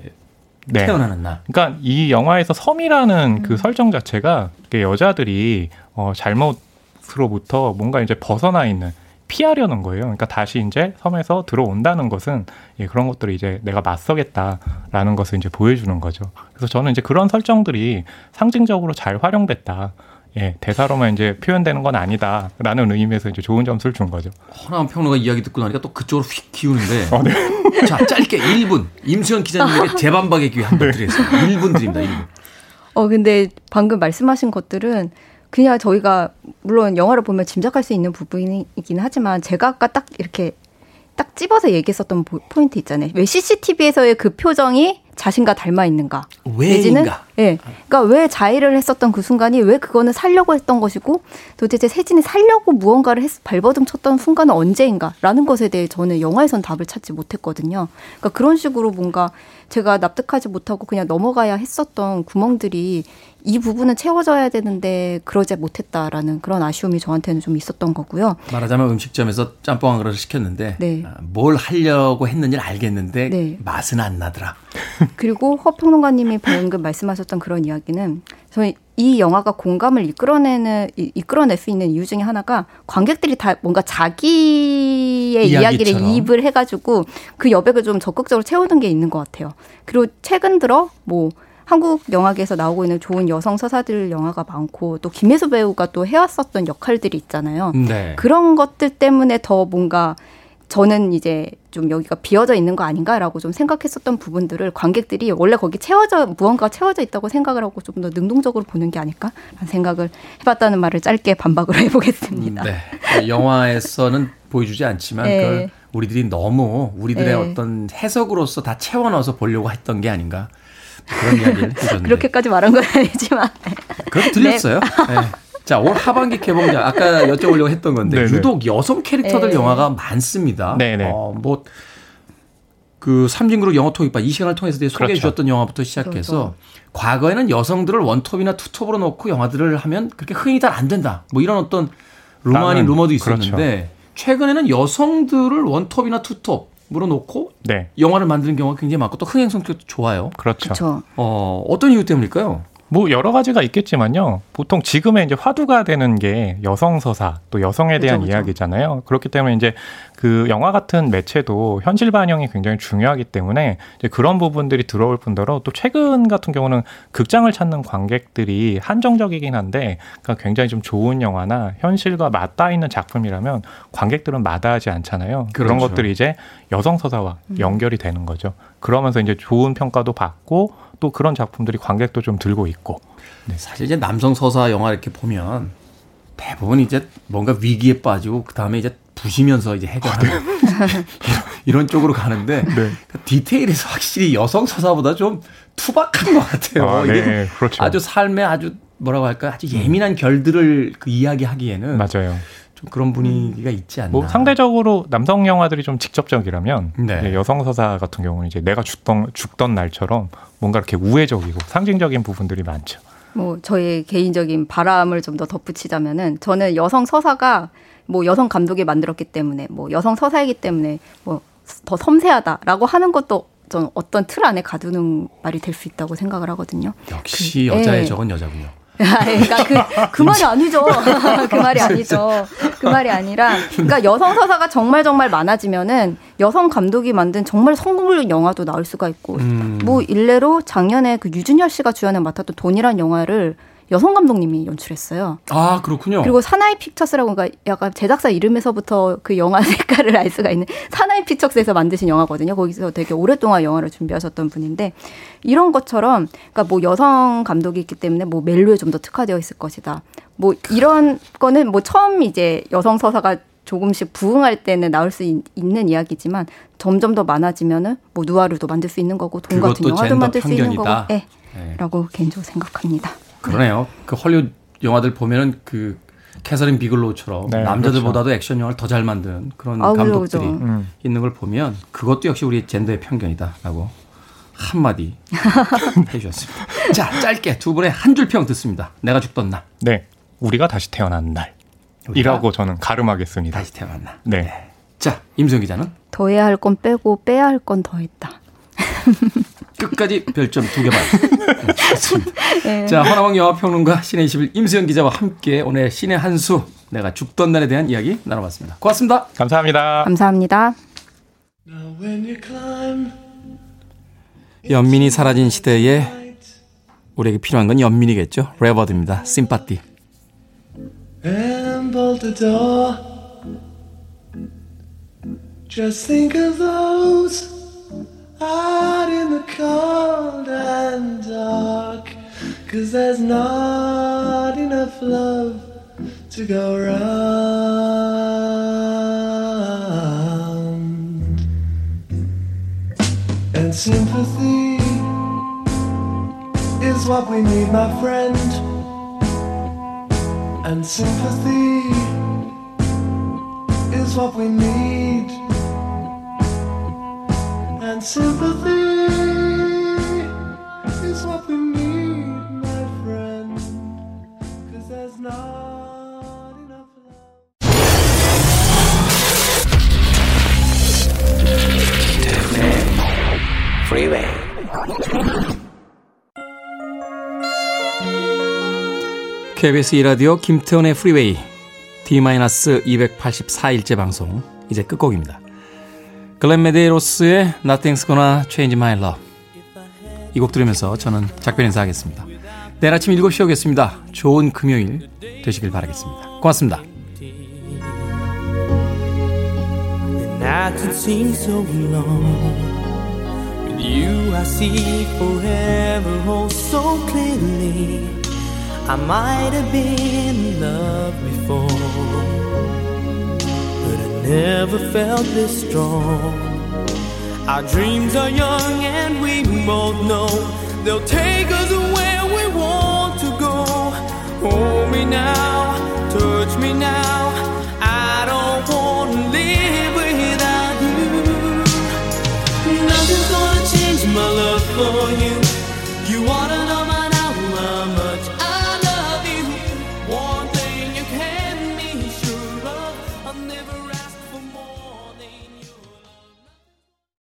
네. 0.66 0.86
태어나는 0.86 1.22
날. 1.22 1.40
그러니까 1.46 1.78
이 1.82 2.10
영화에서 2.10 2.54
섬이라는 2.54 3.36
음. 3.38 3.42
그 3.42 3.56
설정 3.56 3.90
자체가 3.90 4.50
여자들이 4.74 5.70
어, 5.94 6.12
잘못으로부터 6.14 7.72
뭔가 7.74 8.00
이제 8.00 8.14
벗어나 8.14 8.66
있는 8.66 8.92
피하려는 9.28 9.82
거예요. 9.82 10.02
그러니까 10.02 10.26
다시 10.26 10.64
이제 10.66 10.94
섬에서 10.98 11.44
들어온다는 11.46 12.08
것은 12.08 12.46
예, 12.78 12.86
그런 12.86 13.08
것들을 13.08 13.32
이제 13.34 13.60
내가 13.62 13.80
맞서겠다라는 13.80 15.16
것을 15.16 15.38
이제 15.38 15.48
보여주는 15.48 15.98
거죠. 16.00 16.24
그래서 16.52 16.66
저는 16.66 16.92
이제 16.92 17.00
그런 17.00 17.28
설정들이 17.28 18.04
상징적으로 18.32 18.92
잘 18.92 19.16
활용됐다. 19.16 19.92
예, 20.36 20.56
대사로만 20.60 21.12
이제 21.12 21.36
표현되는 21.36 21.82
건 21.84 21.94
아니다라는 21.94 22.90
의미에서 22.90 23.28
이제 23.28 23.40
좋은 23.40 23.64
점수를 23.64 23.94
준 23.94 24.10
거죠. 24.10 24.30
허나운 24.64 24.88
평론가 24.88 25.16
이야기 25.16 25.42
듣고 25.42 25.60
나니까 25.60 25.80
또 25.80 25.92
그쪽으로 25.92 26.26
휙 26.28 26.50
기우는데. 26.50 27.06
아, 27.16 27.22
네. 27.22 27.32
자, 27.86 28.04
짧게 28.04 28.38
1분. 28.38 28.86
임수현 29.04 29.44
기자님에게 29.44 29.94
재반박의 29.96 30.50
기회 30.50 30.62
네. 30.62 30.68
한번 30.68 30.90
드리겠습니다. 30.90 31.38
1분 31.38 31.72
드립니다, 31.74 32.00
1분. 32.00 32.26
어, 32.94 33.08
근데 33.08 33.48
방금 33.70 34.00
말씀하신 34.00 34.50
것들은 34.50 35.10
그냥 35.50 35.78
저희가 35.78 36.30
물론 36.62 36.96
영화를 36.96 37.22
보면 37.22 37.46
짐작할 37.46 37.84
수 37.84 37.92
있는 37.92 38.10
부분이긴 38.12 38.98
하지만 38.98 39.40
제가 39.40 39.68
아까 39.68 39.86
딱 39.86 40.06
이렇게 40.18 40.56
딱 41.14 41.36
집어서 41.36 41.70
얘기했었던 41.70 42.24
보- 42.24 42.40
포인트 42.48 42.76
있잖아요. 42.80 43.10
왜 43.14 43.24
CCTV에서의 43.24 44.16
그 44.16 44.34
표정이 44.34 45.00
자신과 45.16 45.54
닮아 45.54 45.86
있는가? 45.86 46.26
왜인가? 46.56 47.24
예. 47.38 47.58
그러니까 47.88 48.02
왜 48.02 48.28
자해를 48.28 48.76
했었던 48.76 49.12
그 49.12 49.22
순간이 49.22 49.60
왜 49.62 49.78
그거는 49.78 50.12
살려고 50.12 50.54
했던 50.54 50.80
것이고 50.80 51.22
도대체 51.56 51.88
세진이 51.88 52.22
살려고 52.22 52.72
무언가를 52.72 53.22
했, 53.22 53.42
발버둥 53.44 53.86
쳤던 53.86 54.18
순간은 54.18 54.54
언제인가라는 54.54 55.46
것에 55.46 55.68
대해 55.68 55.86
저는 55.88 56.20
영화에선 56.20 56.62
답을 56.62 56.86
찾지 56.86 57.12
못했거든요. 57.12 57.88
그러니까 58.18 58.28
그런 58.30 58.56
식으로 58.56 58.90
뭔가 58.90 59.30
제가 59.68 59.98
납득하지 59.98 60.48
못하고 60.48 60.86
그냥 60.86 61.06
넘어가야 61.06 61.56
했었던 61.56 62.24
구멍들이 62.24 63.04
이 63.46 63.58
부분은 63.58 63.94
채워져야 63.96 64.48
되는데 64.48 65.20
그러지 65.24 65.56
못했다라는 65.56 66.40
그런 66.40 66.62
아쉬움이 66.62 66.98
저한테는 66.98 67.42
좀 67.42 67.58
있었던 67.58 67.92
거고요. 67.92 68.36
말하자면 68.50 68.88
음식점에서 68.92 69.52
짬뽕 69.62 69.90
한 69.92 69.98
그릇을 69.98 70.16
시켰는데 70.16 70.76
네. 70.80 71.02
아, 71.06 71.14
뭘 71.20 71.54
하려고 71.56 72.26
했는지는 72.26 72.64
알겠는데 72.64 73.28
네. 73.28 73.58
맛은 73.62 74.00
안 74.00 74.18
나더라. 74.18 74.56
그리고 75.16 75.56
허 75.56 75.72
평론가님이 75.72 76.38
방금 76.38 76.80
말씀하셨던 76.80 77.38
그런 77.38 77.66
이야기는 77.66 78.22
저희 78.50 78.76
이 78.96 79.20
영화가 79.20 79.52
공감을 79.52 80.06
이끌어내는 80.08 80.90
이- 80.96 81.12
이끌어낼 81.14 81.58
수 81.58 81.68
있는 81.68 81.90
이유 81.90 82.06
중에 82.06 82.20
하나가 82.20 82.64
관객들이 82.86 83.36
다 83.36 83.56
뭔가 83.60 83.82
자기의 83.82 85.50
이야기를. 85.50 86.00
이입을 86.00 86.42
해가지고 86.44 87.04
그 87.36 87.50
여백을 87.50 87.82
좀 87.82 88.00
적극적으로 88.00 88.42
채우는 88.42 88.80
게 88.80 88.88
있는 88.88 89.10
것 89.10 89.18
같아요. 89.18 89.52
그리고 89.84 90.06
최근 90.22 90.58
들어 90.58 90.88
뭐 91.04 91.28
한국 91.64 92.02
영화계에서 92.10 92.56
나오고 92.56 92.84
있는 92.84 93.00
좋은 93.00 93.28
여성 93.28 93.56
서사들 93.56 94.10
영화가 94.10 94.44
많고 94.48 94.98
또 94.98 95.10
김혜수 95.10 95.50
배우가 95.50 95.86
또 95.86 96.06
해왔었던 96.06 96.68
역할들이 96.68 97.16
있잖아요. 97.18 97.72
네. 97.74 98.14
그런 98.16 98.54
것들 98.54 98.90
때문에 98.90 99.38
더 99.42 99.64
뭔가 99.64 100.16
저는 100.68 101.12
이제 101.12 101.50
좀 101.70 101.90
여기가 101.90 102.16
비어져 102.16 102.54
있는 102.54 102.74
거 102.74 102.84
아닌가라고 102.84 103.38
좀 103.38 103.52
생각했었던 103.52 104.16
부분들을 104.16 104.70
관객들이 104.72 105.30
원래 105.30 105.56
거기 105.56 105.78
채워져 105.78 106.26
무언가 106.26 106.68
채워져 106.68 107.02
있다고 107.02 107.28
생각을 107.28 107.62
하고 107.62 107.80
좀 107.80 107.94
더 108.02 108.10
능동적으로 108.10 108.64
보는 108.64 108.90
게 108.90 108.98
아닐까라는 108.98 109.66
생각을 109.66 110.10
해봤다는 110.40 110.80
말을 110.80 111.00
짧게 111.00 111.34
반박으로 111.34 111.78
해보겠습니다. 111.80 112.64
네. 112.64 112.76
그 113.18 113.28
영화에서는 113.28 114.30
보여주지 114.50 114.84
않지만 114.84 115.26
네. 115.26 115.42
그걸 115.42 115.70
우리들이 115.92 116.28
너무 116.28 116.92
우리들의 116.96 117.28
네. 117.28 117.34
어떤 117.34 117.88
해석으로서 117.92 118.62
다 118.62 118.76
채워 118.78 119.10
넣어서 119.10 119.36
보려고 119.36 119.70
했던 119.70 120.00
게 120.00 120.10
아닌가. 120.10 120.48
그런 121.06 121.36
이야기를 121.36 121.70
해줬는데. 121.70 122.02
그렇게까지 122.08 122.48
말한 122.48 122.72
건 122.72 122.82
아니지만 122.94 123.48
그렇게 124.10 124.30
들렸어요. 124.32 124.80
네. 125.08 125.14
자, 125.64 125.78
올 125.78 125.94
하반기 125.94 126.38
개봉작 126.38 126.76
아까 126.86 127.22
여쭤보려고 127.26 127.68
했던 127.68 127.94
건데 127.94 128.18
네네. 128.24 128.36
유독 128.36 128.66
여성 128.66 129.02
캐릭터들 129.02 129.48
네. 129.50 129.54
영화가 129.54 129.90
많습니다. 129.90 130.76
네네. 130.78 131.10
어, 131.12 131.34
뭐 131.36 131.64
그 132.98 133.28
삼진그룹 133.28 133.74
영어 133.74 133.92
토익반 133.92 134.24
이 134.24 134.30
시간을 134.30 134.54
통해서 134.54 134.76
소개해 134.78 134.92
그렇죠. 135.08 135.14
주셨던 135.20 135.46
영화부터 135.46 135.84
시작해서 135.84 136.54
과거에는 136.94 137.50
여성들을 137.50 138.00
원톱이나 138.00 138.56
투톱으로 138.56 138.96
놓고 138.96 139.28
영화들을 139.28 139.76
하면 139.76 140.08
그렇게 140.16 140.32
흥이 140.32 140.58
잘 140.58 140.72
안 140.72 140.88
된다. 140.88 141.24
뭐 141.30 141.42
이런 141.42 141.58
어떤 141.58 141.90
루머 142.44 142.66
아닌 142.66 142.84
나는- 142.84 142.88
루머도 142.88 143.12
있었는데 143.12 143.90
최근에는 144.14 144.70
여성들을 144.70 145.64
원톱이나 145.64 146.22
투톱 146.22 146.70
으로 146.94 147.06
놓고 147.06 147.52
네, 147.64 147.88
영화를 147.98 148.26
만드는 148.26 148.56
경우가 148.56 148.78
굉장히 148.78 148.98
많고 148.98 149.16
또 149.16 149.24
흥행 149.26 149.48
성격도 149.48 149.84
좋아요. 149.86 150.30
그렇죠. 150.36 150.64
그렇죠. 150.64 151.02
어, 151.16 151.64
어떤 151.68 151.92
이유 151.92 152.04
때문일까요? 152.04 152.62
뭐 152.94 153.10
여러 153.10 153.32
가지가 153.32 153.60
있겠지만요. 153.62 154.40
보통 154.52 154.80
지금의 154.80 155.24
이제 155.24 155.34
화두가 155.36 155.82
되는 155.82 156.16
게 156.16 156.58
여성 156.62 157.00
서사 157.00 157.40
또 157.50 157.60
여성에 157.60 157.98
대한 157.98 158.20
그죠, 158.20 158.26
그죠. 158.26 158.36
이야기잖아요. 158.36 159.02
그렇기 159.04 159.30
때문에 159.30 159.56
이제 159.56 159.74
그 160.16 160.46
영화 160.48 160.70
같은 160.70 161.10
매체도 161.10 161.80
현실 161.82 162.12
반영이 162.12 162.50
굉장히 162.52 162.78
중요하기 162.78 163.24
때문에 163.24 163.78
이제 163.98 164.06
그런 164.06 164.38
부분들이 164.38 164.86
들어올 164.86 165.16
뿐더러 165.16 165.62
또 165.64 165.72
최근 165.72 166.28
같은 166.28 166.52
경우는 166.52 166.82
극장을 167.10 167.50
찾는 167.50 167.82
관객들이 167.82 168.78
한정적이긴 168.80 169.56
한데 169.56 169.98
그러니까 170.22 170.44
굉장히 170.44 170.68
좀 170.68 170.80
좋은 170.80 171.20
영화나 171.20 171.74
현실과 171.78 172.30
맞닿아 172.30 172.70
있는 172.70 172.88
작품이라면 172.88 173.62
관객들은 173.90 174.44
마다하지 174.44 174.90
않잖아요. 174.90 175.48
그런 175.52 175.78
그렇죠. 175.78 175.88
것들이 175.88 176.12
이제 176.12 176.36
여성 176.70 176.96
서사와 176.96 177.38
음. 177.50 177.56
연결이 177.58 177.98
되는 177.98 178.24
거죠. 178.24 178.54
그러면서 178.78 179.18
이제 179.18 179.34
좋은 179.34 179.74
평가도 179.74 180.12
받고 180.12 180.84
또 181.04 181.10
그런 181.10 181.34
작품들이 181.34 181.76
관객도 181.76 182.22
좀 182.22 182.38
들고 182.38 182.66
있고 182.66 182.98
사실 183.58 183.84
이제 183.84 183.94
남성 183.96 184.32
서사 184.32 184.70
영화 184.70 184.90
이렇게 184.90 185.10
보면 185.10 185.70
대부분 186.38 186.80
이제 186.80 187.06
뭔가 187.26 187.54
위기에 187.60 188.00
빠지고 188.00 188.42
그 188.44 188.54
다음에 188.54 188.78
이제 188.78 188.96
부시면서 189.14 189.76
이제 189.76 189.86
해결하는 189.86 190.30
이런- 190.64 191.04
이런 191.66 191.86
쪽으로 191.88 192.14
가는데 192.14 192.62
그 192.64 193.18
디테일에서 193.26 193.86
확실히 193.90 194.32
여성 194.34 194.64
서사보다 194.64 195.14
좀 195.14 195.42
투박한 195.76 196.32
것 196.32 196.40
같아요. 196.48 196.88
아, 196.88 197.02
이게 197.04 197.20
네, 197.20 197.48
그렇죠. 197.58 197.84
아주 197.84 197.98
삶의 198.00 198.42
아주 198.46 198.74
뭐라고 198.96 199.26
할까 199.26 199.52
아주 199.52 199.66
예민한 199.76 200.16
결들을 200.16 200.94
그 200.98 201.10
이야기하기에는 201.10 201.98
맞아요. 201.98 202.34
좀 202.84 202.90
그런 202.90 203.12
분위기가 203.12 203.70
있지 203.70 204.00
않나. 204.00 204.10
뭐 204.12 204.26
상대적으로 204.28 205.04
남성 205.10 205.46
영화들이 205.46 205.82
좀 205.82 205.98
직접적이라면 205.98 206.92
네. 206.98 207.18
이제 207.20 207.34
여성 207.34 207.62
서사 207.64 207.98
같은 207.98 208.22
경우는 208.24 208.48
이제 208.48 208.60
내가 208.60 208.82
죽던 208.82 209.28
죽던 209.34 209.74
날처럼 209.74 210.28
뭔가 210.58 210.78
이렇게 210.78 210.96
우회적이고 210.96 211.58
상징적인 211.66 212.22
부분들이 212.22 212.62
많죠. 212.62 213.00
뭐 213.34 213.58
저의 213.62 214.04
개인적인 214.04 214.66
바람을 214.68 215.20
좀 215.22 215.36
더 215.36 215.46
덧붙이자면은 215.46 216.38
저는 216.40 216.76
여성 216.76 217.04
서사가 217.06 217.70
뭐 218.06 218.24
여성 218.26 218.48
감독이 218.48 218.84
만들었기 218.84 219.24
때문에 219.24 219.66
뭐 219.70 219.90
여성 219.90 220.14
서사이기 220.14 220.54
때문에 220.54 220.98
뭐 221.24 221.40
더 221.86 221.96
섬세하다라고 221.96 222.84
하는 222.84 223.10
것도 223.10 223.48
전 223.70 223.88
어떤 223.94 224.26
틀 224.26 224.44
안에 224.44 224.60
가두는 224.60 225.28
말이 225.42 225.58
될 225.60 225.72
수 225.72 225.88
있다고 225.88 226.14
생각을 226.14 226.50
하거든요. 226.50 226.92
역시 227.10 227.68
그- 227.70 227.78
여자의 227.78 228.02
예. 228.02 228.04
저건 228.04 228.28
여자군요. 228.28 228.68
그러니까 228.96 229.64
그, 229.64 229.74
그 230.12 230.22
말이 230.22 230.44
아니죠. 230.44 230.86
그 231.50 231.56
말이 231.56 231.80
아니죠. 231.80 232.46
그 232.78 232.86
말이 232.86 233.10
아니라, 233.10 233.54
그러니까 233.72 234.04
여성 234.04 234.34
서사가 234.34 234.68
정말 234.68 235.02
정말 235.02 235.30
많아지면은 235.30 236.16
여성 236.40 236.68
감독이 236.68 237.12
만든 237.12 237.44
정말 237.44 237.74
성공률 237.76 238.30
영화도 238.30 238.64
나올 238.64 238.84
수가 238.84 239.08
있고, 239.08 239.36
음. 239.36 239.80
뭐 239.84 240.00
일례로 240.02 240.62
작년에 240.62 241.16
그 241.16 241.28
유준열 241.28 241.70
씨가 241.70 241.92
주연을 241.92 242.20
맡았던 242.20 242.54
돈이란 242.56 242.98
영화를 242.98 243.56
여성 243.90 244.14
감독님이 244.14 244.66
연출했어요. 244.66 245.38
아 245.50 245.82
그렇군요. 245.82 246.22
그리고 246.22 246.40
사나이 246.40 246.76
픽처스라고 246.78 247.34
그러니까 247.34 247.56
약간 247.66 247.92
제작사 247.92 248.30
이름에서부터 248.30 249.18
그 249.22 249.36
영화 249.36 249.60
색깔을 249.62 250.16
알 250.16 250.30
수가 250.30 250.50
있는 250.50 250.66
사나이 250.90 251.24
픽처스에서 251.24 251.74
만드신 251.74 252.08
영화거든요. 252.08 252.56
거기서 252.56 252.90
되게 252.92 253.12
오랫동안 253.12 253.62
영화를 253.62 253.90
준비하셨던 253.90 254.48
분인데 254.48 254.92
이런 255.42 255.72
것처럼 255.72 256.26
그러니까 256.52 256.64
뭐 256.64 256.80
여성 256.82 257.44
감독이 257.44 257.80
있기 257.80 257.94
때문에 257.96 258.24
뭐 258.24 258.40
멜로에 258.40 258.76
좀 258.76 258.94
더 258.94 258.98
특화되어 258.98 259.38
있을 259.38 259.58
것이다. 259.58 260.02
뭐 260.36 260.54
이런 260.70 261.18
거는 261.40 261.72
뭐 261.72 261.80
처음 261.80 262.22
이제 262.22 262.62
여성 262.70 262.96
서사가 262.96 263.38
조금씩 263.64 264.12
부흥할 264.12 264.62
때는 264.62 264.90
나올 264.92 265.10
수 265.10 265.22
있, 265.24 265.42
는 265.56 265.88
이야기지만 265.88 266.46
점점 266.78 267.14
더 267.14 267.24
많아지면은 267.24 267.96
뭐 268.12 268.24
누아르도 268.26 268.66
만들 268.68 268.88
수 268.88 269.00
있는 269.00 269.18
거고 269.18 269.40
돈 269.40 269.60
같은 269.60 269.88
영화도 269.88 270.16
만들 270.16 270.42
수 270.42 270.52
있는. 270.52 270.76
거고, 270.76 270.88
예. 271.10 271.26
네. 271.56 271.74
라고 271.78 272.06
개인적으로 272.12 272.44
생각합니다. 272.44 273.10
그러네요. 273.52 273.86
그 274.06 274.16
헐리우드 274.16 274.50
영화들 274.82 275.14
보면은 275.14 275.60
그 275.64 275.98
캐서린 276.42 276.78
비글로우처럼 276.78 277.48
네, 277.50 277.62
남자들보다도 277.62 278.32
액션 278.32 278.58
영화를 278.60 278.76
더 278.76 278.86
잘 278.86 279.02
만든 279.04 279.50
그런 279.56 279.80
아, 279.82 279.92
감독들이 279.92 280.42
그죠. 280.44 280.50
음. 280.60 280.88
있는 281.02 281.20
걸 281.20 281.32
보면 281.32 281.76
그것도 281.92 282.28
역시 282.28 282.44
우리 282.44 282.66
젠더의 282.66 283.00
편견이다라고 283.00 283.88
한마디 284.52 285.16
해주셨습니다. 286.12 286.66
자, 286.92 287.20
짧게 287.20 287.58
두 287.58 287.72
분의 287.74 287.90
한 287.90 288.14
줄 288.14 288.28
평 288.28 288.46
듣습니다. 288.46 288.90
내가 289.00 289.20
죽던 289.20 289.50
날. 289.50 289.62
네, 289.80 290.06
우리가 290.40 290.68
다시 290.68 290.90
태어난 290.90 291.32
날. 291.32 291.54
이라고 292.14 292.52
저는 292.52 292.78
가름하겠습니다. 292.80 293.58
다시 293.58 293.72
태어났나. 293.72 294.18
네. 294.24 294.70
자, 294.98 295.20
임수영 295.36 295.60
기자는 295.62 295.90
더해야 296.10 296.44
할 296.44 296.56
건 296.58 296.76
빼고 296.80 297.22
빼야 297.24 297.46
할 297.46 297.58
건 297.58 297.82
더했다. 297.82 298.30
끝까지 299.78 300.24
별점 300.24 300.64
두개 300.66 300.90
반. 300.90 301.00
네, 301.66 301.72
좋습니다. 301.74 302.32
네. 302.64 302.86
자, 302.86 303.02
허나왕 303.02 303.36
영화평론가 303.36 304.02
신의 304.02 304.26
21 304.26 304.50
임수영 304.54 304.86
기자와 304.86 305.10
함께 305.10 305.60
오늘 305.60 305.90
신의 305.90 306.18
한수 306.18 306.64
내가 306.90 307.14
죽던 307.14 307.52
날에 307.52 307.66
대한 307.68 307.90
이야기 307.90 308.18
나눠봤습니다. 308.24 308.76
고맙습니다. 308.78 309.26
감사합니다. 309.36 310.04
감사합니다. 310.04 310.74
연민이 314.70 315.10
사라진 315.10 315.50
시대에 315.50 316.06
우리에게 317.16 317.38
필요한 317.38 317.66
건 317.66 317.80
연민이겠죠. 317.80 318.52
레버드입니다. 318.60 319.24
심파티. 319.24 319.80
and 321.24 321.90
bolt 321.92 322.20
the 322.20 322.32
door. 322.32 322.98
Just 325.68 326.06
think 326.06 326.34
of 326.36 326.58
those 326.58 327.53
out 328.40 329.08
in 329.08 329.30
the 329.30 329.44
cold 329.56 330.48
and 330.48 331.22
dark. 331.24 332.08
Cause 332.68 332.92
there's 332.92 333.20
not 333.20 334.58
enough 334.58 335.00
love 335.00 335.62
to 336.30 336.46
go 336.46 336.76
round. 336.76 337.04
And 343.54 343.74
sympathy 343.74 344.76
is 346.84 347.06
what 347.06 347.30
we 347.30 347.40
need, 347.40 347.70
my 347.72 347.88
friend 348.00 348.36
and 350.66 350.84
sympathy 350.84 351.82
is 353.96 354.16
what 354.16 354.34
we 354.34 354.48
need. 354.48 355.03
And 357.94 358.02
sympathy 358.02 359.06
is 361.06 361.24
what 361.24 361.46
we 361.46 361.54
need, 361.54 362.26
my 362.58 362.84
friend. 363.04 363.54
Cause 364.72 364.88
there's 364.88 365.16
not 365.20 366.56
enough 366.58 366.90
love. 366.98 367.14
Freeway. 373.86 374.26
KBS 379.54 379.92
2라디오 379.92 380.40
김태훈의 380.40 380.94
프리웨이 380.94 381.36
D-284일째 382.06 383.94
방송 383.96 384.42
이제 384.68 384.82
끝곡입니다. 384.82 385.43
글렌 386.44 386.60
메데로스의 386.60 387.54
Nothing's 387.64 388.06
Gonna 388.06 388.42
Change 388.50 388.76
My 388.76 388.92
Love 388.98 389.18
이 390.34 390.38
곡 390.38 390.52
들으면서 390.52 390.94
저는 390.94 391.26
작별 391.40 391.64
인사하겠습니다. 391.64 392.26
내일 392.80 392.92
아침 392.92 393.14
7시에 393.14 393.44
오겠습니다. 393.46 393.96
좋은 394.12 394.52
금요일 394.52 395.08
되시길 395.42 395.70
바라겠습니다. 395.70 396.40
고맙습니다. 396.42 396.82
you, 403.78 404.34
I 404.34 404.42
see 404.42 405.06
forever 405.16 406.20
oh 406.28 406.48
so 406.50 406.98
clearly. 407.08 408.06
I 408.86 408.96
might 408.96 409.54
have 409.54 409.72
been 409.72 409.98
in 409.98 410.60
love 410.60 411.14
before, 411.24 412.43
never 414.28 414.78
felt 414.78 415.24
this 415.34 415.68
strong. 415.68 416.34
Our 417.46 417.62
dreams 417.62 418.16
are 418.16 418.30
young 418.30 418.84
and 418.84 419.20
we 419.20 419.44
both 419.66 420.06
know 420.06 420.28
they'll 420.82 421.04
take 421.04 421.50
us 421.50 421.70
where 421.70 422.24
we 422.36 422.44
want 422.54 423.20
to 423.20 423.30
go. 423.38 423.64
Hold 424.44 424.90
me 424.90 425.04
now, 425.04 425.76
touch 426.10 426.56
me 426.58 426.72
now. 426.72 427.32
I 427.80 428.24
don't 428.26 428.64
want 428.74 429.12
to 429.12 429.18
live 429.28 429.94
without 430.00 430.76
you. 430.84 430.98
Nothing's 432.88 433.28
gonna 433.30 433.64
change 433.74 434.02
my 434.14 434.28
love 434.40 434.64
for 434.78 435.10
you. 435.22 435.34
You 436.10 436.26
wanna 436.26 436.63